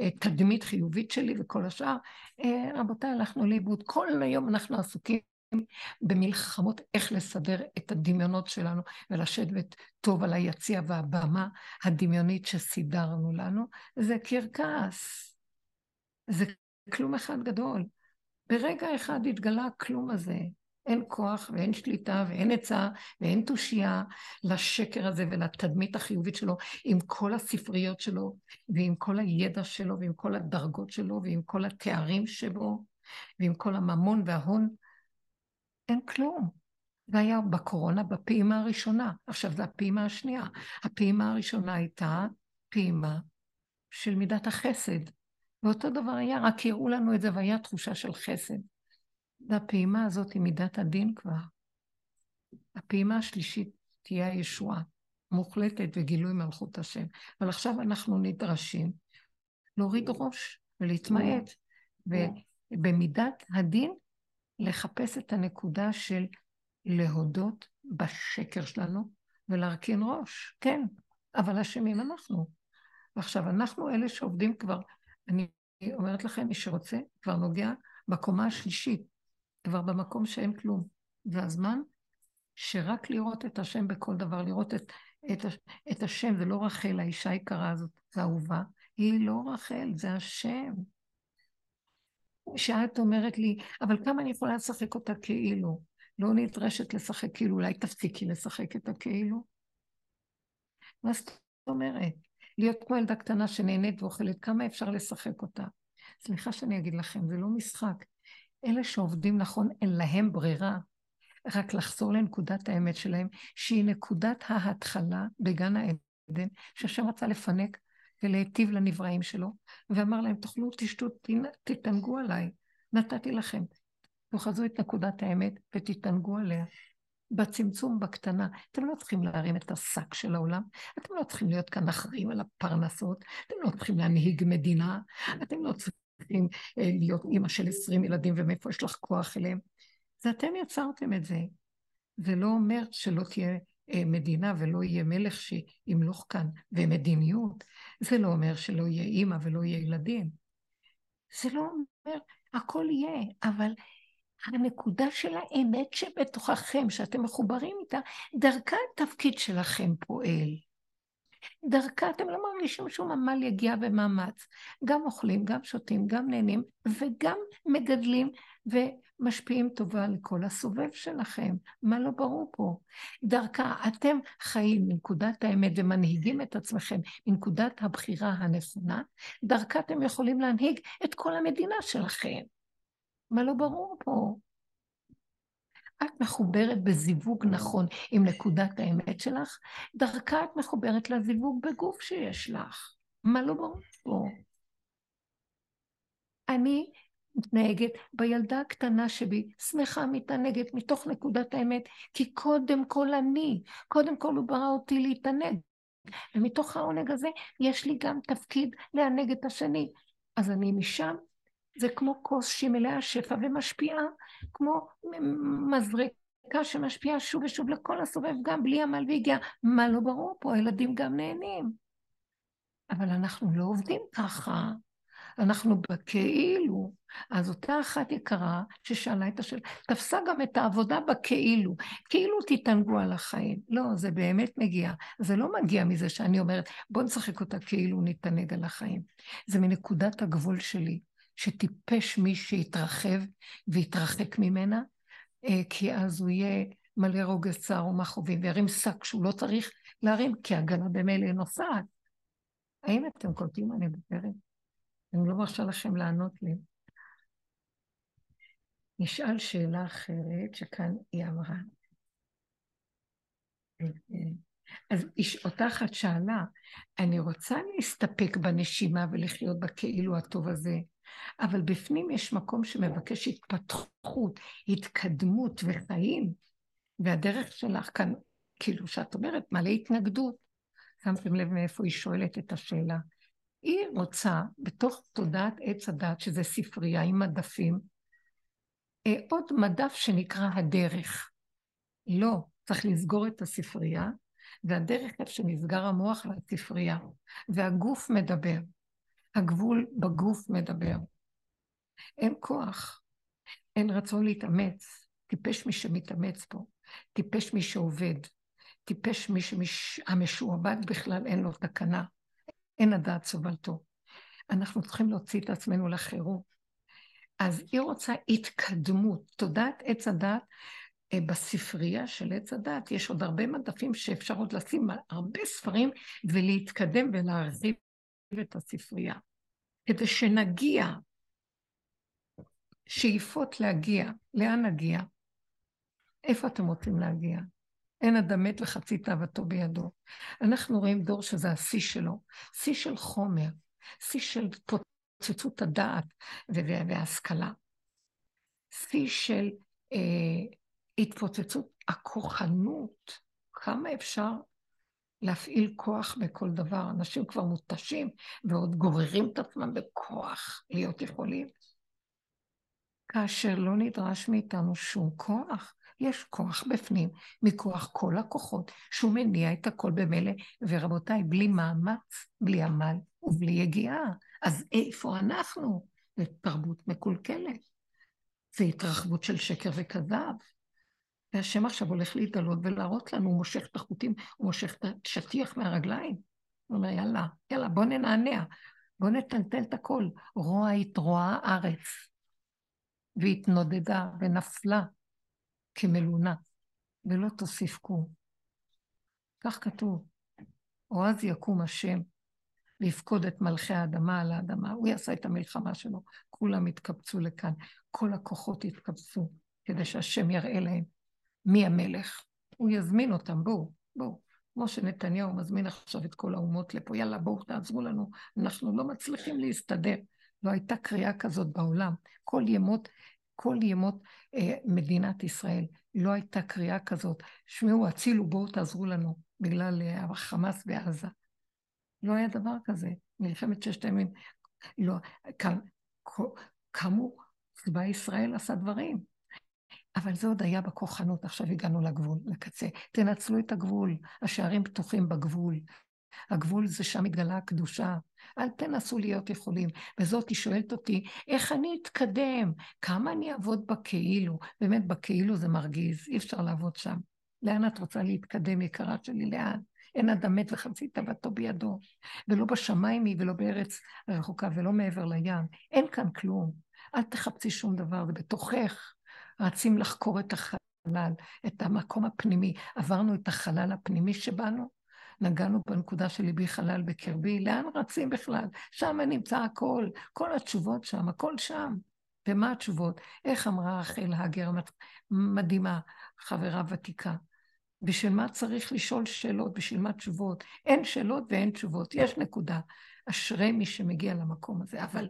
אה, 0.00 0.10
תדמית 0.10 0.64
חיובית 0.64 1.10
שלי 1.10 1.34
וכל 1.38 1.64
השאר. 1.64 1.96
אה, 2.44 2.70
רבותיי, 2.74 3.10
הלכנו 3.10 3.46
לאיבוד. 3.46 3.82
כל 3.86 4.22
היום 4.22 4.48
אנחנו 4.48 4.76
עסוקים 4.76 5.05
במלחמות 6.00 6.80
איך 6.94 7.12
לסדר 7.12 7.60
את 7.78 7.92
הדמיונות 7.92 8.46
שלנו 8.46 8.82
ולשבת 9.10 9.74
טוב 10.00 10.22
על 10.22 10.32
היציע 10.32 10.80
והבמה 10.86 11.48
הדמיונית 11.84 12.46
שסידרנו 12.46 13.32
לנו. 13.32 13.64
זה 13.96 14.16
קרקס. 14.24 15.32
זה 16.30 16.44
כלום 16.92 17.14
אחד 17.14 17.42
גדול. 17.42 17.84
ברגע 18.48 18.94
אחד 18.94 19.26
התגלה 19.26 19.64
הכלום 19.64 20.10
הזה. 20.10 20.38
אין 20.86 21.04
כוח 21.08 21.50
ואין 21.54 21.72
שליטה 21.72 22.24
ואין 22.28 22.50
עצה 22.50 22.88
ואין 23.20 23.44
תושייה 23.46 24.02
לשקר 24.44 25.06
הזה 25.06 25.24
ולתדמית 25.30 25.96
החיובית 25.96 26.34
שלו 26.34 26.56
עם 26.84 26.98
כל 27.00 27.34
הספריות 27.34 28.00
שלו 28.00 28.36
ועם 28.68 28.94
כל 28.94 29.18
הידע 29.18 29.64
שלו 29.64 30.00
ועם 30.00 30.12
כל 30.12 30.34
הדרגות 30.34 30.90
שלו 30.90 31.20
ועם 31.22 31.42
כל 31.42 31.64
התארים 31.64 32.26
שבו 32.26 32.84
ועם 33.40 33.54
כל 33.54 33.76
הממון 33.76 34.22
וההון. 34.26 34.68
אין 35.88 36.00
כלום. 36.00 36.50
והיה 37.08 37.40
בקורונה 37.40 38.02
בפעימה 38.02 38.60
הראשונה, 38.60 39.12
עכשיו 39.26 39.52
זו 39.52 39.62
הפעימה 39.62 40.04
השנייה. 40.04 40.42
הפעימה 40.84 41.32
הראשונה 41.32 41.74
הייתה 41.74 42.26
פעימה 42.68 43.18
של 43.90 44.14
מידת 44.14 44.46
החסד. 44.46 45.00
ואותו 45.62 45.90
דבר 45.90 46.10
היה, 46.10 46.38
רק 46.42 46.66
הראו 46.66 46.88
לנו 46.88 47.14
את 47.14 47.20
זה 47.20 47.34
והיה 47.34 47.58
תחושה 47.58 47.94
של 47.94 48.12
חסד. 48.12 48.58
והפעימה 49.48 50.04
הזאת 50.04 50.32
היא 50.32 50.42
מידת 50.42 50.78
הדין 50.78 51.14
כבר. 51.14 51.40
הפעימה 52.76 53.16
השלישית 53.16 53.68
תהיה 54.02 54.26
הישועה, 54.26 54.82
מוחלטת 55.30 55.88
וגילוי 55.96 56.32
מלכות 56.32 56.78
השם. 56.78 57.04
אבל 57.40 57.48
עכשיו 57.48 57.80
אנחנו 57.80 58.18
נדרשים 58.18 58.92
להוריד 59.76 60.08
ראש 60.08 60.60
ולהתמעט, 60.80 61.50
ובמידת 62.06 63.44
הדין 63.50 63.94
לחפש 64.58 65.18
את 65.18 65.32
הנקודה 65.32 65.92
של 65.92 66.26
להודות 66.84 67.68
בשקר 67.84 68.64
שלנו 68.64 69.10
ולהרכין 69.48 70.00
ראש. 70.02 70.56
כן, 70.60 70.82
אבל 71.34 71.58
אשמים 71.58 72.00
אנחנו. 72.00 72.46
ועכשיו, 73.16 73.48
אנחנו 73.50 73.90
אלה 73.90 74.08
שעובדים 74.08 74.56
כבר, 74.56 74.80
אני 75.28 75.48
אומרת 75.92 76.24
לכם, 76.24 76.46
מי 76.46 76.54
שרוצה, 76.54 76.98
כבר 77.22 77.36
נוגע 77.36 77.72
בקומה 78.08 78.46
השלישית. 78.46 79.02
כבר 79.64 79.82
במקום 79.82 80.26
שאין 80.26 80.54
כלום. 80.54 80.84
זה 81.24 81.42
הזמן 81.42 81.80
שרק 82.54 83.10
לראות 83.10 83.44
את 83.44 83.58
השם 83.58 83.88
בכל 83.88 84.16
דבר, 84.16 84.42
לראות 84.42 84.74
את, 84.74 84.92
את, 85.32 85.44
את 85.90 86.02
השם, 86.02 86.36
זה 86.36 86.44
לא 86.44 86.64
רחל, 86.64 87.00
האישה 87.00 87.30
היקרה 87.30 87.70
הזאת, 87.70 87.90
זה 88.14 88.20
אהובה, 88.20 88.62
היא 88.96 89.26
לא 89.26 89.42
רחל, 89.54 89.92
זה 89.94 90.12
השם. 90.12 90.72
שאת 92.56 92.98
אומרת 92.98 93.38
לי, 93.38 93.56
אבל 93.82 94.04
כמה 94.04 94.22
אני 94.22 94.30
יכולה 94.30 94.54
לשחק 94.54 94.94
אותה 94.94 95.14
כאילו? 95.14 95.80
לא 96.18 96.34
נדרשת 96.34 96.94
לשחק 96.94 97.28
כאילו, 97.34 97.54
אולי 97.54 97.74
תפסיקי 97.74 98.26
לשחק 98.26 98.76
את 98.76 98.88
הכאילו? 98.88 99.44
מה 101.02 101.12
זאת 101.12 101.30
אומרת? 101.66 102.12
להיות 102.58 102.76
כמו 102.86 102.96
ילדה 102.96 103.14
קטנה 103.14 103.48
שנהנית 103.48 104.02
ואוכלת, 104.02 104.36
כמה 104.42 104.66
אפשר 104.66 104.90
לשחק 104.90 105.42
אותה? 105.42 105.64
סליחה 106.26 106.52
שאני 106.52 106.78
אגיד 106.78 106.94
לכם, 106.94 107.28
זה 107.28 107.36
לא 107.36 107.48
משחק. 107.48 108.04
אלה 108.66 108.84
שעובדים 108.84 109.38
נכון, 109.38 109.68
אין 109.82 109.96
להם 109.96 110.32
ברירה. 110.32 110.78
רק 111.54 111.74
לחזור 111.74 112.12
לנקודת 112.12 112.68
האמת 112.68 112.96
שלהם, 112.96 113.28
שהיא 113.54 113.84
נקודת 113.84 114.44
ההתחלה 114.48 115.26
בגן 115.40 115.76
העדן, 115.76 116.48
שהשם 116.74 117.08
רצה 117.08 117.26
לפנק 117.26 117.78
ולהיטיב 118.22 118.70
לנבראים 118.70 119.22
שלו, 119.22 119.52
ואמר 119.90 120.20
להם, 120.20 120.36
תאכלו, 120.36 120.70
תשתו, 120.76 121.06
תתענגו 121.64 122.18
עליי, 122.18 122.50
נתתי 122.92 123.32
לכם. 123.32 123.62
תאחזו 124.28 124.64
את 124.64 124.80
נקודת 124.80 125.22
האמת 125.22 125.52
ותתענגו 125.76 126.36
עליה. 126.36 126.64
בצמצום, 127.30 128.00
בקטנה. 128.00 128.48
אתם 128.72 128.84
לא 128.84 128.94
צריכים 128.98 129.22
להרים 129.22 129.56
את 129.56 129.70
השק 129.70 130.14
של 130.14 130.34
העולם, 130.34 130.62
אתם 130.98 131.14
לא 131.14 131.24
צריכים 131.24 131.50
להיות 131.50 131.70
כאן 131.70 131.88
אחראים 131.88 132.30
על 132.30 132.40
הפרנסות, 132.40 133.24
אתם 133.46 133.54
לא 133.64 133.70
צריכים 133.70 133.98
להנהיג 133.98 134.44
מדינה, 134.46 134.98
אתם 135.42 135.64
לא 135.64 135.72
צריכים... 135.72 136.48
אה, 136.78 136.90
להיות 137.00 137.22
אימא 137.30 137.48
של 137.48 137.68
עשרים 137.68 138.04
ילדים 138.04 138.34
ומאיפה 138.36 138.70
יש 138.70 138.82
לך 138.82 138.96
כוח 139.00 139.36
אליהם. 139.36 139.58
זה 140.22 140.30
אתם 140.30 140.56
יצרתם 140.62 141.12
את 141.12 141.24
זה. 141.24 141.38
זה 142.16 142.36
לא 142.36 142.46
אומר 142.46 142.82
שלא 142.92 143.22
תהיה 143.24 143.58
מדינה 143.94 144.54
ולא 144.58 144.82
יהיה 144.82 145.04
מלך 145.04 145.40
שימלוך 145.40 146.26
כאן, 146.28 146.46
ומדיניות. 146.72 147.64
זה 148.00 148.18
לא 148.18 148.28
אומר 148.28 148.56
שלא 148.56 148.86
יהיה 148.86 149.02
אימא 149.02 149.36
ולא 149.42 149.64
יהיה 149.64 149.78
ילדים. 149.78 150.30
זה 151.42 151.48
לא 151.52 151.60
אומר, 151.60 152.18
הכל 152.54 152.86
יהיה, 152.90 153.22
אבל 153.42 153.72
הנקודה 154.46 155.10
של 155.10 155.34
האמת 155.34 155.92
שבתוככם, 155.92 156.90
שאתם 156.90 157.22
מחוברים 157.22 157.76
איתה, 157.80 157.98
דרכה 158.34 158.76
התפקיד 158.94 159.38
שלכם 159.38 159.96
פועל. 160.06 160.56
דרכה 161.64 162.10
אתם 162.10 162.28
לא 162.28 162.42
מרגישים 162.42 162.88
שום 162.88 163.12
עמל 163.12 163.42
יגיע 163.42 163.74
ומאמץ. 163.80 164.46
גם 164.84 165.02
אוכלים, 165.02 165.44
גם 165.44 165.64
שותים, 165.64 166.06
גם 166.06 166.30
נהנים, 166.30 166.62
וגם 166.86 167.38
מגדלים 167.66 168.30
ומשפיעים 168.66 169.68
טובה 169.68 170.08
לכל 170.08 170.44
הסובב 170.44 170.92
שלכם. 170.92 171.56
מה 171.82 171.98
לא 171.98 172.10
ברור 172.10 172.50
פה? 172.56 172.78
דרכה 173.22 173.74
אתם 173.88 174.18
חיים 174.40 174.88
מנקודת 174.88 175.44
האמת 175.44 175.72
ומנהיגים 175.76 176.40
את 176.40 176.56
עצמכם 176.56 177.00
מנקודת 177.26 177.82
הבחירה 177.82 178.28
הנכונה, 178.28 179.02
דרכה 179.44 179.78
אתם 179.78 180.02
יכולים 180.02 180.40
להנהיג 180.40 180.80
את 181.04 181.14
כל 181.14 181.36
המדינה 181.36 181.76
שלכם. 181.80 182.40
מה 183.30 183.42
לא 183.42 183.52
ברור 183.52 183.96
פה? 184.04 184.36
את 186.02 186.20
מחוברת 186.20 186.84
בזיווג 186.84 187.46
נכון 187.46 187.86
עם 188.10 188.24
נקודת 188.24 188.80
האמת 188.80 189.20
שלך, 189.20 189.58
דרכה 189.94 190.44
את 190.44 190.50
מחוברת 190.56 191.10
לזיווג 191.10 191.66
בגוף 191.66 192.00
שיש 192.00 192.50
לך. 192.50 192.94
מה 193.24 193.42
לא 193.42 193.54
ברור 193.54 193.80
פה? 194.02 194.24
אני 196.48 196.90
מתנהגת 197.34 197.90
בילדה 198.12 198.60
הקטנה 198.60 199.08
שבי, 199.08 199.48
שמחה 199.58 200.06
מתענגת 200.06 200.74
מתוך 200.74 201.06
נקודת 201.06 201.54
האמת, 201.54 201.82
כי 202.14 202.34
קודם 202.34 202.84
כל 202.84 203.14
אני, 203.14 203.62
קודם 203.88 204.16
כל 204.16 204.36
הוא 204.36 204.48
ברא 204.48 204.68
אותי 204.68 204.98
להתענג. 204.98 205.58
ומתוך 206.34 206.76
העונג 206.76 207.10
הזה 207.10 207.28
יש 207.60 207.84
לי 207.84 207.98
גם 207.98 208.20
תפקיד 208.26 208.76
לענג 208.94 209.30
את 209.30 209.44
השני. 209.44 209.92
אז 210.36 210.50
אני 210.50 210.72
משם 210.72 211.16
זה 211.78 211.88
כמו 211.88 212.22
כוס 212.22 212.48
שהיא 212.48 212.70
מלאה 212.70 213.02
שפע 213.02 213.34
ומשפיעה, 213.42 214.02
כמו 214.52 214.88
מזרקה 215.70 216.64
שמשפיעה 216.64 217.20
שוב 217.20 217.42
ושוב 217.42 217.68
לכל 217.68 218.00
הסובב, 218.00 218.34
גם 218.42 218.62
בלי 218.62 218.82
עמל 218.82 219.04
והגיע. 219.08 219.36
מה 219.62 219.88
לא 219.88 220.00
ברור 220.00 220.36
פה? 220.40 220.54
הילדים 220.54 220.94
גם 220.94 221.16
נהנים. 221.16 221.72
אבל 222.90 223.08
אנחנו 223.08 223.50
לא 223.54 223.64
עובדים 223.64 224.00
ככה. 224.12 224.70
אנחנו 225.38 225.80
בכאילו. 225.90 226.92
אז 227.30 227.48
אותה 227.48 227.80
אחת 227.80 228.12
יקרה 228.12 228.62
ששאלה 228.82 229.28
את 229.28 229.40
השאלה, 229.40 229.60
תפסה 229.88 230.18
גם 230.28 230.42
את 230.42 230.56
העבודה 230.56 231.00
בכאילו. 231.00 231.76
כאילו 232.08 232.38
תתענגו 232.46 232.98
על 232.98 233.12
החיים. 233.12 233.60
לא, 233.68 233.82
זה 233.94 234.10
באמת 234.10 234.50
מגיע. 234.56 234.92
זה 235.18 235.36
לא 235.36 235.52
מגיע 235.62 235.84
מזה 235.84 236.08
שאני 236.08 236.40
אומרת, 236.40 236.68
בוא 236.90 237.02
נשחק 237.02 237.40
אותה 237.40 237.58
כאילו 237.58 238.00
נתענג 238.04 238.54
על 238.54 238.64
החיים. 238.64 239.02
זה 239.46 239.60
מנקודת 239.60 240.22
הגבול 240.22 240.60
שלי. 240.60 241.00
שטיפש 241.36 242.18
מי 242.18 242.34
שיתרחב 242.34 243.18
ויתרחק 243.68 244.38
ממנה, 244.38 244.82
אה, 245.44 245.62
כי 245.70 245.94
אז 245.94 246.20
הוא 246.20 246.30
יהיה 246.30 246.64
מלא 246.96 247.22
רוגז 247.22 247.58
צער 247.58 247.86
ומכאובים, 247.86 248.42
וירים 248.42 248.68
שק 248.68 249.04
שהוא 249.04 249.24
לא 249.24 249.32
צריך 249.32 249.70
להרים, 250.02 250.34
כי 250.42 250.54
הגנה 250.54 250.88
במילא 250.92 251.32
נוסעת. 251.32 251.84
האם 252.82 253.06
אתם 253.06 253.34
קולטים 253.34 253.68
מה 253.68 253.74
אני 253.74 253.86
מדברת? 253.86 254.34
אני 255.14 255.28
לא 255.28 255.34
מרשה 255.34 255.64
לכם 255.64 255.96
לענות 255.96 256.32
לי. 256.42 256.54
נשאל 258.98 259.38
שאלה 259.38 259.86
אחרת 259.86 260.54
שכאן 260.54 260.94
היא 261.12 261.24
אמרה. 261.24 261.56
אז 264.90 265.06
אותה 265.44 265.66
אחת 265.66 265.94
שאלה, 265.94 266.44
אני 266.98 267.18
רוצה 267.18 267.56
להסתפק 267.74 268.36
בנשימה 268.36 269.06
ולחיות 269.12 269.60
בכאילו 269.60 270.16
הטוב 270.16 270.48
הזה, 270.48 270.76
אבל 271.40 271.60
בפנים 271.60 272.10
יש 272.10 272.32
מקום 272.32 272.64
שמבקש 272.64 273.28
התפתחות, 273.28 274.40
התקדמות 274.68 275.60
וחיים, 275.64 276.32
והדרך 276.98 277.52
שלך 277.52 277.90
כאן, 277.94 278.12
כאילו 278.60 278.86
שאת 278.86 279.14
אומרת, 279.14 279.44
מלא 279.52 279.68
התנגדות. 279.68 280.34
שמתם 281.04 281.34
לב 281.34 281.48
מאיפה 281.48 281.84
היא 281.84 281.92
שואלת 281.92 282.38
את 282.38 282.52
השאלה. 282.52 282.98
היא 283.62 283.86
רוצה, 283.94 284.42
בתוך 284.58 285.02
תודעת 285.12 285.54
עץ 285.60 285.88
הדת, 285.88 286.20
שזה 286.20 286.42
ספרייה 286.42 287.02
עם 287.02 287.18
מדפים, 287.18 287.80
אה, 289.06 289.16
עוד 289.30 289.44
מדף 289.56 289.92
שנקרא 289.94 290.48
הדרך. 290.54 291.30
לא, 292.06 292.36
צריך 292.64 292.86
לסגור 292.86 293.26
את 293.26 293.42
הספרייה, 293.42 294.08
והדרך 294.64 295.12
איפה 295.20 295.32
שנסגר 295.32 295.84
המוח 295.84 296.26
והספרייה, 296.28 296.98
והגוף 297.48 298.10
מדבר. 298.10 298.58
הגבול 299.36 299.86
בגוף 299.96 300.50
מדבר. 300.50 300.96
אין 302.18 302.34
כוח, 302.40 303.02
אין 303.76 303.90
רצון 303.90 304.24
להתאמץ. 304.24 305.06
טיפש 305.26 305.66
מי 305.66 305.72
שמתאמץ 305.72 306.44
פה, 306.44 306.64
טיפש 307.12 307.54
מי 307.54 307.62
שעובד, 307.62 308.14
טיפש 308.84 309.30
מי 309.30 309.40
שהמשועבד 309.66 310.76
בכלל 310.86 311.26
אין 311.26 311.42
לו 311.42 311.52
תקנה, 311.52 312.04
אין 312.78 312.92
הדעת 312.92 313.24
סובלתו. 313.24 313.82
אנחנו 314.50 314.82
צריכים 314.82 315.10
להוציא 315.10 315.40
את 315.40 315.50
עצמנו 315.50 315.88
לחירות. 315.88 316.56
אז 317.38 317.62
היא 317.72 317.80
רוצה 317.80 318.14
התקדמות. 318.28 319.30
תודעת 319.36 319.82
עץ 319.84 320.08
הדת, 320.08 320.42
אה, 321.12 321.18
בספרייה 321.26 322.06
של 322.06 322.32
עץ 322.32 322.52
הדת 322.52 322.90
יש 322.90 323.10
עוד 323.10 323.22
הרבה 323.22 323.46
מדפים 323.46 323.94
שאפשר 323.94 324.34
עוד 324.34 324.52
לשים 324.52 324.86
הרבה 325.10 325.40
ספרים 325.44 325.90
ולהתקדם 326.24 327.10
ולהרחיב 327.12 327.74
את 328.40 328.56
הספרייה. 328.56 329.14
כדי 329.86 330.06
שנגיע, 330.06 330.86
שאיפות 332.86 333.60
להגיע. 333.60 334.10
לאן 334.34 334.66
נגיע? 334.66 335.00
איפה 336.24 336.46
אתם 336.46 336.66
רוצים 336.66 336.98
להגיע? 336.98 337.38
אין 338.00 338.16
אדם 338.16 338.42
מת 338.42 338.60
וחצי 338.60 338.98
תאוותו 338.98 339.44
בידו. 339.44 339.90
אנחנו 340.42 340.78
רואים 340.78 341.04
דור 341.04 341.22
שזה 341.22 341.50
השיא 341.50 341.80
שלו, 341.80 342.20
שיא 342.52 342.74
של 342.74 342.96
חומר, 342.96 343.48
שיא 344.00 344.20
של 344.20 344.48
פוצצות 344.66 345.62
הדעת 345.62 346.04
וההשכלה, 346.48 347.50
שיא 348.70 349.08
של 349.08 349.50
אה, 349.92 350.56
התפוצצות 350.98 351.68
הכוחנות, 351.88 353.18
כמה 353.52 353.94
אפשר 353.94 354.30
להפעיל 355.22 355.72
כוח 355.76 356.16
בכל 356.20 356.50
דבר. 356.50 356.90
אנשים 356.90 357.24
כבר 357.24 357.44
מותשים 357.44 358.10
ועוד 358.44 358.76
גוררים 358.76 359.30
את 359.32 359.38
עצמם 359.38 359.74
בכוח 359.74 360.62
להיות 360.70 361.02
יכולים. 361.02 361.46
כאשר 363.08 363.54
לא 363.58 363.76
נדרש 363.76 364.28
מאיתנו 364.28 364.74
שום 364.74 365.10
כוח, 365.16 365.74
יש 366.00 366.24
כוח 366.30 366.64
בפנים, 366.70 367.08
מכוח 367.42 367.90
כל 367.92 368.18
הכוחות, 368.18 368.72
שהוא 368.90 369.12
מניע 369.14 369.52
את 369.52 369.66
הכל 369.66 369.90
במילא, 369.90 370.32
ורבותיי, 370.68 371.22
בלי 371.22 371.48
מאמץ, 371.48 372.26
בלי 372.40 372.62
עמל 372.62 372.96
ובלי 373.22 373.52
יגיעה, 373.52 374.12
אז 374.42 374.64
איפה 374.72 375.18
אנחנו? 375.18 375.86
זו 376.16 376.24
תרבות 376.40 376.78
מקולקלת. 376.86 377.60
זו 378.58 378.64
התרחבות 378.64 379.22
של 379.22 379.36
שקר 379.36 379.70
וכזב. 379.74 380.32
והשם 381.36 381.66
עכשיו 381.66 381.88
הולך 381.88 382.16
להתגלות 382.16 382.58
ולהראות 382.62 383.12
לנו, 383.12 383.28
הוא 383.28 383.36
מושך 383.36 383.66
את 383.66 383.76
החוטים, 383.76 384.14
הוא 384.36 384.46
מושך 384.46 384.74
את 384.74 384.84
השטיח 385.06 385.56
מהרגליים. 385.56 386.16
הוא 386.66 386.76
אומר, 386.76 386.88
יאללה, 386.88 387.26
יאללה, 387.50 387.68
בוא 387.68 387.84
ננענע, 387.84 388.44
בוא 389.00 389.10
נטלטל 389.10 389.62
את 389.62 389.74
הכל. 389.74 390.08
רוע 390.34 390.70
התרועה 390.70 391.38
הארץ, 391.42 391.78
והתנודדה 393.16 394.10
ונפלה 394.20 394.82
כמלונה, 395.74 396.34
ולא 397.04 397.28
תוסיף 397.38 397.78
קום. 397.78 398.08
כך 399.40 399.64
כתוב, 399.64 400.04
או 400.90 401.06
אז 401.06 401.24
יקום 401.24 401.60
השם 401.60 401.98
ויפקוד 402.80 403.26
את 403.26 403.40
מלכי 403.40 403.74
האדמה 403.74 404.20
על 404.20 404.32
האדמה. 404.32 404.72
הוא 404.72 404.88
יעשה 404.88 405.12
את 405.12 405.24
המלחמה 405.24 405.74
שלו, 405.74 406.02
כולם 406.30 406.66
יתקבצו 406.66 407.20
לכאן, 407.20 407.52
כל 407.90 408.12
הכוחות 408.12 408.64
יתקבצו, 408.64 409.30
כדי 409.64 409.84
שהשם 409.84 410.30
יראה 410.30 410.60
להם 410.60 410.95
מי 411.46 411.66
המלך. 411.66 412.24
הוא 412.56 412.70
יזמין 412.70 413.12
אותם, 413.12 413.44
בואו, 413.44 413.72
בואו. 413.96 414.20
כמו 414.54 414.68
שנתניהו 414.68 415.32
מזמין 415.32 415.66
עכשיו 415.66 416.04
את 416.04 416.14
כל 416.14 416.34
האומות 416.34 416.74
לפה, 416.74 416.96
יאללה, 416.96 417.18
בואו 417.18 417.44
תעזרו 417.44 417.80
לנו, 417.80 418.10
אנחנו 418.38 418.76
לא 418.76 418.84
מצליחים 418.84 419.40
להסתדר. 419.40 419.96
לא 420.42 420.50
הייתה 420.50 420.76
קריאה 420.76 421.12
כזאת 421.12 421.52
בעולם. 421.52 421.94
כל 422.24 422.42
ימות, 422.48 422.88
כל 423.34 423.56
ימות 423.62 424.02
אה, 424.34 424.54
מדינת 424.64 425.24
ישראל, 425.24 425.64
לא 425.94 426.10
הייתה 426.10 426.42
קריאה 426.42 426.78
כזאת. 426.78 427.22
שמעו, 427.46 427.86
הצילו, 427.86 428.26
בואו 428.26 428.46
תעזרו 428.46 428.86
לנו, 428.86 429.16
בגלל 429.40 429.82
אה, 429.82 430.04
החמאס 430.04 430.66
בעזה. 430.66 431.08
לא 432.02 432.12
היה 432.12 432.28
דבר 432.28 432.56
כזה. 432.64 432.90
מלחמת 433.20 433.62
ששת 433.62 433.84
הימים, 433.84 434.12
לא, 434.78 434.94
קמו, 436.70 437.16
צבא 437.54 437.84
ישראל 437.84 438.34
עשה 438.34 438.54
דברים. 438.54 439.15
אבל 439.96 440.14
זה 440.14 440.28
עוד 440.28 440.42
היה 440.42 440.60
בכוחנות, 440.60 441.24
עכשיו 441.24 441.46
הגענו 441.46 441.80
לגבול, 441.80 442.18
לקצה. 442.26 442.66
תנצלו 442.92 443.38
את 443.38 443.52
הגבול, 443.52 443.96
השערים 444.22 444.64
פתוחים 444.64 445.08
בגבול. 445.08 445.60
הגבול 446.30 446.66
זה 446.66 446.84
שם 446.84 447.04
מתגלה 447.04 447.36
הקדושה. 447.36 447.96
אל 448.38 448.48
תנסו 448.48 448.98
להיות 448.98 449.30
יכולים. 449.30 449.68
וזאת 450.00 450.28
היא 450.28 450.36
שואלת 450.36 450.72
אותי, 450.72 451.04
איך 451.28 451.52
אני 451.52 451.78
אתקדם? 451.82 452.52
כמה 452.82 453.12
אני 453.12 453.32
אעבוד 453.32 453.66
בכאילו? 453.66 454.38
באמת, 454.60 454.86
בכאילו 454.86 455.36
זה 455.36 455.48
מרגיז, 455.48 456.08
אי 456.08 456.16
אפשר 456.16 456.42
לעבוד 456.42 456.76
שם. 456.76 456.96
לאן 457.42 457.66
את 457.66 457.78
רוצה 457.78 458.02
להתקדם, 458.02 458.62
יקרה 458.62 458.96
שלי? 459.02 459.30
לאן? 459.30 459.60
אין 459.94 460.08
אדם 460.08 460.34
מת 460.34 460.52
וחצי 460.52 460.88
תאוותו 460.88 461.30
בידו. 461.30 461.78
ולא 462.28 462.44
בשמיים 462.44 463.04
היא 463.04 463.16
ולא 463.18 463.32
בארץ 463.32 463.80
רחוקה 464.08 464.48
ולא 464.54 464.72
מעבר 464.72 465.04
לים. 465.04 465.46
אין 465.72 465.86
כאן 465.92 466.10
כלום. 466.10 466.52
אל 466.94 467.02
תחפשי 467.02 467.50
שום 467.50 467.76
דבר, 467.76 468.06
זה 468.06 468.12
בתוכך. 468.12 468.95
רצים 469.40 469.78
לחקור 469.78 470.20
את 470.20 470.32
החלל, 470.32 471.12
את 471.46 471.62
המקום 471.62 472.04
הפנימי. 472.04 472.54
עברנו 472.76 473.14
את 473.14 473.28
החלל 473.28 473.72
הפנימי 473.72 474.14
שבנו, 474.14 474.70
נגענו 475.20 475.60
בנקודה 475.70 476.08
של 476.08 476.24
ליבי 476.24 476.48
חלל 476.48 476.82
בקרבי, 476.82 477.40
לאן 477.40 477.64
רצים 477.74 478.10
בכלל? 478.10 478.44
שם 478.70 479.00
נמצא 479.08 479.38
הכל, 479.38 479.88
כל 480.12 480.36
התשובות 480.36 480.84
שם, 480.84 481.08
הכל 481.08 481.38
שם. 481.38 481.74
ומה 482.28 482.52
התשובות? 482.52 483.00
איך 483.24 483.46
אמרה 483.46 483.80
רחל 483.80 484.12
הגר 484.12 484.50
מדהימה, 485.10 485.80
חברה 486.18 486.62
ותיקה? 486.68 487.14
בשביל 487.82 488.12
מה 488.12 488.28
צריך 488.28 488.72
לשאול 488.72 489.06
שאלות? 489.06 489.54
בשביל 489.54 489.80
מה 489.80 489.92
תשובות? 489.92 490.44
אין 490.66 490.84
שאלות 490.84 491.24
ואין 491.30 491.50
תשובות, 491.50 491.94
יש 491.94 492.18
נקודה. 492.18 492.60
אשרי 493.10 493.52
מי 493.52 493.66
שמגיע 493.66 494.14
למקום 494.14 494.62
הזה, 494.62 494.84
אבל 494.84 495.08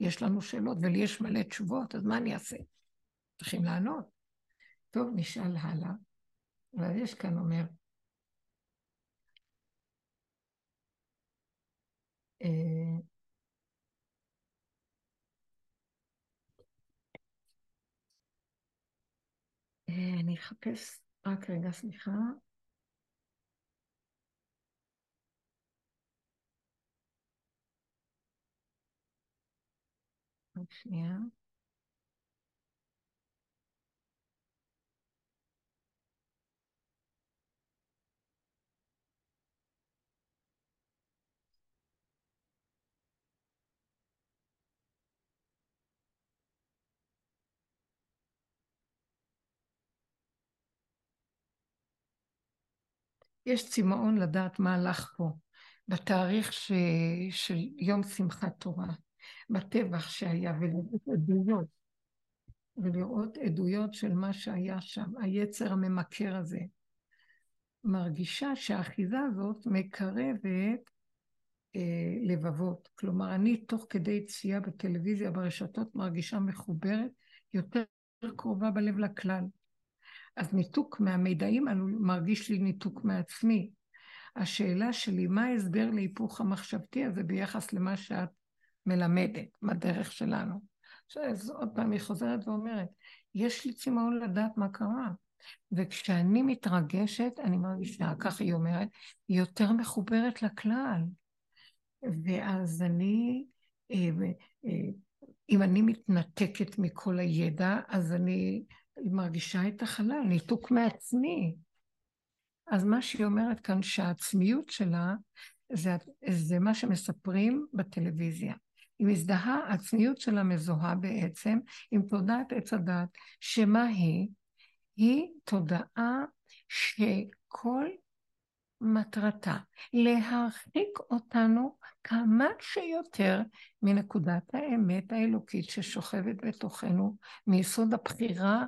יש 0.00 0.22
לנו 0.22 0.42
שאלות 0.42 0.78
ולי 0.82 0.98
יש 0.98 1.20
מלא 1.20 1.42
תשובות, 1.42 1.94
אז 1.94 2.04
מה 2.04 2.16
אני 2.16 2.34
אעשה? 2.34 2.56
צריכים 3.38 3.64
לענות. 3.64 4.04
טוב, 4.90 5.08
נשאל 5.16 5.56
הלאה. 5.56 5.90
אבל 6.76 6.96
יש 6.96 7.14
כאן 7.14 7.38
אומר, 7.38 7.62
אה, 12.42 12.98
אה, 19.88 20.20
אני 20.20 20.34
אחפש, 20.36 21.00
רק 21.26 21.50
רגע, 21.50 21.70
סליחה. 21.72 22.10
רק 30.56 30.72
שנייה. 30.72 31.37
יש 53.48 53.68
צמאון 53.68 54.18
לדעת 54.18 54.58
מה 54.58 54.74
הלך 54.74 55.14
פה, 55.16 55.30
בתאריך 55.88 56.52
ש... 56.52 56.72
של 57.30 57.58
יום 57.78 58.02
שמחת 58.02 58.52
תורה, 58.58 58.88
בטבח 59.50 60.08
שהיה, 60.08 60.52
ולראות 60.60 61.02
עדויות, 61.12 61.66
ולראות 62.76 63.36
עדויות 63.38 63.94
של 63.94 64.14
מה 64.14 64.32
שהיה 64.32 64.80
שם, 64.80 65.10
היצר 65.22 65.72
הממכר 65.72 66.36
הזה. 66.36 66.60
מרגישה 67.84 68.56
שהאחיזה 68.56 69.18
הזאת 69.18 69.66
מקרבת 69.66 70.90
אה, 71.76 72.14
לבבות. 72.22 72.88
כלומר, 72.94 73.34
אני 73.34 73.56
תוך 73.56 73.86
כדי 73.90 74.26
צפייה 74.26 74.60
בטלוויזיה, 74.60 75.30
ברשתות, 75.30 75.94
מרגישה 75.94 76.38
מחוברת, 76.38 77.10
יותר 77.54 77.82
קרובה 78.36 78.70
בלב 78.70 78.98
לכלל. 78.98 79.44
אז 80.38 80.54
ניתוק 80.54 81.00
מהמידעים 81.00 81.68
האלו 81.68 81.86
מרגיש 82.00 82.50
לי 82.50 82.58
ניתוק 82.58 83.04
מעצמי. 83.04 83.70
השאלה 84.36 84.92
שלי, 84.92 85.26
מה 85.26 85.44
ההסבר 85.44 85.90
להיפוך 85.90 86.40
המחשבתי 86.40 87.04
הזה 87.04 87.22
ביחס 87.22 87.72
למה 87.72 87.96
שאת 87.96 88.28
מלמדת 88.86 89.48
בדרך 89.62 90.12
שלנו? 90.12 90.60
אז 91.30 91.50
עוד 91.50 91.68
פעם 91.74 91.90
היא 91.90 92.00
חוזרת 92.00 92.48
ואומרת, 92.48 92.88
יש 93.34 93.66
לי 93.66 93.72
צמאון 93.72 94.18
לדעת 94.18 94.56
מה 94.56 94.68
קרה. 94.68 95.10
וכשאני 95.72 96.42
מתרגשת, 96.42 97.32
אני 97.44 97.56
מרגישה, 97.56 98.12
כך 98.20 98.40
היא 98.40 98.52
אומרת, 98.52 98.88
היא 99.28 99.38
יותר 99.38 99.72
מחוברת 99.72 100.42
לכלל. 100.42 101.02
ואז 102.24 102.82
אני, 102.82 103.44
אה, 103.90 104.08
אה, 104.66 104.90
אם 105.50 105.62
אני 105.62 105.82
מתנתקת 105.82 106.78
מכל 106.78 107.18
הידע, 107.18 107.80
אז 107.88 108.12
אני 108.12 108.64
מרגישה 109.04 109.68
את 109.68 109.82
החלל, 109.82 110.22
ניתוק 110.28 110.70
מעצמי. 110.70 111.54
אז 112.70 112.84
מה 112.84 113.02
שהיא 113.02 113.26
אומרת 113.26 113.60
כאן, 113.60 113.82
שהעצמיות 113.82 114.68
שלה 114.68 115.14
זה, 115.72 115.96
זה 116.28 116.58
מה 116.58 116.74
שמספרים 116.74 117.66
בטלוויזיה. 117.74 118.54
היא 118.98 119.06
מזדהה, 119.06 119.60
העצמיות 119.68 120.20
שלה 120.20 120.42
מזוהה 120.42 120.94
בעצם 120.94 121.58
עם 121.90 122.02
תודעת 122.02 122.52
עץ 122.52 122.72
הדת, 122.72 123.08
שמה 123.40 123.84
היא? 123.84 124.28
היא 124.96 125.26
תודעה 125.44 126.24
שכל 126.68 127.86
מטרתה 128.80 129.56
להרחיק 129.92 130.98
אותנו 131.10 131.76
כמה 132.04 132.46
שיותר 132.60 133.40
מנקודת 133.82 134.54
האמת 134.54 135.12
האלוקית 135.12 135.64
ששוכבת 135.64 136.44
בתוכנו, 136.44 137.16
מיסוד 137.46 137.94
הבחירה 137.94 138.64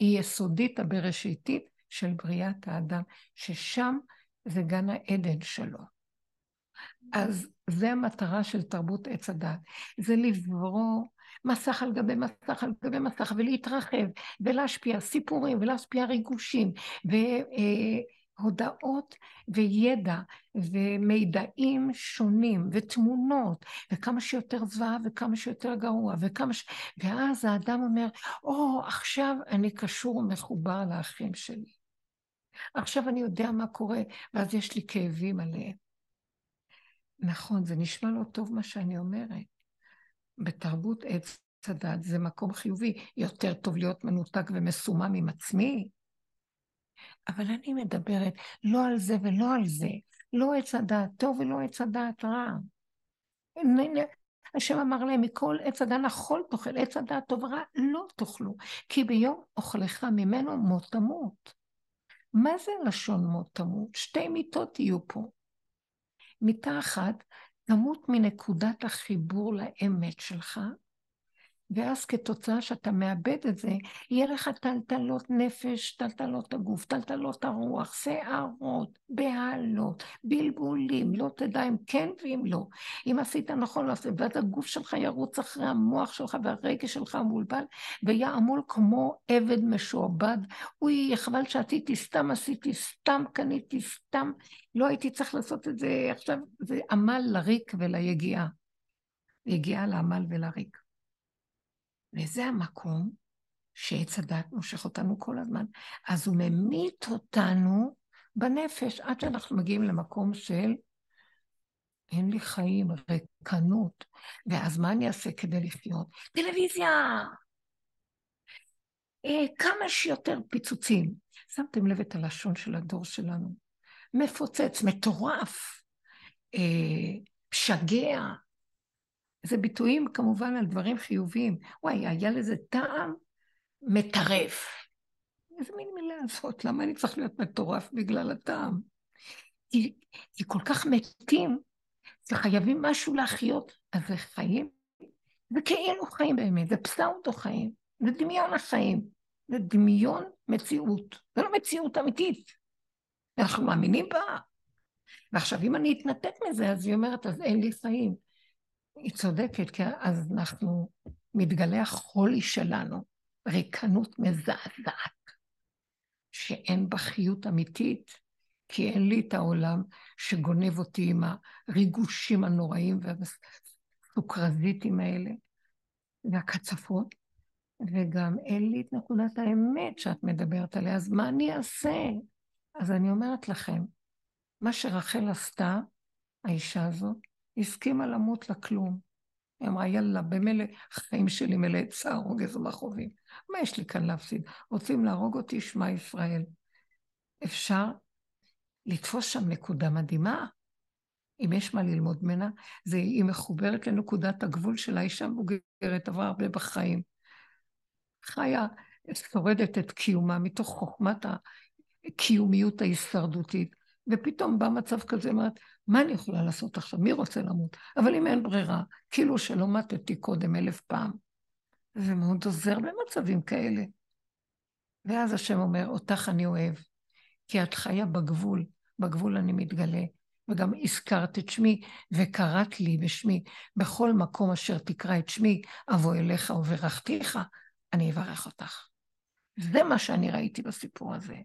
היסודית 0.00 0.80
הבראשיתית 0.80 1.62
של 1.88 2.12
בריאת 2.24 2.68
האדם, 2.68 3.02
ששם 3.34 3.98
זה 4.44 4.62
גן 4.62 4.90
העדן 4.90 5.40
שלו. 5.40 5.78
אז 7.12 7.48
זה 7.70 7.92
המטרה 7.92 8.44
של 8.44 8.62
תרבות 8.62 9.06
עץ 9.06 9.30
הדת, 9.30 9.58
זה 9.98 10.16
לברוא 10.16 11.04
מסך 11.44 11.82
על 11.82 11.92
גבי 11.92 12.14
מסך 12.14 12.64
על 12.64 12.72
גבי 12.84 12.98
מסך 12.98 13.32
ולהתרחב 13.36 14.06
ולהשפיע 14.40 15.00
סיפורים 15.00 15.58
ולהשפיע 15.60 16.04
ריגושים 16.04 16.72
והודעות 18.38 19.14
וידע 19.48 20.18
ומידעים 20.54 21.90
שונים 21.94 22.68
ותמונות 22.72 23.64
וכמה 23.92 24.20
שיותר 24.20 24.64
זוועה 24.64 24.96
וכמה 25.04 25.36
שיותר 25.36 25.74
גרוע 25.74 26.14
וכמה 26.20 26.54
ש... 26.54 26.64
ואז 26.98 27.44
האדם 27.44 27.82
אומר, 27.82 28.06
או, 28.44 28.80
oh, 28.80 28.86
עכשיו 28.86 29.36
אני 29.46 29.70
קשור 29.70 30.16
ומחובר 30.16 30.84
לאחים 30.90 31.34
שלי. 31.34 31.72
עכשיו 32.74 33.08
אני 33.08 33.20
יודע 33.20 33.50
מה 33.50 33.66
קורה, 33.66 34.02
ואז 34.34 34.54
יש 34.54 34.74
לי 34.74 34.86
כאבים 34.88 35.40
עליהם. 35.40 35.76
נכון, 37.18 37.64
זה 37.64 37.76
נשמע 37.76 38.10
לא 38.10 38.24
טוב 38.24 38.54
מה 38.54 38.62
שאני 38.62 38.98
אומרת. 38.98 39.46
בתרבות 40.38 41.04
עץ 41.06 41.38
הדת 41.66 42.04
זה 42.04 42.18
מקום 42.18 42.52
חיובי. 42.52 42.94
יותר 43.16 43.54
טוב 43.54 43.76
להיות 43.76 44.04
מנותק 44.04 44.50
ומסומם 44.54 45.14
עם 45.14 45.28
עצמי. 45.28 45.88
אבל 47.28 47.44
אני 47.44 47.74
מדברת 47.74 48.34
לא 48.64 48.86
על 48.86 48.98
זה 48.98 49.16
ולא 49.22 49.54
על 49.54 49.66
זה. 49.66 49.90
לא 50.32 50.54
עץ 50.54 50.74
הדעת 50.74 51.10
טוב 51.16 51.40
ולא 51.40 51.60
עץ 51.60 51.80
הדעת 51.80 52.24
רע. 52.24 52.46
השם 54.54 54.78
אמר 54.78 55.04
להם, 55.04 55.20
מכל 55.20 55.56
עץ 55.64 55.82
הדעת 55.82 56.00
נכון 56.00 56.42
תאכל, 56.50 56.76
עץ 56.76 56.96
הדעת 56.96 57.26
טוב 57.28 57.44
ורע 57.44 57.62
לא 57.74 58.06
תאכלו, 58.16 58.56
כי 58.88 59.04
ביום 59.04 59.42
אוכלך 59.56 60.04
ממנו 60.04 60.56
מות 60.56 60.86
תמות. 60.90 61.54
מה 62.32 62.50
זה 62.58 62.72
לשון 62.84 63.24
מות 63.24 63.46
תמות? 63.52 63.88
שתי 63.94 64.28
מיטות 64.28 64.80
יהיו 64.80 65.06
פה. 65.06 65.30
מיטה 66.40 66.78
אחת, 66.78 67.24
תמות 67.64 68.08
מנקודת 68.08 68.84
החיבור 68.84 69.54
לאמת 69.54 70.20
שלך, 70.20 70.60
ואז 71.74 72.04
כתוצאה 72.04 72.62
שאתה 72.62 72.92
מאבד 72.92 73.46
את 73.48 73.58
זה, 73.58 73.70
יהיה 74.10 74.26
לך 74.26 74.50
טלטלות 74.60 75.30
נפש, 75.30 75.96
טלטלות 75.96 76.54
הגוף, 76.54 76.84
טלטלות 76.84 77.44
הרוח, 77.44 77.94
שערות, 77.94 78.98
בהלות, 79.08 80.04
בלבולים, 80.24 81.14
לא 81.14 81.30
תדע 81.36 81.68
אם 81.68 81.76
כן 81.86 82.08
ואם 82.22 82.42
לא. 82.46 82.66
אם 83.06 83.18
עשית 83.18 83.50
נכון, 83.50 83.86
לא 83.86 83.92
עשית, 83.92 84.12
ואז 84.18 84.36
הגוף 84.36 84.66
שלך 84.66 84.96
ירוץ 84.98 85.38
אחרי 85.38 85.66
המוח 85.66 86.12
שלך 86.12 86.36
והרגש 86.44 86.94
שלך 86.94 87.14
המולבל, 87.14 87.64
ויעמול 88.02 88.62
כמו 88.68 89.18
עבד 89.28 89.64
משועבד. 89.64 90.38
אוי, 90.82 91.12
חבל 91.16 91.44
שעשיתי 91.44 91.96
סתם, 91.96 92.30
עשיתי 92.30 92.74
סתם, 92.74 93.24
קניתי 93.32 93.80
סתם, 93.80 94.32
לא 94.74 94.86
הייתי 94.86 95.10
צריך 95.10 95.34
לעשות 95.34 95.68
את 95.68 95.78
זה 95.78 96.08
עכשיו, 96.10 96.38
זה 96.60 96.80
עמל 96.90 97.22
לריק 97.26 97.72
וליגיעה. 97.78 98.46
יגיעה 99.46 99.86
לעמל 99.86 100.26
ולריק. 100.28 100.81
וזה 102.14 102.44
המקום 102.44 103.10
שעץ 103.74 104.18
הדת 104.18 104.52
מושך 104.52 104.84
אותנו 104.84 105.18
כל 105.18 105.38
הזמן. 105.38 105.64
אז 106.08 106.28
הוא 106.28 106.36
ממית 106.38 107.06
אותנו 107.10 107.96
בנפש 108.36 109.00
עד 109.00 109.20
שאנחנו 109.20 109.56
מגיעים 109.56 109.82
למקום 109.82 110.34
של 110.34 110.74
אין 112.12 112.30
לי 112.30 112.40
חיים, 112.40 112.88
ריקנות. 113.10 114.04
ואז 114.46 114.78
מה 114.78 114.92
אני 114.92 115.08
אעשה 115.08 115.32
כדי 115.32 115.60
לחיות? 115.60 116.06
טלוויזיה! 116.32 117.24
אה, 119.24 119.46
כמה 119.58 119.88
שיותר 119.88 120.38
פיצוצים. 120.50 121.14
שמתם 121.48 121.86
לב 121.86 122.00
את 122.00 122.14
הלשון 122.14 122.56
של 122.56 122.74
הדור 122.74 123.04
שלנו. 123.04 123.54
מפוצץ, 124.14 124.82
מטורף, 124.82 125.82
אה, 126.54 126.60
משגע, 127.54 128.20
זה 129.46 129.56
ביטויים 129.56 130.06
כמובן 130.14 130.56
על 130.56 130.66
דברים 130.66 130.98
חיוביים. 130.98 131.58
וואי, 131.82 132.06
היה 132.06 132.30
לזה 132.30 132.56
טעם 132.70 133.14
מטרף. 133.82 134.68
איזה 135.58 135.72
מין 135.76 135.88
מילה 135.94 136.14
הזאת? 136.24 136.64
למה 136.64 136.84
אני 136.84 136.94
צריך 136.94 137.18
להיות 137.18 137.38
מטורף 137.38 137.90
בגלל 137.92 138.30
הטעם? 138.30 138.80
כי, 139.70 139.94
כי 140.34 140.44
כל 140.46 140.58
כך 140.64 140.86
מתים, 140.86 141.58
שחייבים 142.28 142.82
משהו 142.82 143.14
להחיות, 143.14 143.72
אז 143.92 144.02
זה 144.08 144.16
חיים. 144.16 144.68
זה 145.50 145.60
כאילו 145.62 146.06
חיים 146.06 146.36
באמת, 146.36 146.68
זה 146.68 146.76
פסאוטו 146.76 147.32
חיים, 147.32 147.72
זה 148.04 148.10
דמיון 148.10 148.54
החיים, 148.54 149.02
זה 149.48 149.58
דמיון 149.58 150.24
מציאות, 150.48 151.18
זה 151.36 151.42
לא 151.42 151.52
מציאות 151.52 151.98
אמיתית. 151.98 152.50
אנחנו 153.38 153.66
מאמינים 153.66 154.08
בה. 154.08 154.36
ועכשיו, 155.32 155.58
אם 155.62 155.76
אני 155.76 155.98
אתנתק 156.00 156.34
מזה, 156.48 156.70
אז 156.70 156.86
היא 156.86 156.94
אומרת, 156.94 157.26
אז 157.26 157.40
אין 157.40 157.60
לי 157.60 157.72
חיים. 157.72 158.14
היא 158.96 159.12
צודקת, 159.12 159.70
כי 159.70 159.82
אז 160.00 160.32
אנחנו, 160.32 160.90
מתגלה 161.34 161.82
החולי 161.82 162.40
שלנו, 162.40 163.04
ריקנות 163.48 164.18
מזעזעת, 164.18 165.22
שאין 166.32 166.88
בה 166.88 166.98
חיות 166.98 167.46
אמיתית, 167.46 168.10
כי 168.68 168.90
אין 168.90 169.08
לי 169.08 169.20
את 169.28 169.34
העולם 169.34 169.82
שגונב 170.16 170.78
אותי 170.78 171.10
עם 171.10 171.22
הריגושים 171.68 172.44
הנוראים 172.44 173.00
והסוכרזיתים 173.02 175.00
האלה, 175.00 175.30
והקצפות, 176.24 177.14
וגם 177.92 178.38
אין 178.38 178.72
לי 178.72 178.80
את 178.80 178.92
נקודת 178.92 179.38
האמת 179.38 179.98
שאת 179.98 180.22
מדברת 180.22 180.76
עליה, 180.76 180.96
אז 180.96 181.08
מה 181.08 181.28
אני 181.28 181.56
אעשה? 181.56 181.96
אז 182.74 182.90
אני 182.90 183.10
אומרת 183.10 183.48
לכם, 183.48 183.84
מה 184.60 184.72
שרחל 184.72 185.28
עשתה, 185.28 185.80
האישה 186.44 186.86
הזאת, 186.86 187.16
הסכימה 187.56 188.06
למות 188.06 188.50
לכלום. 188.50 188.98
היא 189.60 189.68
אמרה, 189.68 189.88
יאללה, 189.88 190.22
במילא 190.22 190.64
החיים 190.92 191.28
שלי 191.28 191.56
מלא 191.56 191.84
צער, 191.90 192.16
רוגז 192.16 192.56
ומכאובים. 192.56 193.10
מה 193.50 193.60
יש 193.60 193.78
לי 193.78 193.84
כאן 193.84 194.06
להפסיד? 194.06 194.42
רוצים 194.70 195.04
להרוג 195.04 195.36
אותי, 195.36 195.60
שמע 195.60 195.90
ישראל. 195.90 196.44
אפשר 197.44 197.86
לתפוס 198.86 199.24
שם 199.24 199.48
נקודה 199.48 199.90
מדהימה. 199.90 200.46
אם 201.40 201.52
יש 201.52 201.74
מה 201.74 201.82
ללמוד 201.82 202.18
ממנה, 202.22 202.50
זה 202.84 202.96
היא 202.96 203.24
מחוברת 203.24 203.86
לנקודת 203.86 204.42
הגבול 204.42 204.76
של 204.76 204.98
האישה 204.98 205.28
מבוגרת, 205.28 206.08
עברה 206.08 206.26
הרבה 206.26 206.48
בחיים. 206.48 207.02
חיה, 208.24 208.66
שורדת 209.32 209.78
את 209.78 209.92
קיומה 209.92 210.38
מתוך 210.38 210.68
חוכמת 210.68 211.26
הקיומיות 212.04 212.80
ההישרדותית. 212.80 213.76
ופתאום 214.12 214.58
בא 214.58 214.68
מצב 214.68 215.00
כזה, 215.00 215.30
אומרת, 215.30 215.52
מה 215.86 216.00
אני 216.00 216.12
יכולה 216.12 216.42
לעשות 216.42 216.76
עכשיו? 216.76 216.98
מי 216.98 217.12
רוצה 217.12 217.42
למות? 217.42 217.76
אבל 217.96 218.14
אם 218.14 218.26
אין 218.26 218.42
ברירה, 218.42 218.82
כאילו 219.10 219.38
שלא 219.38 219.68
מתתי 219.68 220.16
קודם 220.16 220.56
אלף 220.56 220.80
פעם. 220.80 221.10
זה 221.94 222.14
מאוד 222.14 222.44
עוזר 222.44 222.76
במצבים 222.78 223.42
כאלה. 223.42 223.84
ואז 225.04 225.32
השם 225.32 225.58
אומר, 225.60 225.86
אותך 225.86 226.28
אני 226.28 226.46
אוהב, 226.46 226.74
כי 227.48 227.62
את 227.62 227.74
חיה 227.74 228.06
בגבול, 228.06 228.64
בגבול 228.98 229.36
אני 229.36 229.52
מתגלה, 229.52 230.02
וגם 230.48 230.72
הזכרת 230.82 231.38
את 231.38 231.48
שמי, 231.48 231.80
וקראת 232.12 232.80
לי 232.80 232.98
בשמי. 232.98 233.42
בכל 233.76 234.12
מקום 234.12 234.50
אשר 234.50 234.78
תקרא 234.78 235.18
את 235.18 235.28
שמי, 235.28 235.62
אבוא 235.94 236.14
אליך 236.14 236.50
וברכתיך, 236.50 237.38
אני 237.92 238.12
אברך 238.12 238.46
אותך. 238.46 238.86
זה 239.58 239.82
מה 239.82 239.98
שאני 239.98 240.30
ראיתי 240.30 240.62
בסיפור 240.62 241.14
הזה. 241.14 241.36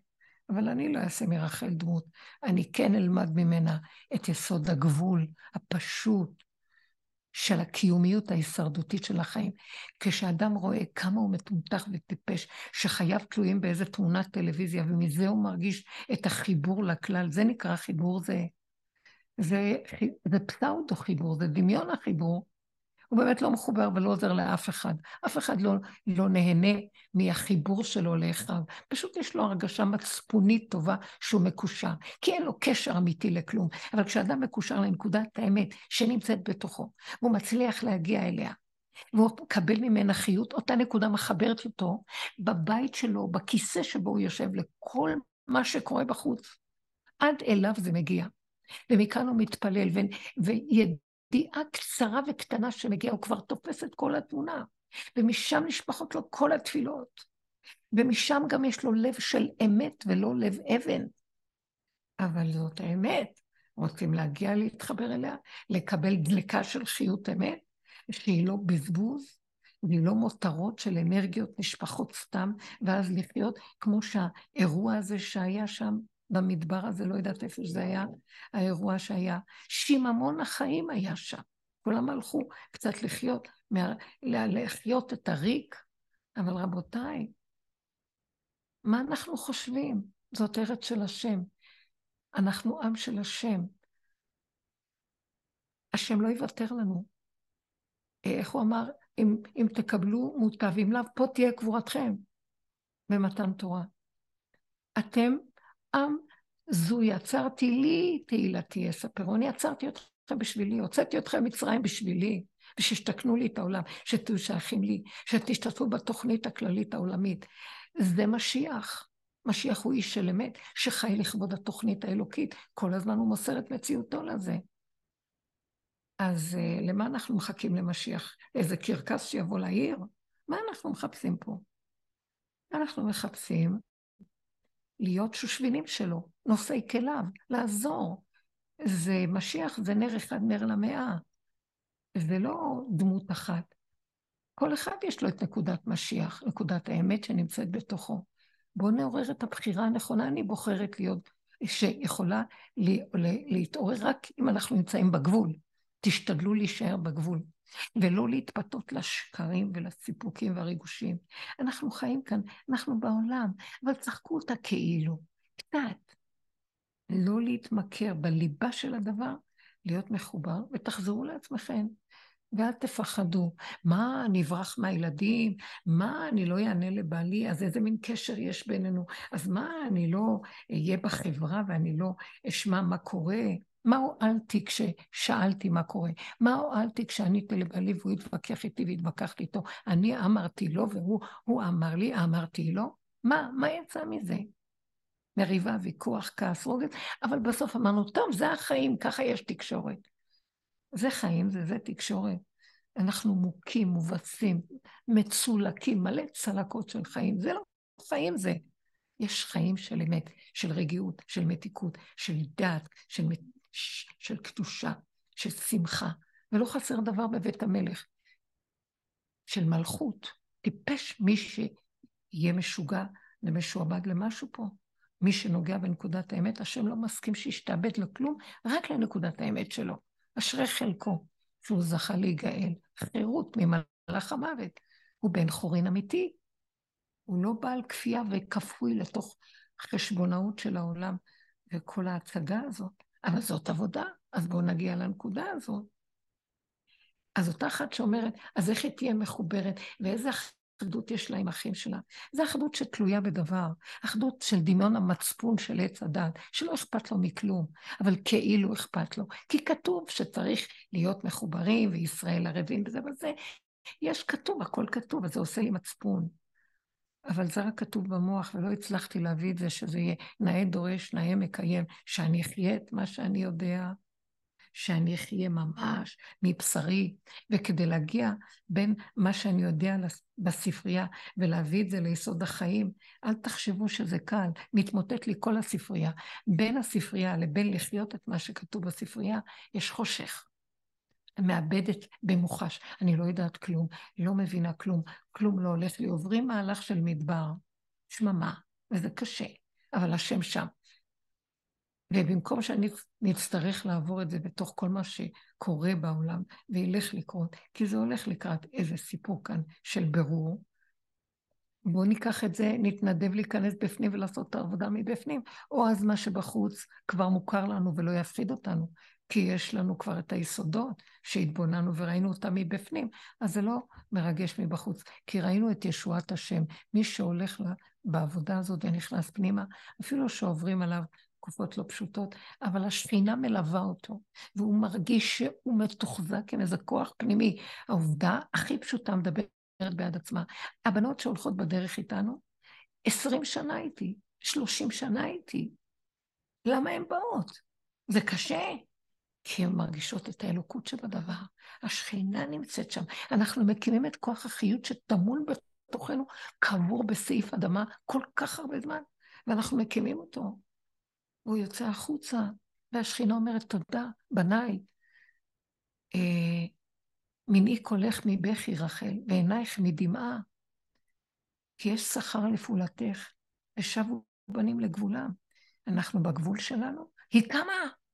אבל 0.50 0.70
אני 0.70 0.93
לא 0.93 1.00
אעשה 1.00 1.26
מרחל 1.26 1.70
דמות. 1.70 2.06
אני 2.43 2.72
כן 2.72 2.95
אלמד 2.95 3.30
ממנה 3.36 3.78
את 4.16 4.30
יסוד 4.30 4.70
הגבול 4.70 5.28
הפשוט 5.56 6.43
של 7.34 7.60
הקיומיות 7.60 8.32
ההישרדותית 8.32 9.04
של 9.04 9.20
החיים. 9.20 9.52
כשאדם 10.00 10.54
רואה 10.54 10.86
כמה 10.95 11.22
הוא 11.22 11.32
מטומטח 11.32 11.88
וטיפש, 11.93 12.48
שחייו 12.74 13.20
תלויים 13.30 13.62
באיזה 13.62 13.86
תמונת 13.86 14.28
טלוויזיה, 14.32 14.84
ומזה 14.84 15.28
הוא 15.28 15.43
מרגיש 15.43 15.86
את 16.14 16.26
החיבור 16.26 16.84
לכלל, 16.84 17.32
זה 17.32 17.43
נקרא 17.43 17.76
חיבור, 17.76 18.20
זה, 18.24 18.45
זה, 19.38 19.76
זה 20.26 20.39
פסאודו 20.39 20.95
חיבור, 20.95 21.36
זה 21.36 21.48
דמיון 21.48 21.89
החיבור, 21.89 22.45
הוא 23.08 23.20
באמת 23.20 23.41
לא 23.41 23.51
מחובר 23.51 23.89
ולא 23.95 24.10
עוזר 24.10 24.34
לאף 24.34 24.70
אחד. 24.70 24.93
אף 25.26 25.38
אחד 25.38 25.62
לא, 25.62 25.72
לא 26.08 26.30
נהנה 26.30 26.80
מהחיבור 27.14 27.84
שלו 27.84 28.16
לאחיו. 28.16 28.62
פשוט 28.88 29.18
יש 29.18 29.36
לו 29.36 29.43
הרגשה 29.43 29.86
מצפונית 29.86 30.72
טובה 30.72 30.95
שהוא 31.20 31.41
מקושר, 31.41 31.91
כי 32.22 32.34
אין 32.34 32.43
לו 32.43 32.60
קשר 32.60 32.97
אמיתי 32.97 33.30
לכלום. 33.30 33.68
אבל 33.93 34.03
כשאדם 34.03 34.39
מקושר 34.39 34.80
לנקודת 34.80 35.28
האמת 35.36 35.68
שנמצאת 35.89 36.49
בתוכו, 36.49 36.91
והוא 37.22 37.34
מצליח 37.34 37.84
להגיע 37.84 38.28
אליה, 38.28 38.51
והוא 39.14 39.30
מקבל 39.41 39.80
ממנה 39.80 40.14
חיות, 40.14 40.53
אותה 40.53 40.76
נקודה 40.76 41.10
מחברת 41.10 41.66
אותו 41.66 42.03
בבית 42.39 42.95
שלו, 42.95 43.28
בכיסא 43.28 43.84
שבו 43.84 44.10
הוא 44.10 44.20
יושב, 44.20 44.49
לכל 44.55 45.12
מה 45.47 45.64
שקורה 45.64 46.03
בחוץ. 46.03 46.58
עד 47.20 47.36
אליו 47.47 47.74
זה 47.78 47.91
מגיע. 47.91 48.26
ומכאן 48.91 49.28
הוא 49.28 49.36
מתפלל, 49.38 49.89
ויד... 50.38 50.95
ידיעה 51.32 51.63
קצרה 51.71 52.21
וקטנה 52.28 52.71
שמגיעה, 52.71 53.13
הוא 53.13 53.21
כבר 53.21 53.39
תופס 53.39 53.84
את 53.84 53.95
כל 53.95 54.15
התמונה. 54.15 54.63
ומשם 55.17 55.63
נשפחות 55.67 56.15
לו 56.15 56.32
כל 56.32 56.51
התפילות. 56.51 57.21
ומשם 57.93 58.41
גם 58.49 58.65
יש 58.65 58.84
לו 58.84 58.93
לב 58.93 59.13
של 59.19 59.47
אמת 59.65 60.03
ולא 60.07 60.36
לב 60.36 60.59
אבן. 60.59 61.05
אבל 62.19 62.51
זאת 62.51 62.80
האמת. 62.80 63.39
רוצים 63.78 64.13
להגיע 64.13 64.55
להתחבר 64.55 65.13
אליה, 65.13 65.36
לקבל 65.69 66.15
דלקה 66.15 66.63
של 66.63 66.86
חיות 66.86 67.30
אמת, 67.30 67.59
שהיא 68.11 68.47
לא 68.47 68.57
בזבוז, 68.65 69.38
והיא 69.84 70.05
לא 70.05 70.15
מותרות 70.15 70.80
של 70.80 70.97
אנרגיות 70.97 71.59
נשפחות 71.59 72.15
סתם, 72.15 72.51
ואז 72.82 73.11
לחיות 73.11 73.59
כמו 73.80 74.01
שהאירוע 74.01 74.95
הזה 74.95 75.19
שהיה 75.19 75.67
שם 75.67 75.97
במדבר 76.30 76.86
הזה, 76.86 77.05
לא 77.05 77.15
יודעת 77.15 77.43
איפה 77.43 77.61
זה 77.65 77.82
היה, 77.82 78.05
האירוע 78.53 78.99
שהיה. 78.99 79.39
שיממון 79.69 80.39
החיים 80.39 80.89
היה 80.89 81.15
שם. 81.15 81.41
כולם 81.84 82.09
הלכו 82.09 82.39
קצת 82.71 83.03
לחיות, 83.03 83.47
לחיות 84.23 85.13
את 85.13 85.30
הריק. 85.30 85.75
אבל 86.38 86.53
רבותיי, 86.53 87.28
מה 88.84 89.01
אנחנו 89.01 89.38
חושבים? 89.38 90.03
זאת 90.32 90.57
ארץ 90.57 90.86
של 90.86 91.01
השם. 91.01 91.39
אנחנו 92.38 92.82
עם 92.82 92.95
של 92.95 93.19
השם. 93.19 93.61
השם 95.93 96.21
לא 96.21 96.28
יוותר 96.28 96.65
לנו. 96.65 97.05
איך 98.23 98.49
הוא 98.49 98.61
אמר? 98.61 98.89
אם, 99.17 99.36
אם 99.55 99.67
תקבלו 99.75 100.36
מוטב, 100.38 100.78
אם 100.78 100.91
לאו, 100.91 101.01
פה 101.15 101.25
תהיה 101.34 101.51
קבורתכם 101.51 102.13
במתן 103.09 103.53
תורה. 103.53 103.84
אתם 104.99 105.36
עם 105.96 106.18
זו 106.70 107.04
יצרתי 107.04 107.72
לי 107.72 108.24
תהילתי 108.28 108.80
יספרו. 108.80 109.36
אני 109.36 109.48
יצרתי 109.48 109.88
אתכם 109.88 110.40
בשבילי, 110.40 110.80
הוצאתי 110.80 111.18
אתכם 111.18 111.44
ממצרים 111.44 111.82
בשבילי, 111.82 112.44
ושתקנו 112.80 113.36
לי 113.36 113.46
את 113.46 113.58
העולם, 113.58 113.82
שתהיו 114.06 114.38
שייכים 114.38 114.84
לי, 114.84 115.04
שתשתתפו 115.26 115.90
בתוכנית 115.90 116.46
הכללית 116.46 116.94
העולמית. 116.94 117.46
זה 117.98 118.28
משיח. 118.28 119.08
משיח 119.46 119.84
הוא 119.84 119.94
איש 119.94 120.14
של 120.14 120.30
אמת, 120.30 120.58
שחי 120.76 121.16
לכבוד 121.16 121.54
התוכנית 121.54 122.06
האלוקית. 122.06 122.56
כל 122.74 122.94
הזמן 122.94 123.18
הוא 123.18 123.28
מוסר 123.28 123.60
את 123.60 123.72
מציאותו 123.72 124.24
לזה. 124.24 124.56
אז 126.20 126.58
uh, 126.58 126.82
למה 126.88 127.06
אנחנו 127.06 127.36
מחכים 127.36 127.76
למשיח? 127.76 128.36
איזה 128.56 128.78
קרקס 128.78 129.26
שיבוא 129.26 129.60
לעיר? 129.60 129.98
מה 130.48 130.58
אנחנו 130.68 130.92
מחפשים 130.92 131.38
פה? 131.38 131.58
אנחנו 132.74 133.08
מחפשים 133.08 133.80
להיות 135.00 135.34
שושבינים 135.34 135.88
שלו, 135.88 136.28
נושאי 136.45 136.82
כליו, 136.89 137.24
לעזור. 137.50 138.24
זה 138.86 139.26
משיח, 139.28 139.80
זה 139.84 139.93
נר 139.93 140.18
אחד, 140.18 140.39
נר 140.41 140.66
למאה. 140.66 141.16
זה 142.18 142.39
לא 142.39 142.82
דמות 142.89 143.32
אחת. 143.32 143.76
כל 144.56 144.74
אחד 144.74 144.95
יש 145.04 145.24
לו 145.24 145.30
את 145.30 145.43
נקודת 145.43 145.88
משיח, 145.88 146.43
נקודת 146.48 146.89
האמת 146.89 147.24
שנמצאת 147.24 147.72
בתוכו. 147.72 148.24
בואו 148.76 148.91
נעורר 148.91 149.32
את 149.32 149.43
הבחירה 149.43 149.86
הנכונה, 149.86 150.28
אני 150.28 150.43
בוחרת 150.43 151.00
להיות, 151.00 151.30
שיכולה 151.64 152.43
להתעורר 153.48 153.95
רק 154.02 154.28
אם 154.39 154.50
אנחנו 154.50 154.76
נמצאים 154.76 155.12
בגבול. 155.12 155.54
תשתדלו 156.02 156.54
להישאר 156.54 156.98
בגבול. 156.98 157.41
ולא 157.95 158.30
להתפתות 158.30 158.93
לשקרים 158.93 159.72
ולסיפוקים 159.76 160.55
והריגושים. 160.55 161.18
אנחנו 161.59 161.91
חיים 161.91 162.22
כאן, 162.22 162.41
אנחנו 162.70 162.99
בעולם, 162.99 163.51
אבל 163.86 163.93
צחקו 163.93 164.36
אותה 164.36 164.53
כאילו, 164.63 165.20
קצת. 165.57 165.97
לא 167.09 167.41
להתמכר 167.41 168.13
בליבה 168.13 168.72
של 168.72 168.93
הדבר, 168.93 169.36
להיות 169.86 170.11
מחובר, 170.11 170.59
ותחזרו 170.74 171.24
לעצמכם. 171.24 171.88
ואל 172.53 172.72
תפחדו. 172.72 173.55
מה, 173.84 174.24
אני 174.26 174.43
אברח 174.43 174.76
מהילדים? 174.80 175.55
מה, 175.86 176.30
אני 176.30 176.45
לא 176.45 176.59
אענה 176.59 176.89
לבעלי? 176.89 177.49
אז 177.49 177.63
איזה 177.63 177.80
מין 177.80 177.97
קשר 178.01 178.38
יש 178.38 178.68
בינינו? 178.68 179.05
אז 179.32 179.47
מה, 179.47 179.70
אני 179.88 180.11
לא 180.11 180.39
אהיה 180.72 180.97
בחברה 180.97 181.61
ואני 181.68 181.97
לא 181.97 182.11
אשמע 182.47 182.82
מה 182.82 182.97
קורה? 182.97 183.43
מה 183.88 183.98
הועלתי 183.98 184.66
כששאלתי 184.66 185.70
מה 185.70 185.84
קורה? 185.84 186.12
מה 186.40 186.54
הועלתי 186.54 187.08
כשעניתי 187.08 187.56
לבעלי 187.56 187.94
והוא 187.94 188.12
התווכח 188.12 188.64
איתי 188.64 188.86
והתווכחתי 188.86 189.44
איתו? 189.44 189.64
אני 189.88 190.20
אמרתי 190.20 190.68
לו 190.68 190.90
והוא 190.90 191.64
אמר 191.64 191.96
לי, 191.96 192.16
אמרתי 192.16 192.72
לו? 192.72 192.96
מה, 193.24 193.50
מה 193.58 193.70
יצא 193.70 194.06
מזה? 194.06 194.38
מריבה, 195.38 195.78
ויכוח, 195.82 196.32
כעס, 196.38 196.66
רוגז, 196.66 196.90
אבל 197.24 197.40
בסוף 197.40 197.76
אמרנו, 197.76 198.04
טוב, 198.04 198.32
זה 198.32 198.52
החיים, 198.52 198.98
ככה 198.98 199.24
יש 199.24 199.42
תקשורת. 199.42 200.08
זה 200.96 201.10
חיים, 201.10 201.50
זה 201.50 201.66
זה 201.66 201.80
תקשורת. 201.80 202.38
אנחנו 202.98 203.36
מוכים, 203.36 203.88
מובסים, 203.88 204.62
מצולקים, 205.08 206.04
מלא 206.04 206.24
צלקות 206.34 206.90
של 206.90 207.04
חיים. 207.04 207.40
זה 207.40 207.54
לא 207.54 207.62
חיים 208.10 208.38
זה. 208.38 208.54
יש 209.20 209.46
חיים 209.46 209.78
של 209.78 210.02
אמת, 210.02 210.30
של 210.54 210.72
רגיעות, 210.72 211.22
של 211.28 211.46
מתיקות, 211.46 211.98
של 212.18 212.38
דת, 212.58 212.90
של 213.08 213.26
של 213.72 214.38
קדושה, 214.38 214.93
של 215.36 215.49
שמחה, 215.49 216.09
ולא 216.51 216.65
חסר 216.65 216.99
דבר 216.99 217.28
בבית 217.28 217.63
המלך, 217.63 218.05
של 219.45 219.65
מלכות. 219.65 220.28
טיפש 220.61 221.22
מי 221.22 221.38
שיהיה 221.38 222.53
משוגע 222.53 223.03
ומשועבד 223.43 224.07
למשהו 224.07 224.47
פה. 224.51 224.65
מי 225.22 225.32
שנוגע 225.32 225.78
בנקודת 225.78 226.34
האמת, 226.34 226.61
השם 226.61 226.88
לא 226.88 226.95
מסכים 226.95 227.36
שישתעבד 227.36 227.97
לכלום, 227.97 228.38
רק 228.65 228.91
לנקודת 228.91 229.41
האמת 229.41 229.72
שלו. 229.72 229.95
אשרי 230.39 230.68
חלקו, 230.68 231.26
שהוא 231.61 231.82
זכה 231.82 232.15
להיגאל. 232.15 232.74
חירות 232.99 233.57
ממלאך 233.57 234.32
המוות. 234.32 234.80
הוא 235.20 235.32
בן 235.32 235.49
חורין 235.49 235.88
אמיתי. 235.88 236.34
הוא 237.24 237.43
לא 237.43 237.53
בעל 237.61 237.82
כפייה 237.89 238.22
וכפוי 238.32 238.95
לתוך 238.95 239.38
חשבונאות 239.82 240.59
של 240.59 240.78
העולם 240.78 241.15
וכל 241.74 242.07
ההצגה 242.07 242.59
הזאת. 242.59 243.07
אבל 243.26 243.41
זאת 243.41 243.70
עבודה, 243.70 244.03
אז 244.34 244.47
בואו 244.47 244.61
נגיע 244.61 244.95
לנקודה 244.95 245.43
הזאת. 245.51 245.84
אז 247.36 247.47
אותה 247.47 247.68
אחת 247.68 247.93
שאומרת, 247.93 248.34
אז 248.55 248.70
איך 248.70 248.84
היא 248.84 248.91
תהיה 248.91 249.13
מחוברת, 249.13 249.80
ואיזה 249.99 250.30
אחדות 250.30 251.11
יש 251.11 251.32
לה 251.32 251.38
עם 251.38 251.47
אחים 251.47 251.74
שלה? 251.74 251.99
זו 252.32 252.43
אחדות 252.43 252.76
שתלויה 252.76 253.22
בדבר, 253.22 253.68
אחדות 254.05 254.41
של 254.41 254.59
דמיון 254.59 254.95
המצפון 254.95 255.57
של 255.57 255.80
עץ 255.80 256.03
הדת, 256.03 256.39
שלא 256.51 256.74
אכפת 256.74 257.11
לו 257.11 257.18
מכלום, 257.18 257.65
אבל 258.01 258.15
כאילו 258.26 258.74
אכפת 258.74 259.18
לו. 259.18 259.26
כי 259.49 259.65
כתוב 259.65 260.09
שצריך 260.09 260.68
להיות 260.93 261.24
מחוברים, 261.24 261.91
וישראל 261.91 262.47
ערבים 262.47 262.84
בזה 262.84 262.99
וזה. 262.99 263.32
יש 264.01 264.24
כתוב, 264.24 264.61
הכל 264.61 264.86
כתוב, 264.91 265.26
אז 265.26 265.34
זה 265.34 265.39
עושה 265.39 265.61
לי 265.61 265.72
מצפון. 265.72 266.28
אבל 267.30 267.47
זה 267.47 267.61
רק 267.61 267.80
כתוב 267.80 268.07
במוח, 268.15 268.55
ולא 268.55 268.71
הצלחתי 268.71 269.19
להביא 269.19 269.51
את 269.51 269.57
זה 269.57 269.69
שזה 269.69 269.99
יהיה 269.99 270.15
נאה 270.39 270.63
דורש, 270.63 271.13
נאה 271.13 271.36
מקיים, 271.36 271.84
שאני 272.05 272.41
אחיה 272.41 272.75
את 272.75 272.91
מה 272.91 273.05
שאני 273.05 273.43
יודע, 273.43 273.91
שאני 274.73 275.15
אחיה 275.15 275.49
ממש 275.49 276.17
מבשרי, 276.43 277.15
וכדי 277.51 277.86
להגיע 277.86 278.32
בין 278.69 278.95
מה 279.17 279.34
שאני 279.34 279.63
יודע 279.63 279.95
בספרייה 280.38 281.05
ולהביא 281.38 281.84
את 281.84 281.89
זה 281.89 281.99
ליסוד 281.99 282.43
החיים, 282.43 282.91
אל 283.25 283.34
תחשבו 283.34 283.89
שזה 283.89 284.19
קל, 284.19 284.47
מתמוטט 284.73 285.28
לי 285.28 285.34
כל 285.39 285.57
הספרייה. 285.57 286.11
בין 286.47 286.78
הספרייה 286.78 287.38
לבין 287.38 287.73
לחיות 287.73 288.15
את 288.15 288.21
מה 288.28 288.39
שכתוב 288.39 288.86
בספרייה, 288.86 289.39
יש 289.73 289.91
חושך. 289.91 290.47
מאבדת 291.40 292.06
במוחש. 292.24 292.80
אני 293.02 293.16
לא 293.16 293.24
יודעת 293.24 293.58
כלום, 293.58 293.88
לא 294.18 294.34
מבינה 294.34 294.74
כלום, 294.74 295.02
כלום 295.32 295.60
לא 295.60 295.70
הולך 295.70 296.00
לי. 296.00 296.08
עוברים 296.08 296.48
מהלך 296.48 296.84
של 296.84 297.02
מדבר, 297.02 297.52
שממה, 298.10 298.54
וזה 298.94 299.10
קשה, 299.10 299.46
אבל 299.94 300.14
השם 300.14 300.42
שם. 300.42 300.66
ובמקום 302.14 302.62
שאני 302.62 302.90
נצטרך 303.22 303.86
לעבור 303.86 304.22
את 304.22 304.30
זה 304.30 304.40
בתוך 304.40 304.74
כל 304.76 304.90
מה 304.90 305.02
שקורה 305.04 305.96
בעולם, 305.96 306.44
וילך 306.70 307.14
לקרות, 307.14 307.56
כי 307.74 307.88
זה 307.88 307.98
הולך 307.98 308.28
לקראת 308.28 308.66
איזה 308.74 308.98
סיפור 308.98 309.44
כאן 309.44 309.62
של 309.84 310.04
ברור, 310.04 310.64
בואו 311.86 312.06
ניקח 312.06 312.44
את 312.44 312.56
זה, 312.56 312.76
נתנדב 312.80 313.34
להיכנס 313.34 313.74
בפנים 313.82 314.14
ולעשות 314.14 314.50
את 314.50 314.56
העבודה 314.56 314.90
מבפנים, 314.90 315.42
או 315.72 315.88
אז 315.88 316.04
מה 316.04 316.18
שבחוץ 316.18 316.86
כבר 317.08 317.30
מוכר 317.30 317.66
לנו 317.66 317.96
ולא 317.96 318.12
יפחיד 318.12 318.52
אותנו, 318.52 318.92
כי 319.30 319.39
יש 319.39 319.73
לנו 319.73 319.97
כבר 319.97 320.19
את 320.19 320.32
היסודות 320.32 321.03
שהתבוננו 321.23 321.95
וראינו 321.95 322.30
אותם 322.30 322.55
מבפנים, 322.55 323.09
אז 323.41 323.53
זה 323.53 323.61
לא 323.61 323.78
מרגש 324.11 324.59
מבחוץ, 324.59 325.03
כי 325.28 325.41
ראינו 325.41 325.71
את 325.71 325.86
ישועת 325.86 326.32
השם. 326.32 326.63
מי 326.93 327.03
שהולך 327.03 327.61
בעבודה 328.05 328.57
הזאת 328.57 328.86
ונכנס 328.86 329.30
פנימה, 329.30 329.63
אפילו 330.01 330.30
שעוברים 330.30 330.82
עליו 330.82 331.01
תקופות 331.39 331.78
לא 331.78 331.84
פשוטות, 331.88 332.36
אבל 332.61 332.84
השכינה 332.84 333.36
מלווה 333.36 333.82
אותו, 333.82 334.21
והוא 334.55 334.82
מרגיש 334.82 335.38
שהוא 335.38 335.80
מתוחזק 335.80 336.53
עם 336.53 336.61
איזה 336.61 336.78
כוח 336.78 337.13
פנימי. 337.17 337.57
העובדה 337.89 338.39
הכי 338.53 338.78
פשוטה 338.78 339.15
מדברת 339.15 339.49
בעד 339.95 340.15
עצמה. 340.15 340.43
הבנות 340.86 341.19
שהולכות 341.19 341.55
בדרך 341.55 341.97
איתנו, 341.97 342.39
עשרים 343.03 343.45
שנה 343.45 343.80
איתי, 343.80 344.15
שלושים 344.39 344.91
שנה 344.91 345.25
איתי. 345.25 345.69
למה 346.65 346.89
הן 346.89 347.03
באות? 347.09 347.51
זה 348.07 348.21
קשה, 348.21 348.61
כי 349.50 349.66
הן 349.66 349.72
מרגישות 349.72 350.30
את 350.30 350.43
האלוקות 350.43 350.88
שבדבר. 350.88 351.34
השכינה 351.84 352.45
נמצאת 352.45 352.91
שם. 352.91 353.02
אנחנו 353.32 353.66
מקימים 353.66 354.06
את 354.06 354.16
כוח 354.16 354.45
החיות 354.45 354.86
שטמון 354.86 355.45
בתוכנו, 355.45 356.26
קבור 356.60 357.04
בסעיף 357.04 357.54
אדמה 357.54 357.84
כל 358.06 358.22
כך 358.36 358.60
הרבה 358.60 358.80
זמן, 358.80 359.02
ואנחנו 359.48 359.78
מקימים 359.78 360.18
אותו. 360.18 360.60
והוא 361.45 361.58
יוצא 361.58 361.86
החוצה, 361.86 362.39
והשכינה 362.91 363.36
אומרת, 363.36 363.64
תודה, 363.64 364.06
בניי. 364.32 364.80
אה, 366.16 366.66
מיני 367.48 367.84
קולך 367.84 368.22
מבכי 368.26 368.76
רחל, 368.76 369.14
ועינייך 369.28 369.80
מדמעה, 369.80 370.39
כי 371.78 371.89
יש 371.89 372.02
שכר 372.02 372.48
לפעולתך, 372.48 373.32
ושבו 373.80 374.24
בנים 374.48 374.80
לגבולם. 374.80 375.30
אנחנו 375.88 376.24
בגבול 376.24 376.60
שלנו, 376.60 377.10
היא 377.32 377.50
קמה. 377.50 378.07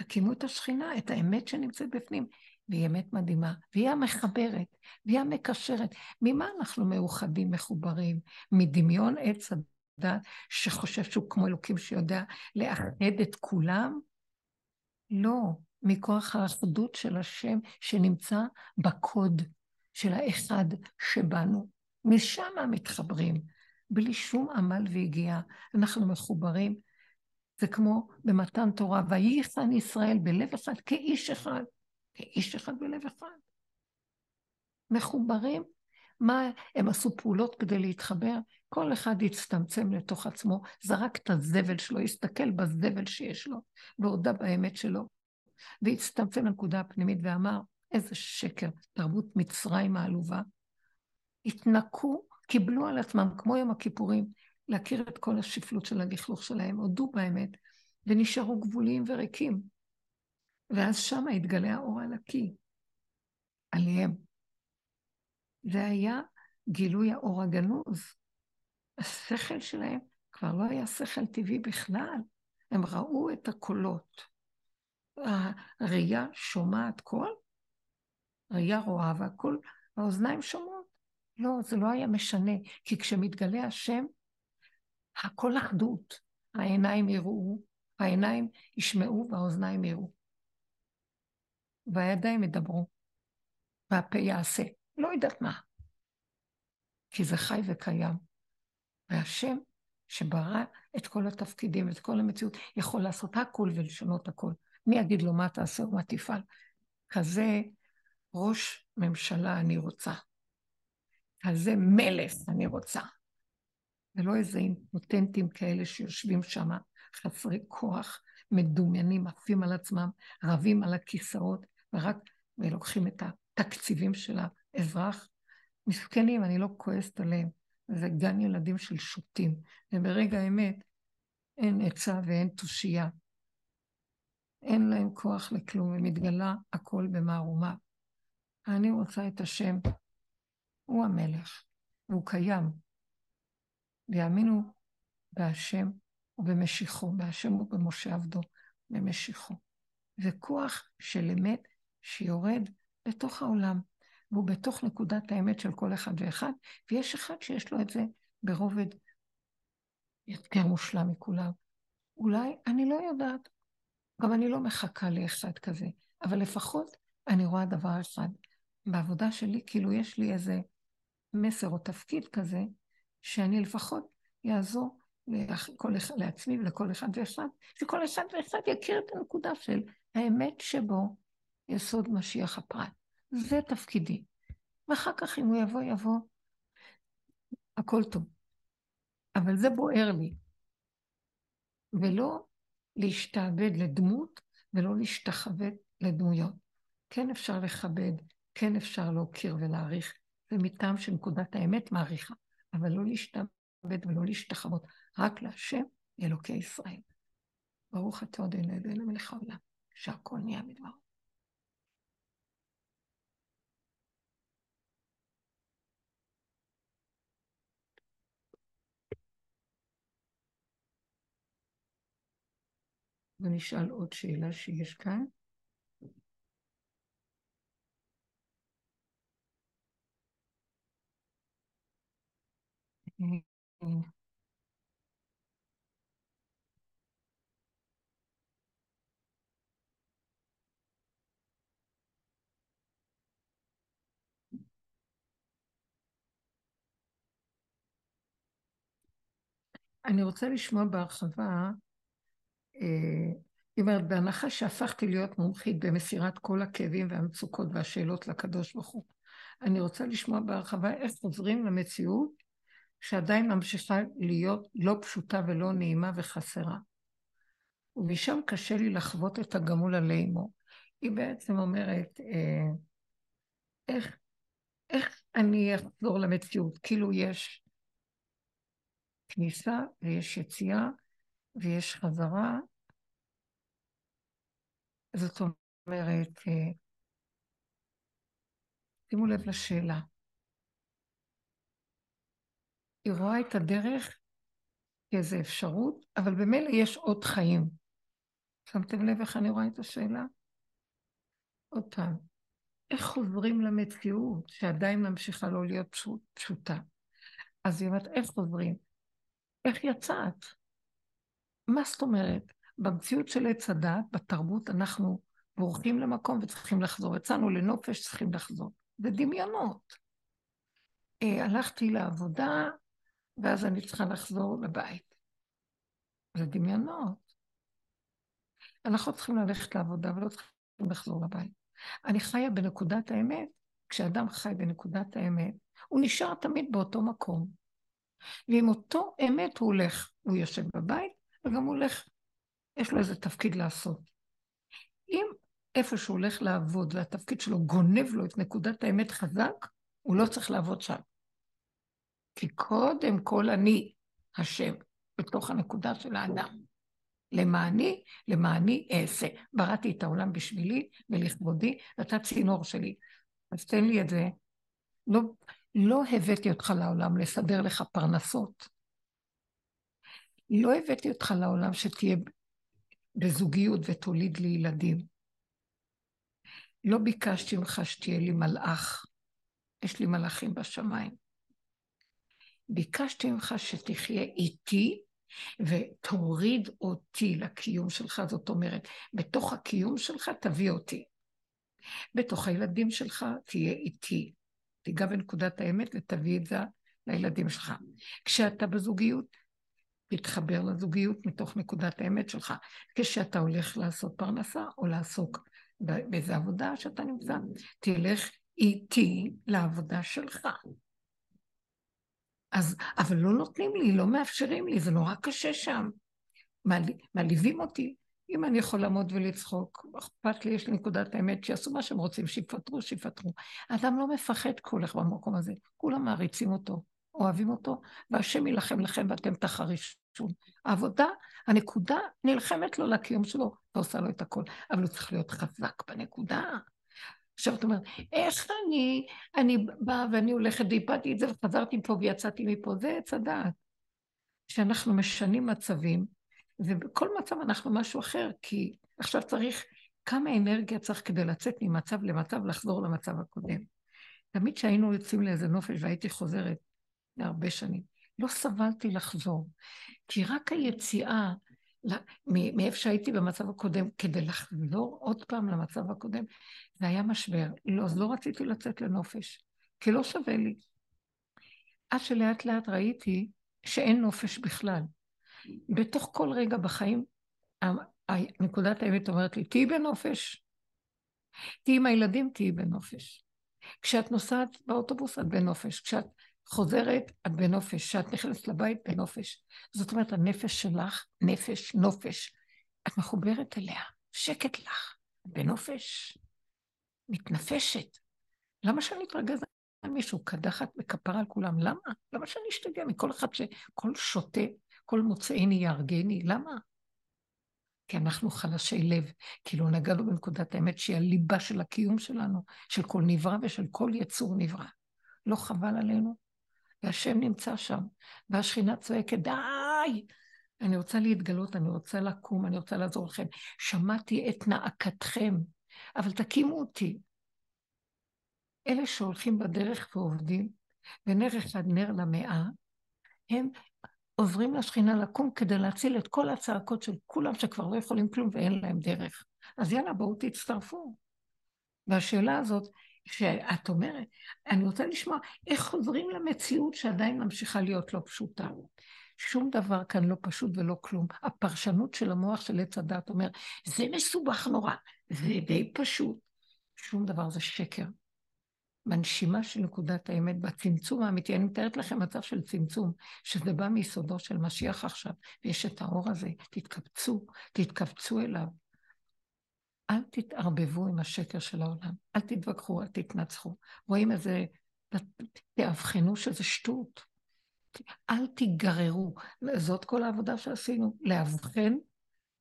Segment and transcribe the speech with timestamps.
[0.00, 2.26] תקימו את השכינה, את האמת שנמצאת בפנים.
[2.68, 4.76] והיא אמת מדהימה, והיא המחברת,
[5.06, 5.94] והיא המקשרת.
[6.22, 8.20] ממה אנחנו מאוחדים, מחוברים?
[8.52, 12.22] מדמיון עץ הדת, שחושב שהוא כמו אלוקים שיודע
[12.56, 14.00] לאחד את כולם?
[15.10, 15.40] לא,
[15.82, 18.40] מכוח האחדות של השם שנמצא
[18.78, 19.42] בקוד
[19.94, 20.64] של האחד
[20.98, 21.68] שבנו.
[22.04, 23.40] משם מתחברים,
[23.90, 25.40] בלי שום עמל והגיעה.
[25.74, 26.76] אנחנו מחוברים
[27.60, 31.62] זה כמו במתן תורה, וייחן ישראל בלב אחד כאיש אחד,
[32.14, 33.26] כאיש אחד בלב אחד.
[34.90, 35.62] מחוברים.
[36.20, 38.38] מה הם עשו פעולות כדי להתחבר?
[38.68, 43.56] כל אחד הצטמצם לתוך עצמו, זרק את הזבל שלו, הסתכל בזבל שיש לו,
[43.98, 45.08] והודה באמת שלו,
[45.82, 47.60] והצטמצם לנקודה הפנימית ואמר,
[47.92, 50.40] איזה שקר, תרבות מצרים העלובה.
[51.46, 54.26] התנקו, קיבלו על עצמם, כמו יום הכיפורים,
[54.70, 57.50] להכיר את כל השפלות של הלכלוך שלהם, הודו באמת,
[58.06, 59.62] ונשארו גבוליים וריקים.
[60.70, 62.54] ואז שם התגלה האור הנקי
[63.70, 64.16] עליהם.
[65.62, 66.20] זה היה
[66.68, 68.02] גילוי האור הגנוז.
[68.98, 69.98] השכל שלהם
[70.32, 72.18] כבר לא היה שכל טבעי בכלל.
[72.70, 74.22] הם ראו את הקולות.
[75.80, 77.34] הראייה שומעת קול,
[78.52, 79.60] ראייה רואה והקול,
[79.96, 80.86] האוזניים שומעות.
[81.38, 82.52] לא, זה לא היה משנה,
[82.84, 84.04] כי כשמתגלה השם,
[85.24, 86.30] הכל אחדות.
[86.54, 87.58] העיניים יראו,
[87.98, 90.10] העיניים ישמעו והאוזניים יראו.
[91.86, 92.88] והידיים ידברו,
[93.90, 94.62] והפה יעשה.
[94.98, 95.60] לא יודעת מה.
[97.10, 98.14] כי זה חי וקיים.
[99.10, 99.56] והשם
[100.08, 100.64] שברא
[100.96, 104.54] את כל התפקידים, את כל המציאות, יכול לעשות הכול ולשנות הכול.
[104.86, 106.40] מי יגיד לו מה תעשה ומה תפעל?
[107.08, 107.60] כזה
[108.34, 110.12] ראש ממשלה אני רוצה.
[111.40, 113.00] כזה מלך אני רוצה.
[114.14, 116.68] ולא איזה אימפוטנטים כאלה שיושבים שם,
[117.16, 120.10] חסרי כוח, מדומיינים, עפים על עצמם,
[120.44, 122.16] רבים על הכיסאות, ורק
[122.58, 124.38] ולוקחים את התקציבים של
[124.74, 125.28] האזרח.
[125.86, 127.48] מסכנים, אני לא כועסת עליהם,
[127.88, 129.54] זה גן ילדים של שוטים,
[129.92, 130.76] וברגע האמת
[131.58, 133.08] אין עצה ואין תושייה.
[134.62, 137.74] אין להם כוח לכלום, ומתגלה הכל במערומה.
[138.68, 139.76] אני רוצה את השם,
[140.84, 141.62] הוא המלך,
[142.08, 142.70] והוא קיים,
[144.10, 144.62] ויאמינו
[145.32, 145.90] בהשם
[146.38, 148.40] ובמשיחו, בהשם ובמשה עבדו,
[148.90, 149.54] במשיחו.
[150.16, 151.68] זה כוח של אמת
[152.02, 152.68] שיורד
[153.06, 153.80] לתוך העולם,
[154.30, 156.52] והוא בתוך נקודת האמת של כל אחד ואחד,
[156.90, 158.00] ויש אחד שיש לו את זה
[158.42, 158.86] ברובד
[160.26, 161.50] יותר מושלם מכולם.
[162.16, 163.48] אולי, אני לא יודעת,
[164.22, 165.86] גם אני לא מחכה לאחד כזה,
[166.24, 166.96] אבל לפחות
[167.28, 168.28] אני רואה דבר אחד.
[168.86, 170.60] בעבודה שלי, כאילו יש לי איזה
[171.34, 172.60] מסר או תפקיד כזה,
[173.22, 174.08] שאני לפחות
[174.46, 177.46] אעזור לכל אחד, לעצמי ולכל אחד ואחד,
[177.80, 179.82] שכל אחד ואחד יכיר את הנקודה של
[180.14, 181.16] האמת שבו
[181.68, 182.92] יסוד משיח הפרט.
[183.30, 184.22] זה תפקידי.
[184.88, 186.18] ואחר כך אם הוא יבוא, יבוא.
[187.76, 188.24] הכל טוב.
[189.36, 190.34] אבל זה בוער לי.
[191.92, 192.46] ולא
[192.96, 194.40] להשתעבד לדמות
[194.74, 196.54] ולא להשתחוות לדמויות.
[197.10, 198.12] כן אפשר לכבד,
[198.54, 200.14] כן אפשר להוקיר ולהעריך,
[200.52, 202.34] ומטעם שנקודת האמת מעריכה,
[202.72, 204.86] אבל לא להשתעבד ולא להשתחוות,
[205.18, 205.82] רק להשם
[206.22, 207.00] אלוקי ישראל.
[207.92, 209.56] ברוך אתה עוד עיני אלוהינו מלך העולם,
[209.94, 210.90] שהכל נהיה מדבר.
[223.40, 225.24] ונשאל עוד שאלה שיש כאן.
[233.20, 233.42] אני
[250.22, 251.70] רוצה לשמוע בהרחבה
[253.76, 259.04] היא אומרת, בהנחה שהפכתי להיות מומחית במסירת כל הכאבים והמצוקות והשאלות לקדוש ברוך הוא,
[259.62, 262.39] אני רוצה לשמוע בהרחבה איך חוזרים למציאות
[263.00, 266.76] שעדיין ממשיכה להיות לא פשוטה ולא נעימה וחסרה.
[267.96, 270.50] ומשם קשה לי לחוות את הגמול עלי אמו.
[271.00, 272.68] היא בעצם אומרת, אה,
[273.88, 274.18] איך,
[274.90, 276.78] איך אני אחזור למציאות?
[276.78, 277.64] כאילו יש
[279.28, 280.88] כניסה ויש יציאה
[281.56, 282.58] ויש חזרה,
[285.16, 286.72] זאת אומרת, אה,
[289.10, 290.00] שימו לב לשאלה.
[293.04, 294.18] היא רואה את הדרך
[295.10, 297.70] כאיזו אפשרות, אבל במילא יש עוד חיים.
[298.64, 300.24] שמתם לב איך אני רואה את השאלה?
[301.68, 302.16] עוד פעם,
[302.90, 306.78] איך חוזרים למציאות שעדיין ממשיכה לא להיות פשוט, פשוטה?
[307.64, 308.76] אז היא אומרת, איך חוזרים?
[309.64, 310.44] איך יצאת?
[311.68, 312.42] מה זאת אומרת?
[312.78, 315.20] במציאות של עץ הדת, בתרבות, אנחנו
[315.56, 317.16] בורחים למקום וצריכים לחזור.
[317.16, 318.72] יצאנו לנופש, צריכים לחזור.
[318.98, 319.94] זה דמיונות.
[321.22, 322.68] אה, הלכתי לעבודה,
[323.42, 325.14] ואז אני צריכה לחזור לבית.
[326.36, 327.32] זה דמיונות.
[328.84, 331.52] אנחנו צריכים ללכת לעבודה ולא צריכים לחזור לבית.
[332.04, 333.48] אני חיה בנקודת האמת,
[333.88, 335.54] כשאדם חי בנקודת האמת,
[335.88, 337.46] הוא נשאר תמיד באותו מקום.
[338.48, 341.12] ועם אותו אמת הוא הולך, הוא יושב בבית,
[341.44, 342.04] וגם הוא הולך
[342.76, 344.00] יש לו איזה תפקיד לעשות.
[345.08, 345.26] אם
[345.74, 349.66] איפה שהוא הולך לעבוד והתפקיד שלו גונב לו את נקודת האמת חזק,
[350.02, 351.00] הוא לא צריך לעבוד שם.
[352.40, 353.92] כי קודם כל אני
[354.38, 354.74] השם
[355.18, 356.58] בתוך הנקודה של האדם.
[357.32, 359.26] למעני, למעני אעשה.
[359.52, 362.94] בראתי את העולם בשבילי ולכבודי, ואתה צינור שלי.
[363.50, 364.28] אז תן לי את זה.
[365.06, 365.20] לא,
[365.74, 368.68] לא הבאתי אותך לעולם לסדר לך פרנסות.
[370.50, 372.16] לא הבאתי אותך לעולם שתהיה
[373.14, 374.98] בזוגיות ותוליד לי ילדים.
[376.84, 379.06] לא ביקשתי ממך שתהיה לי מלאך,
[379.84, 381.29] יש לי מלאכים בשמיים.
[382.70, 385.00] ביקשתי ממך שתחיה איתי
[385.60, 391.04] ותוריד אותי לקיום שלך, זאת אומרת, בתוך הקיום שלך תביא אותי.
[392.14, 394.32] בתוך הילדים שלך תהיה איתי.
[394.82, 396.58] תיגע בנקודת האמת ותביא את זה
[397.06, 397.72] לילדים שלך.
[398.24, 399.36] כשאתה בזוגיות,
[400.12, 402.54] להתחבר לזוגיות מתוך נקודת האמת שלך.
[402.94, 405.48] כשאתה הולך לעשות פרנסה או לעסוק
[405.80, 407.34] באיזה עבודה שאתה נמצא,
[407.80, 410.48] תלך איתי לעבודה שלך.
[412.52, 415.88] אז, אבל לא נותנים לי, לא מאפשרים לי, זה נורא קשה שם.
[417.14, 417.94] מעליבים אותי.
[418.30, 422.26] אם אני יכול לעמוד ולצחוק, אכפת לי, יש לי נקודת האמת, שיעשו מה שהם רוצים,
[422.26, 423.32] שיפטרו, שיפטרו.
[423.70, 426.82] האדם לא מפחד כולך במקום הזה, כולם מעריצים אותו,
[427.14, 427.80] אוהבים אותו,
[428.10, 430.28] והשם יילחם לכם ואתם תחרישו.
[430.64, 431.06] העבודה,
[431.46, 436.42] הנקודה נלחמת לו לקיום שלו, ועושה לו את הכל, אבל הוא צריך להיות חזק בנקודה.
[437.40, 437.82] עכשיו את אומרת,
[438.12, 443.14] איך אני, אני באה ואני הולכת ואיבדתי את זה וחזרתי מפה ויצאתי מפה, זה עץ
[443.14, 443.52] הדעת.
[444.48, 446.06] שאנחנו משנים מצבים,
[446.58, 449.64] ובכל מצב אנחנו משהו אחר, כי עכשיו צריך,
[450.04, 453.60] כמה אנרגיה צריך כדי לצאת ממצב למצב, לחזור למצב הקודם.
[454.30, 456.58] תמיד כשהיינו יוצאים לאיזה נופש והייתי חוזרת
[457.16, 457.82] להרבה שנים,
[458.18, 459.48] לא סבלתי לחזור.
[460.08, 461.32] כי רק היציאה
[462.26, 466.24] מאיפה שהייתי במצב הקודם, כדי לחזור עוד פעם למצב הקודם,
[466.74, 467.46] זה היה משבר.
[467.64, 469.44] לא, אז לא רציתי לצאת לנופש,
[469.80, 470.54] כי לא שווה לי.
[471.90, 473.28] עד שלאט לאט ראיתי
[473.62, 474.82] שאין נופש בכלל.
[475.68, 477.04] בתוך כל רגע בחיים,
[478.40, 480.44] נקודת האמת אומרת לי, תהיי בנופש.
[481.62, 483.24] תהיי עם הילדים, תהיי בנופש.
[483.82, 485.80] כשאת נוסעת באוטובוס, את בנופש.
[485.80, 486.06] כשאת
[486.50, 487.88] חוזרת, את בנופש.
[487.88, 489.44] כשאת נכנסת לבית, בנופש.
[489.72, 492.32] זאת אומרת, הנפש שלך, נפש, נופש,
[492.88, 493.82] את מחוברת אליה.
[494.12, 496.18] שקט לך, בנופש,
[497.08, 497.98] מתנפשת.
[498.64, 499.40] למה שאני אתרגז
[499.82, 501.58] על מישהו קדחת וכפרה על כולם?
[501.58, 501.80] למה?
[502.12, 504.40] למה שאני אשתגע מכל אחד שכל שוטה,
[504.84, 506.22] כל מוצאיני יהרגני?
[506.22, 506.56] למה?
[507.88, 509.12] כי אנחנו חלשי לב,
[509.44, 514.34] כאילו נגענו בנקודת האמת שהיא הליבה של הקיום שלנו, של כל נברא ושל כל יצור
[514.36, 514.66] נברא.
[515.26, 516.29] לא חבל עלינו?
[516.82, 517.80] והשם נמצא שם,
[518.30, 520.06] והשכינה צועקת, די!
[520.60, 523.24] אני רוצה להתגלות, אני רוצה לקום, אני רוצה לעזור לכם.
[523.58, 525.34] שמעתי את נאקתכם,
[525.96, 526.98] אבל תקימו אותי.
[528.68, 530.48] אלה שהולכים בדרך ועובדים,
[531.06, 532.42] ונר אחד נר למאה,
[533.30, 533.48] הם
[534.14, 538.60] עוזרים לשכינה לקום כדי להציל את כל הצעקות של כולם שכבר לא יכולים כלום ואין
[538.60, 539.24] להם דרך.
[539.58, 540.96] אז יאללה, בואו תצטרפו.
[541.86, 542.68] והשאלה הזאת,
[543.04, 544.06] שאת אומרת,
[544.50, 548.48] אני רוצה לשמוע איך חוזרים למציאות שעדיין ממשיכה להיות לא פשוטה.
[549.16, 551.06] שום דבר כאן לא פשוט ולא כלום.
[551.22, 553.28] הפרשנות של המוח של עץ הדת אומר,
[553.66, 554.74] זה מסובך נורא,
[555.10, 556.18] זה די פשוט.
[556.76, 557.84] שום דבר זה שקר.
[558.86, 562.92] בנשימה של נקודת האמת, בצמצום האמיתי, אני מתארת לכם מצב של צמצום,
[563.24, 565.12] שזה בא מיסודו של משיח עכשיו,
[565.44, 568.46] ויש את האור הזה, תתקבצו, תתקבצו אליו.
[569.90, 573.56] אל תתערבבו עם השקר של העולם, אל תתווכחו, אל תתנצחו.
[573.88, 574.44] רואים איזה,
[575.54, 577.04] תאבחנו שזה שטות.
[578.10, 579.14] אל תיגררו.
[579.56, 581.74] זאת כל העבודה שעשינו, לאבחן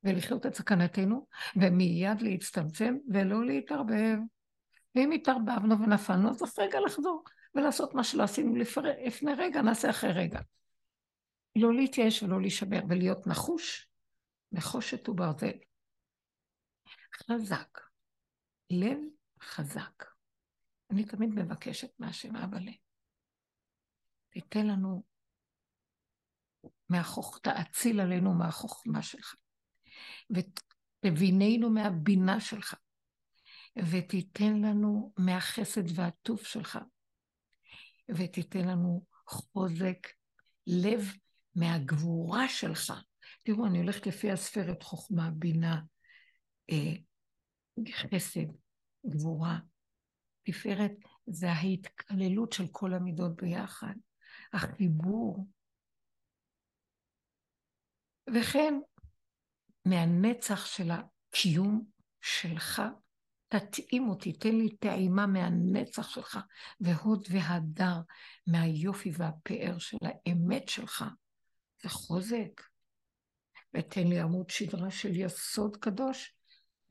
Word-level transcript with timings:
ולחיות 0.04 0.46
את 0.46 0.56
סכנתנו, 0.56 1.28
ומיד 1.56 2.22
להצטמצם 2.22 2.98
ולא 3.14 3.46
להתערבב. 3.46 4.18
ואם 4.96 5.12
התערבבנו 5.12 5.80
ונפלנו, 5.80 6.30
אז 6.30 6.44
אף 6.44 6.60
רגע 6.60 6.80
לחזור 6.80 7.24
ולעשות 7.56 7.94
מה 7.94 8.04
שלא 8.04 8.24
עשינו 8.24 8.56
לפני 8.56 9.34
רגע, 9.38 9.62
נעשה 9.62 9.90
אחרי 9.90 10.12
רגע. 10.12 10.40
לא 11.56 11.74
להתייאש 11.74 12.24
ולא 12.24 12.42
להישבר, 12.42 12.80
ולהיות 12.90 13.28
נחוש, 13.28 13.90
נחושת 14.52 15.10
וברזל. 15.10 15.52
חזק, 17.14 17.80
לב 18.70 18.98
חזק. 19.42 20.04
אני 20.92 21.06
תמיד 21.06 21.30
מבקשת 21.30 22.00
מהשם 22.00 22.36
אבא 22.36 22.60
לב. 22.60 22.74
תיתן 24.30 24.68
לנו 24.68 25.04
מהחוכ... 26.90 27.40
תאציל 27.40 28.00
עלינו 28.00 28.34
מהחוכמה 28.34 29.02
שלך, 29.02 29.36
ותביננו 30.30 31.70
מהבינה 31.70 32.40
שלך, 32.40 32.76
ותיתן 33.92 34.62
לנו 34.62 35.14
מהחסד 35.18 36.00
והטוב 36.00 36.44
שלך, 36.44 36.80
ותיתן 38.10 38.68
לנו 38.68 39.06
חוזק 39.28 40.08
לב 40.68 41.02
מהגבורה 41.56 42.48
שלך. 42.48 42.94
תראו, 43.44 43.66
אני 43.66 43.78
הולכת 43.78 44.08
לפי 44.08 44.32
הספרת 44.32 44.84
חוכמה, 44.84 45.30
בינה, 45.32 45.82
חסד, 47.92 48.52
גבורה. 49.06 49.60
תפארת 50.44 50.92
זה 51.28 51.52
ההתקללות 51.52 52.54
של 52.54 52.68
כל 52.72 52.94
המידות 52.94 53.36
ביחד, 53.36 53.94
החיבור. 54.54 55.48
וכן, 58.36 58.74
מהנצח 59.86 60.66
של 60.66 60.92
הקיום 60.92 61.86
שלך, 62.22 62.82
תתאים 63.48 64.10
אותי, 64.10 64.34
תן 64.34 64.56
לי 64.56 64.78
טעימה 64.78 65.28
מהנצח 65.28 66.10
שלך, 66.10 66.40
והוד 66.80 67.28
והדר 67.32 68.02
מהיופי 68.48 69.12
והפאר 69.18 69.80
של 69.80 69.98
האמת 70.02 70.70
שלך, 70.70 71.06
וחוזק. 71.86 72.62
ותן 73.74 74.08
לי 74.08 74.20
עמוד 74.20 74.50
שדרה 74.50 74.92
של 74.92 75.16
יסוד 75.16 75.78
קדוש, 75.78 76.39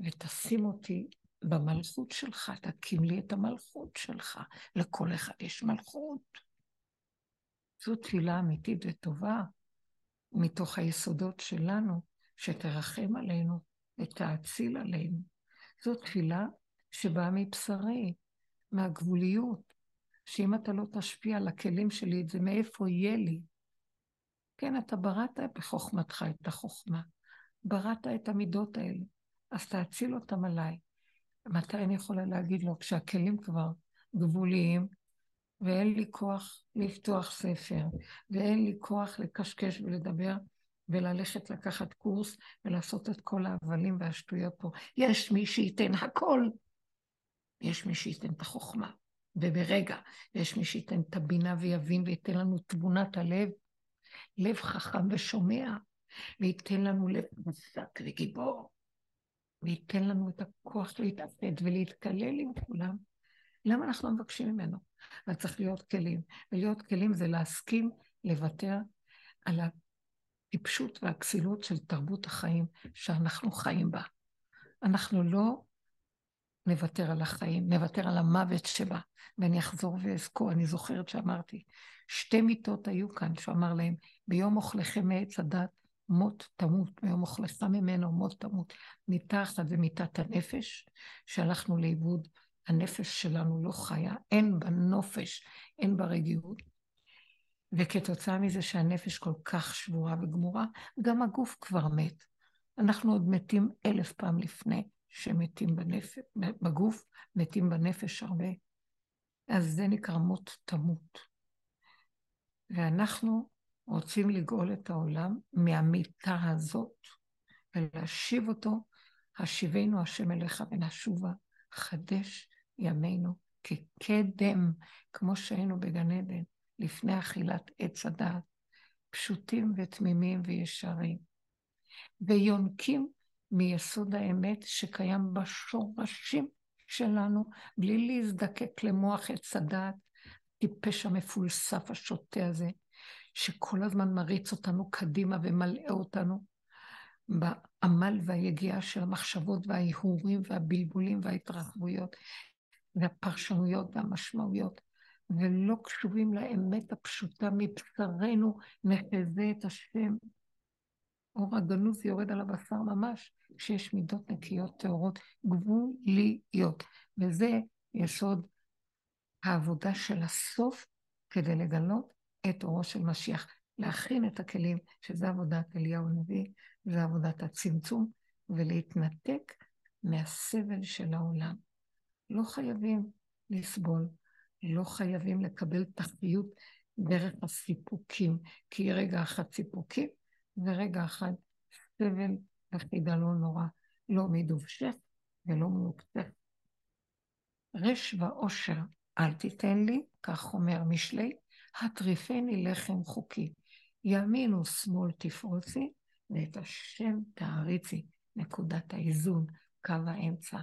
ותשים 0.00 0.64
אותי 0.64 1.08
במלכות 1.42 2.10
שלך, 2.10 2.52
תקים 2.62 3.04
לי 3.04 3.18
את 3.18 3.32
המלכות 3.32 3.96
שלך. 3.96 4.40
לכל 4.76 5.14
אחד 5.14 5.32
יש 5.40 5.62
מלכות. 5.62 6.22
זו 7.84 7.96
תפילה 7.96 8.38
אמיתית 8.38 8.84
וטובה 8.86 9.42
מתוך 10.32 10.78
היסודות 10.78 11.40
שלנו, 11.40 12.00
שתרחם 12.36 13.16
עלינו 13.16 13.60
ותאציל 13.98 14.76
עלינו. 14.76 15.18
זו 15.84 15.94
תפילה 15.94 16.46
שבאה 16.90 17.30
מבשרי, 17.30 18.14
מהגבוליות, 18.72 19.60
שאם 20.24 20.54
אתה 20.54 20.72
לא 20.72 20.84
תשפיע 20.92 21.36
על 21.36 21.48
הכלים 21.48 21.90
שלי 21.90 22.20
את 22.20 22.28
זה, 22.28 22.40
מאיפה 22.40 22.90
יהיה 22.90 23.16
לי? 23.16 23.40
כן, 24.56 24.76
אתה 24.76 24.96
בראת 24.96 25.38
בחוכמתך 25.54 26.24
את 26.30 26.46
החוכמה, 26.46 27.00
בראת 27.64 28.06
את 28.14 28.28
המידות 28.28 28.76
האלה, 28.76 29.04
אז 29.50 29.68
תאציל 29.68 30.14
אותם 30.14 30.44
עליי. 30.44 30.78
מתי 31.48 31.76
אני 31.76 31.94
יכולה 31.94 32.24
להגיד 32.24 32.62
לו? 32.62 32.78
כשהכלים 32.78 33.36
כבר 33.36 33.68
גבוליים, 34.16 34.86
ואין 35.60 35.94
לי 35.94 36.06
כוח 36.10 36.64
לפתוח 36.76 37.30
ספר, 37.30 37.84
ואין 38.30 38.64
לי 38.64 38.76
כוח 38.80 39.20
לקשקש 39.20 39.80
ולדבר, 39.80 40.34
וללכת 40.88 41.50
לקחת 41.50 41.92
קורס 41.92 42.36
ולעשות 42.64 43.08
את 43.08 43.20
כל 43.20 43.46
ההבלים 43.46 43.96
והשטויות 44.00 44.54
פה. 44.58 44.70
יש 44.96 45.32
מי 45.32 45.46
שייתן 45.46 45.94
הכל, 45.94 46.48
יש 47.60 47.86
מי 47.86 47.94
שייתן 47.94 48.32
את 48.32 48.40
החוכמה, 48.40 48.90
וברגע, 49.36 49.96
יש 50.34 50.56
מי 50.56 50.64
שייתן 50.64 51.00
את 51.00 51.16
הבינה 51.16 51.56
ויבין 51.58 52.02
וייתן 52.06 52.34
לנו 52.34 52.58
תבונת 52.66 53.16
הלב, 53.16 53.48
לב 54.38 54.56
חכם 54.56 55.08
ושומע, 55.10 55.76
וייתן 56.40 56.80
לנו 56.80 57.08
לב 57.08 57.24
חזק 57.48 58.00
וגיבור, 58.04 58.70
וייתן 59.62 60.04
לנו 60.04 60.28
את 60.28 60.40
הכוח 60.40 61.00
להתאפד 61.00 61.52
ולהתקלל 61.62 62.40
עם 62.40 62.52
כולם. 62.60 62.96
למה 63.64 63.84
אנחנו 63.84 64.10
מבקשים 64.10 64.48
ממנו? 64.48 64.78
אבל 65.26 65.34
צריך 65.34 65.60
להיות 65.60 65.82
כלים. 65.82 66.20
ולהיות 66.52 66.82
כלים 66.82 67.14
זה 67.14 67.26
להסכים 67.26 67.90
לוותר 68.24 68.76
על 69.44 69.60
הטיפשות 69.60 70.98
והכסילות 71.02 71.64
של 71.64 71.78
תרבות 71.78 72.26
החיים 72.26 72.66
שאנחנו 72.94 73.50
חיים 73.50 73.90
בה. 73.90 74.02
אנחנו 74.82 75.22
לא 75.22 75.62
נוותר 76.66 77.10
על 77.10 77.22
החיים, 77.22 77.68
נוותר 77.68 78.08
על 78.08 78.18
המוות 78.18 78.66
שבה, 78.66 78.98
ואני 79.38 79.58
אחזור 79.58 79.98
ואזכור, 80.02 80.52
אני 80.52 80.66
זוכרת 80.66 81.08
שאמרתי, 81.08 81.64
שתי 82.08 82.40
מיטות 82.40 82.88
היו 82.88 83.14
כאן, 83.14 83.36
שהוא 83.36 83.54
אמר 83.54 83.74
להם, 83.74 83.94
ביום 84.28 84.56
אוכלכם 84.56 85.08
מעץ 85.08 85.38
הדת, 85.38 85.70
מות 86.08 86.48
תמות, 86.56 87.00
ביום 87.02 87.22
אוכלך 87.22 87.62
ממנו 87.62 88.12
מות 88.12 88.40
תמות. 88.40 88.72
מיטה 89.08 89.42
אחת 89.42 89.66
זה 89.66 89.76
מיטת 89.76 90.18
הנפש, 90.18 90.86
שהלכנו 91.26 91.78
לאיבוד, 91.78 92.28
הנפש 92.68 93.22
שלנו 93.22 93.62
לא 93.62 93.72
חיה, 93.72 94.14
אין 94.30 94.58
בה 94.58 94.70
נופש, 94.70 95.42
אין 95.78 95.96
בה 95.96 96.04
רגיעות. 96.04 96.62
וכתוצאה 97.72 98.38
מזה 98.38 98.62
שהנפש 98.62 99.18
כל 99.18 99.34
כך 99.44 99.74
שבורה 99.74 100.14
וגמורה, 100.22 100.64
גם 101.02 101.22
הגוף 101.22 101.56
כבר 101.60 101.88
מת. 101.88 102.24
אנחנו 102.78 103.12
עוד 103.12 103.28
מתים 103.28 103.68
אלף 103.86 104.12
פעם 104.12 104.38
לפני 104.38 104.88
שמתים 105.08 105.76
בנפש, 105.76 106.18
בגוף, 106.36 107.04
מתים 107.36 107.70
בנפש 107.70 108.22
הרבה. 108.22 108.48
אז 109.48 109.64
זה 109.64 109.88
נקרא 109.88 110.16
מות 110.16 110.56
תמות. 110.64 111.18
ואנחנו 112.70 113.48
רוצים 113.88 114.30
לגאול 114.30 114.72
את 114.72 114.90
העולם 114.90 115.38
מהמיטה 115.52 116.38
הזאת 116.50 116.92
ולהשיב 117.76 118.48
אותו, 118.48 118.84
השיבנו 119.38 120.00
השם 120.00 120.30
אליך 120.30 120.64
ונשובה, 120.70 121.30
חדש 121.72 122.48
ימינו 122.78 123.34
כקדם, 123.64 124.72
כמו 125.12 125.36
שהיינו 125.36 125.80
בגן 125.80 126.10
עדן. 126.10 126.42
לפני 126.78 127.18
אכילת 127.18 127.70
עץ 127.78 128.06
הדעת, 128.06 128.42
פשוטים 129.10 129.72
ותמימים 129.76 130.42
וישרים, 130.44 131.18
ויונקים 132.20 133.08
מיסוד 133.52 134.14
האמת 134.14 134.62
שקיים 134.62 135.34
בשורשים 135.34 136.48
שלנו, 136.86 137.44
בלי 137.78 138.06
להזדקק 138.06 138.82
למוח 138.82 139.30
עץ 139.30 139.56
הדעת, 139.56 139.94
טיפש 140.58 141.06
המפולסף 141.06 141.90
השוטה 141.90 142.46
הזה, 142.46 142.70
שכל 143.38 143.82
הזמן 143.82 144.14
מריץ 144.14 144.52
אותנו 144.52 144.90
קדימה 144.90 145.36
ומלאה 145.42 145.90
אותנו 145.90 146.44
בעמל 147.28 148.20
והיגיעה 148.24 148.82
של 148.82 149.02
המחשבות 149.02 149.66
והאיהורים 149.66 150.42
והבלבולים 150.48 151.20
וההתרחבויות 151.22 152.16
והפרשנויות 152.94 153.96
והמשמעויות, 153.96 154.80
ולא 155.30 155.76
קשובים 155.84 156.34
לאמת 156.34 156.92
הפשוטה 156.92 157.50
מבשרנו 157.50 158.58
נחזה 158.84 159.52
את 159.58 159.64
השם. 159.64 160.16
אור 161.36 161.56
הגנוז 161.56 162.06
יורד 162.06 162.32
על 162.32 162.40
הבשר 162.40 162.76
ממש, 162.76 163.32
כשיש 163.58 163.94
מידות 163.94 164.30
נקיות 164.30 164.80
טהורות, 164.80 165.18
גבוליות. 165.46 166.84
וזה 167.18 167.60
יסוד 167.94 168.46
העבודה 169.44 169.94
של 169.94 170.22
הסוף 170.22 170.86
כדי 171.30 171.54
לגלות 171.54 172.17
את 172.50 172.64
אורו 172.64 172.84
של 172.84 173.02
משיח. 173.02 173.46
להכין 173.78 174.26
את 174.26 174.40
הכלים, 174.40 174.78
שזה 175.00 175.28
עבודת 175.28 175.76
אליהו 175.76 176.08
הנביא, 176.08 176.46
זה 176.84 177.02
עבודת 177.02 177.42
הצמצום, 177.42 178.10
ולהתנתק 178.50 179.54
מהסבל 180.02 180.82
של 180.82 181.14
העולם. 181.14 181.54
לא 182.30 182.42
חייבים 182.42 183.10
לסבול, 183.50 184.08
לא 184.62 184.84
חייבים 184.84 185.40
לקבל 185.40 185.84
תחביות 185.84 186.46
דרך 186.98 187.34
הסיפוקים, 187.42 188.38
כי 188.70 188.92
רגע 188.92 189.22
אחד 189.22 189.52
סיפוקים 189.52 190.08
ורגע 190.56 191.04
אחד 191.04 191.32
סבל 191.98 192.30
וחידלון 192.74 193.20
לא 193.20 193.40
נורא, 193.40 193.64
לא 194.08 194.28
מדובשך 194.28 194.92
ולא 195.46 195.68
מעוקצך. 195.68 196.26
רש 197.76 198.14
ועושר 198.18 198.78
אל 199.18 199.34
תיתן 199.34 199.84
לי, 199.84 200.02
כך 200.22 200.54
אומר 200.54 200.84
משלי, 200.84 201.36
הטריפני 201.82 202.64
לחם 202.64 203.04
חוקי. 203.04 203.52
ימין 204.04 204.54
ושמאל 204.54 205.10
תפרוצי, 205.18 205.92
ואת 206.30 206.56
השם 206.56 207.18
תעריצי. 207.34 208.06
נקודת 208.36 208.94
האיזון, 208.94 209.46
קו 209.86 209.92
האמצע, 210.06 210.58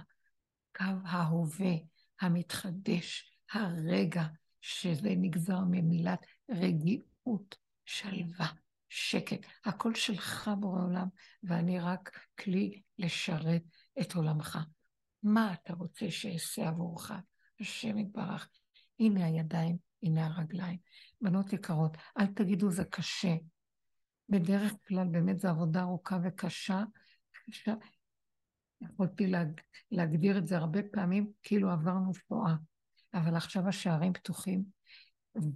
קו 0.76 0.84
ההווה, 1.04 1.74
המתחדש, 2.20 3.32
הרגע, 3.52 4.26
שזה 4.60 5.08
נגזר 5.16 5.60
ממילת 5.70 6.26
רגיעות, 6.50 7.56
שלווה, 7.84 8.46
שקט. 8.88 9.46
הכל 9.64 9.94
שלך 9.94 10.50
בורא 10.60 10.82
עולם, 10.82 11.08
ואני 11.42 11.80
רק 11.80 12.18
כלי 12.38 12.82
לשרת 12.98 13.62
את 14.00 14.14
עולמך. 14.14 14.58
מה 15.22 15.52
אתה 15.52 15.72
רוצה 15.72 16.10
שאעשה 16.10 16.68
עבורך? 16.68 17.12
השם 17.60 17.98
יתברך. 17.98 18.48
הנה 19.00 19.26
הידיים, 19.26 19.76
הנה 20.02 20.26
הרגליים. 20.26 20.78
בנות 21.20 21.52
יקרות, 21.52 21.96
אל 22.18 22.26
תגידו 22.26 22.70
זה 22.70 22.84
קשה. 22.84 23.34
בדרך 24.28 24.72
כלל 24.88 25.06
באמת 25.10 25.40
זו 25.40 25.48
עבודה 25.48 25.80
ארוכה 25.80 26.18
וקשה. 26.24 26.84
קשה. 27.46 27.74
יכולתי 28.80 29.26
להג... 29.26 29.60
להגדיר 29.90 30.38
את 30.38 30.46
זה 30.46 30.56
הרבה 30.56 30.80
פעמים 30.92 31.32
כאילו 31.42 31.70
עברנו 31.70 32.14
שואה. 32.14 32.54
אבל 33.14 33.36
עכשיו 33.36 33.68
השערים 33.68 34.12
פתוחים 34.12 34.64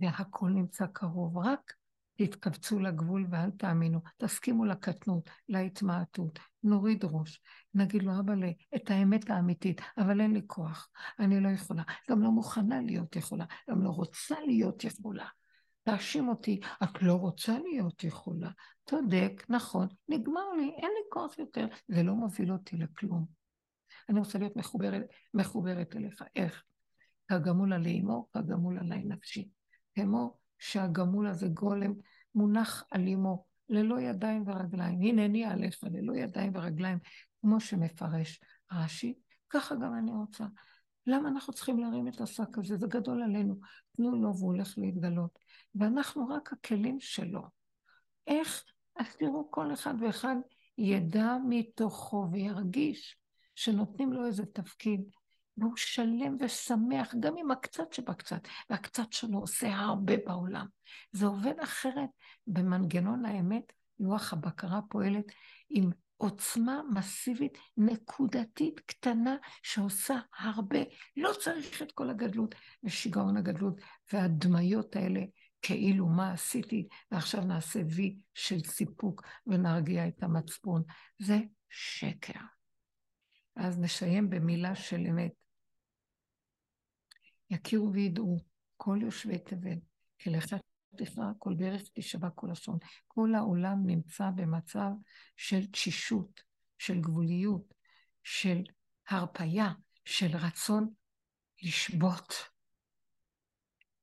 והכל 0.00 0.50
נמצא 0.50 0.86
קרוב. 0.86 1.38
רק 1.38 1.72
תתכווצו 2.16 2.78
לגבול 2.78 3.26
ואל 3.30 3.50
תאמינו. 3.50 4.00
תסכימו 4.18 4.64
לקטנות, 4.64 5.30
להתמעטות. 5.48 6.38
נוריד 6.62 7.04
ראש. 7.04 7.40
נגיד 7.74 8.02
לו, 8.02 8.20
אבא, 8.20 8.32
את 8.76 8.90
האמת 8.90 9.30
האמיתית, 9.30 9.80
אבל 9.98 10.20
אין 10.20 10.32
לי 10.32 10.42
כוח. 10.46 10.88
אני 11.18 11.40
לא 11.40 11.48
יכולה. 11.48 11.82
גם 12.10 12.22
לא 12.22 12.30
מוכנה 12.30 12.80
להיות 12.80 13.16
יכולה. 13.16 13.44
גם 13.70 13.82
לא 13.82 13.90
רוצה 13.90 14.34
להיות 14.46 14.84
יכולה. 14.84 15.26
תאשים 15.82 16.28
אותי, 16.28 16.60
את 16.82 17.02
לא 17.02 17.14
רוצה 17.14 17.58
להיות 17.58 18.04
יכולה. 18.04 18.50
צודק, 18.86 19.44
נכון, 19.48 19.88
נגמר 20.08 20.52
לי, 20.56 20.64
אין 20.76 20.90
לי 20.90 21.08
כוח 21.12 21.38
יותר. 21.38 21.66
זה 21.88 22.02
לא 22.02 22.14
מוביל 22.14 22.52
אותי 22.52 22.76
לכלום. 22.76 23.26
אני 24.08 24.18
רוצה 24.18 24.38
להיות 24.38 24.56
מחוברת, 24.56 25.02
מחוברת 25.34 25.96
אליך. 25.96 26.24
איך? 26.36 26.62
כגמול 27.28 27.72
עלי 27.72 28.00
אמו, 28.00 28.28
כגמול 28.32 28.78
עלי 28.78 29.04
נפשי. 29.04 29.48
כמו 29.94 30.38
שהגמול 30.58 31.26
הזה 31.26 31.48
גולם 31.48 31.92
מונח 32.34 32.84
על 32.90 33.08
אמו, 33.08 33.44
ללא 33.68 34.00
ידיים 34.00 34.48
ורגליים. 34.48 35.00
הנני 35.02 35.44
עליך, 35.44 35.84
ללא 35.84 36.16
ידיים 36.16 36.52
ורגליים, 36.54 36.98
כמו 37.40 37.60
שמפרש 37.60 38.40
רש"י, 38.72 39.14
ככה 39.50 39.74
גם 39.74 39.94
אני 39.98 40.10
רוצה. 40.10 40.44
למה 41.06 41.28
אנחנו 41.28 41.52
צריכים 41.52 41.78
להרים 41.78 42.08
את 42.08 42.20
השק 42.20 42.58
הזה? 42.58 42.76
זה 42.76 42.86
גדול 42.86 43.22
עלינו. 43.22 43.54
תנו 43.96 44.22
לו 44.22 44.36
והוא 44.36 44.52
הולך 44.52 44.78
להתגלות. 44.78 45.38
ואנחנו 45.74 46.28
רק 46.28 46.52
הכלים 46.52 47.00
שלו. 47.00 47.42
איך? 48.26 48.64
אז 48.96 49.16
תראו, 49.16 49.50
כל 49.50 49.72
אחד 49.72 49.94
ואחד 50.00 50.36
ידע 50.78 51.36
מתוכו 51.48 52.26
וירגיש 52.32 53.16
שנותנים 53.54 54.12
לו 54.12 54.26
איזה 54.26 54.46
תפקיד, 54.46 55.00
והוא 55.56 55.76
שלם 55.76 56.36
ושמח, 56.40 57.14
גם 57.20 57.34
עם 57.38 57.50
הקצת 57.50 57.92
שבקצת, 57.92 58.40
והקצת 58.70 59.12
שלו 59.12 59.38
עושה 59.38 59.74
הרבה 59.74 60.14
בעולם. 60.26 60.66
זה 61.12 61.26
עובד 61.26 61.60
אחרת 61.62 62.08
במנגנון 62.46 63.24
האמת, 63.24 63.72
לוח 64.00 64.32
הבקרה 64.32 64.80
פועלת 64.88 65.24
עם 65.70 65.90
עוצמה 66.16 66.80
מסיבית, 66.90 67.58
נקודתית, 67.76 68.80
קטנה, 68.80 69.36
שעושה 69.62 70.18
הרבה. 70.38 70.78
לא 71.16 71.32
צריך 71.40 71.82
את 71.82 71.92
כל 71.92 72.10
הגדלות 72.10 72.54
ושיגעון 72.84 73.36
הגדלות 73.36 73.80
והדמיות 74.12 74.96
האלה, 74.96 75.20
כאילו 75.62 76.06
מה 76.06 76.32
עשיתי, 76.32 76.88
ועכשיו 77.10 77.44
נעשה 77.44 77.80
וי 77.96 78.16
של 78.34 78.58
סיפוק 78.60 79.22
ונרגיע 79.46 80.08
את 80.08 80.22
המצפון. 80.22 80.82
זה 81.18 81.38
שקר. 81.70 82.40
אז 83.56 83.78
נסיים 83.78 84.30
במילה 84.30 84.74
של 84.74 85.00
אמת. 85.10 85.32
יכירו 87.50 87.92
וידעו 87.92 88.38
כל 88.76 88.98
יושבי 89.02 89.38
תבל, 89.38 89.78
לך 90.26 90.54
תכרע 90.96 91.32
כל 91.38 91.54
דרך 91.56 91.82
תשבע 91.94 92.30
כל 92.30 92.48
לשון. 92.52 92.78
כל 93.06 93.34
העולם 93.34 93.86
נמצא 93.86 94.30
במצב 94.34 94.90
של 95.36 95.66
תשישות, 95.66 96.40
של 96.78 97.00
גבוליות, 97.00 97.74
של 98.22 98.62
הרפייה, 99.08 99.72
של 100.04 100.36
רצון 100.36 100.94
לשבות, 101.62 102.34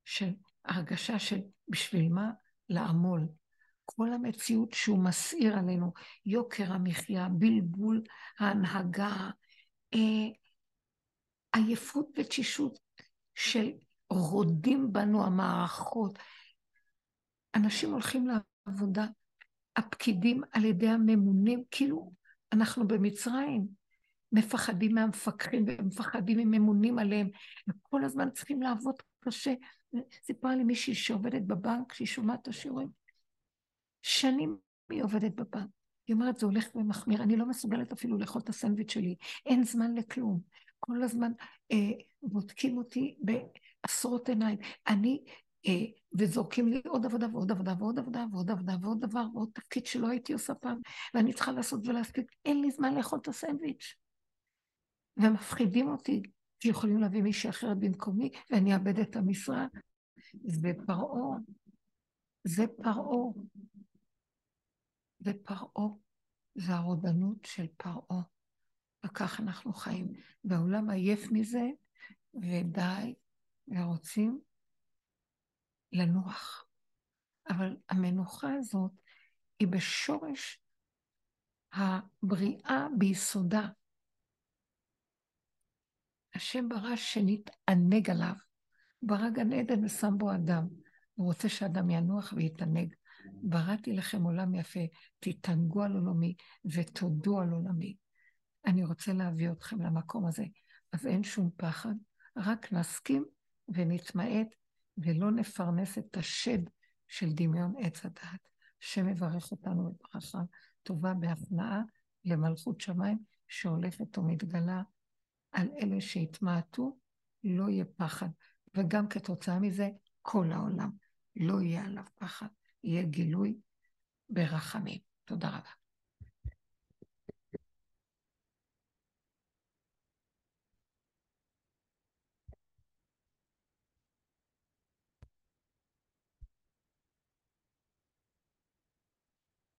של 0.05 0.33
הרגשה 0.67 1.19
של 1.19 1.39
בשביל 1.67 2.09
מה 2.09 2.31
לעמול. 2.69 3.27
כל 3.85 4.13
המציאות 4.13 4.73
שהוא 4.73 5.03
מסעיר 5.03 5.57
עלינו, 5.57 5.93
יוקר 6.25 6.73
המחיה, 6.73 7.27
בלבול 7.29 8.03
ההנהגה, 8.39 9.29
אה, 9.93 10.27
עייפות 11.53 12.09
ותשישות, 12.17 12.79
של 13.35 13.71
רודים 14.09 14.93
בנו 14.93 15.25
המערכות. 15.25 16.19
אנשים 17.55 17.91
הולכים 17.91 18.27
לעבודה, 18.27 19.05
הפקידים 19.75 20.41
על 20.51 20.65
ידי 20.65 20.87
הממונים, 20.87 21.63
כאילו 21.71 22.13
אנחנו 22.53 22.87
במצרים, 22.87 23.67
מפחדים 24.31 24.95
מהמפקחים 24.95 25.65
ומפחדים 25.67 26.37
מממונים 26.37 26.99
עליהם, 26.99 27.29
וכל 27.69 28.03
הזמן 28.03 28.31
צריכים 28.31 28.61
לעבוד 28.61 28.95
קשה. 29.19 29.53
סיפרה 30.25 30.55
לי 30.55 30.63
מישהי 30.63 30.95
שעובדת 30.95 31.41
בבנק, 31.41 31.93
שהיא 31.93 32.07
שומעת 32.07 32.41
את 32.41 32.47
השיעורים. 32.47 32.89
שנים 34.01 34.57
היא 34.89 35.03
עובדת 35.03 35.35
בבנק. 35.35 35.69
היא 36.07 36.13
אומרת, 36.13 36.37
זה 36.37 36.45
הולך 36.45 36.75
ומחמיר, 36.75 37.23
אני 37.23 37.35
לא 37.35 37.45
מסוגלת 37.45 37.91
אפילו 37.91 38.17
לאכול 38.17 38.41
את 38.41 38.49
הסנדוויץ' 38.49 38.91
שלי, 38.91 39.15
אין 39.45 39.63
זמן 39.63 39.95
לכלום. 39.95 40.39
כל 40.79 41.03
הזמן 41.03 41.31
אה, 41.71 41.91
בודקים 42.21 42.77
אותי 42.77 43.17
בעשרות 43.19 44.29
עיניים. 44.29 44.57
אני, 44.87 45.23
אה, 45.67 45.85
וזורקים 46.17 46.67
לי 46.67 46.81
עוד 46.87 47.05
עבודה 47.05 47.27
ועוד 47.31 47.51
עבודה 47.51 47.73
ועוד 47.79 47.99
עבודה 47.99 48.25
ועוד 48.31 48.51
עבודה 48.51 48.75
ועוד 48.81 48.99
דבר 48.99 49.25
ועוד 49.33 49.49
תפקיד 49.53 49.85
שלא 49.85 50.07
הייתי 50.07 50.33
עושה 50.33 50.55
פעם, 50.55 50.79
ואני 51.13 51.33
צריכה 51.33 51.51
לעשות 51.51 51.87
ולהספיק. 51.87 52.31
אין 52.45 52.61
לי 52.61 52.71
זמן 52.71 52.95
לאכול 52.95 53.19
את 53.19 53.27
הסנדוויץ'. 53.27 53.95
ומפחידים 55.17 55.87
אותי, 55.87 56.21
שיכולים 56.59 56.97
להביא 56.97 57.21
מישהי 57.21 57.49
אחרת 57.49 57.77
במקומי, 57.79 58.29
ואני 58.51 58.73
אאבד 58.73 58.99
את 58.99 59.15
המשרה. 59.15 59.67
זה 60.43 60.71
פרעה. 60.85 61.37
זה 62.43 62.63
פרעה. 62.67 63.31
ופרעה 65.21 65.87
זה 66.55 66.73
הרודנות 66.73 67.45
של 67.45 67.67
פרעה. 67.77 68.21
וכך 69.05 69.39
אנחנו 69.39 69.73
חיים. 69.73 70.13
והעולם 70.43 70.89
עייף 70.89 71.31
מזה, 71.31 71.69
ודי, 72.33 73.13
ורוצים 73.67 74.39
לנוח. 75.91 76.65
אבל 77.49 77.77
המנוחה 77.89 78.53
הזאת 78.53 78.91
היא 79.59 79.67
בשורש 79.67 80.61
הבריאה 81.73 82.87
ביסודה. 82.97 83.67
השם 86.37 86.69
ברא 86.69 86.95
שנתענג 86.95 88.09
עליו. 88.09 88.33
ברא 89.01 89.29
גן 89.29 89.53
עדן 89.53 89.85
ושם 89.85 90.13
בו 90.17 90.33
אדם. 90.33 90.67
הוא 91.15 91.27
רוצה 91.27 91.49
שאדם 91.49 91.89
ינוח 91.89 92.33
ויתענג. 92.35 92.93
בראתי 93.43 93.93
לכם 93.93 94.23
עולם 94.23 94.55
יפה, 94.55 94.79
תתענגו 95.19 95.83
על 95.83 95.93
עולמי 95.93 96.35
ותודו 96.65 97.39
על 97.39 97.49
עולמי. 97.49 97.95
אני 98.65 98.83
רוצה 98.83 99.13
להביא 99.13 99.51
אתכם 99.51 99.81
למקום 99.81 100.25
הזה. 100.25 100.43
אז 100.93 101.05
אין 101.05 101.23
שום 101.23 101.49
פחד, 101.57 101.93
רק 102.37 102.73
נסכים 102.73 103.25
ונתמעט 103.69 104.47
ולא 104.97 105.31
נפרנס 105.31 105.97
את 105.97 106.17
השד 106.17 106.59
של 107.07 107.33
דמיון 107.33 107.73
עץ 107.79 108.05
הדעת. 108.05 108.47
השם 108.81 109.09
יברך 109.09 109.51
אותנו 109.51 109.91
בברכה 109.91 110.41
טובה 110.83 111.13
בהכנעה 111.13 111.81
למלכות 112.25 112.81
שמיים 112.81 113.17
שהולכת 113.47 114.17
ומתגלה 114.17 114.81
על 115.57 115.67
אלה 115.81 116.01
שהתמעטו, 116.01 116.97
לא 117.43 117.69
יהיה 117.69 117.85
פחד. 117.85 118.27
וגם 118.75 119.07
כתוצאה 119.07 119.59
מזה, 119.59 119.89
כל 120.21 120.51
העולם 120.51 120.89
לא 121.35 121.61
יהיה 121.61 121.85
עליו 121.85 122.03
פחד, 122.15 122.47
יהיה 122.83 123.03
גילוי 123.03 123.57
ברחמים. 124.29 124.99
תודה 125.25 125.49
רבה. 125.49 125.69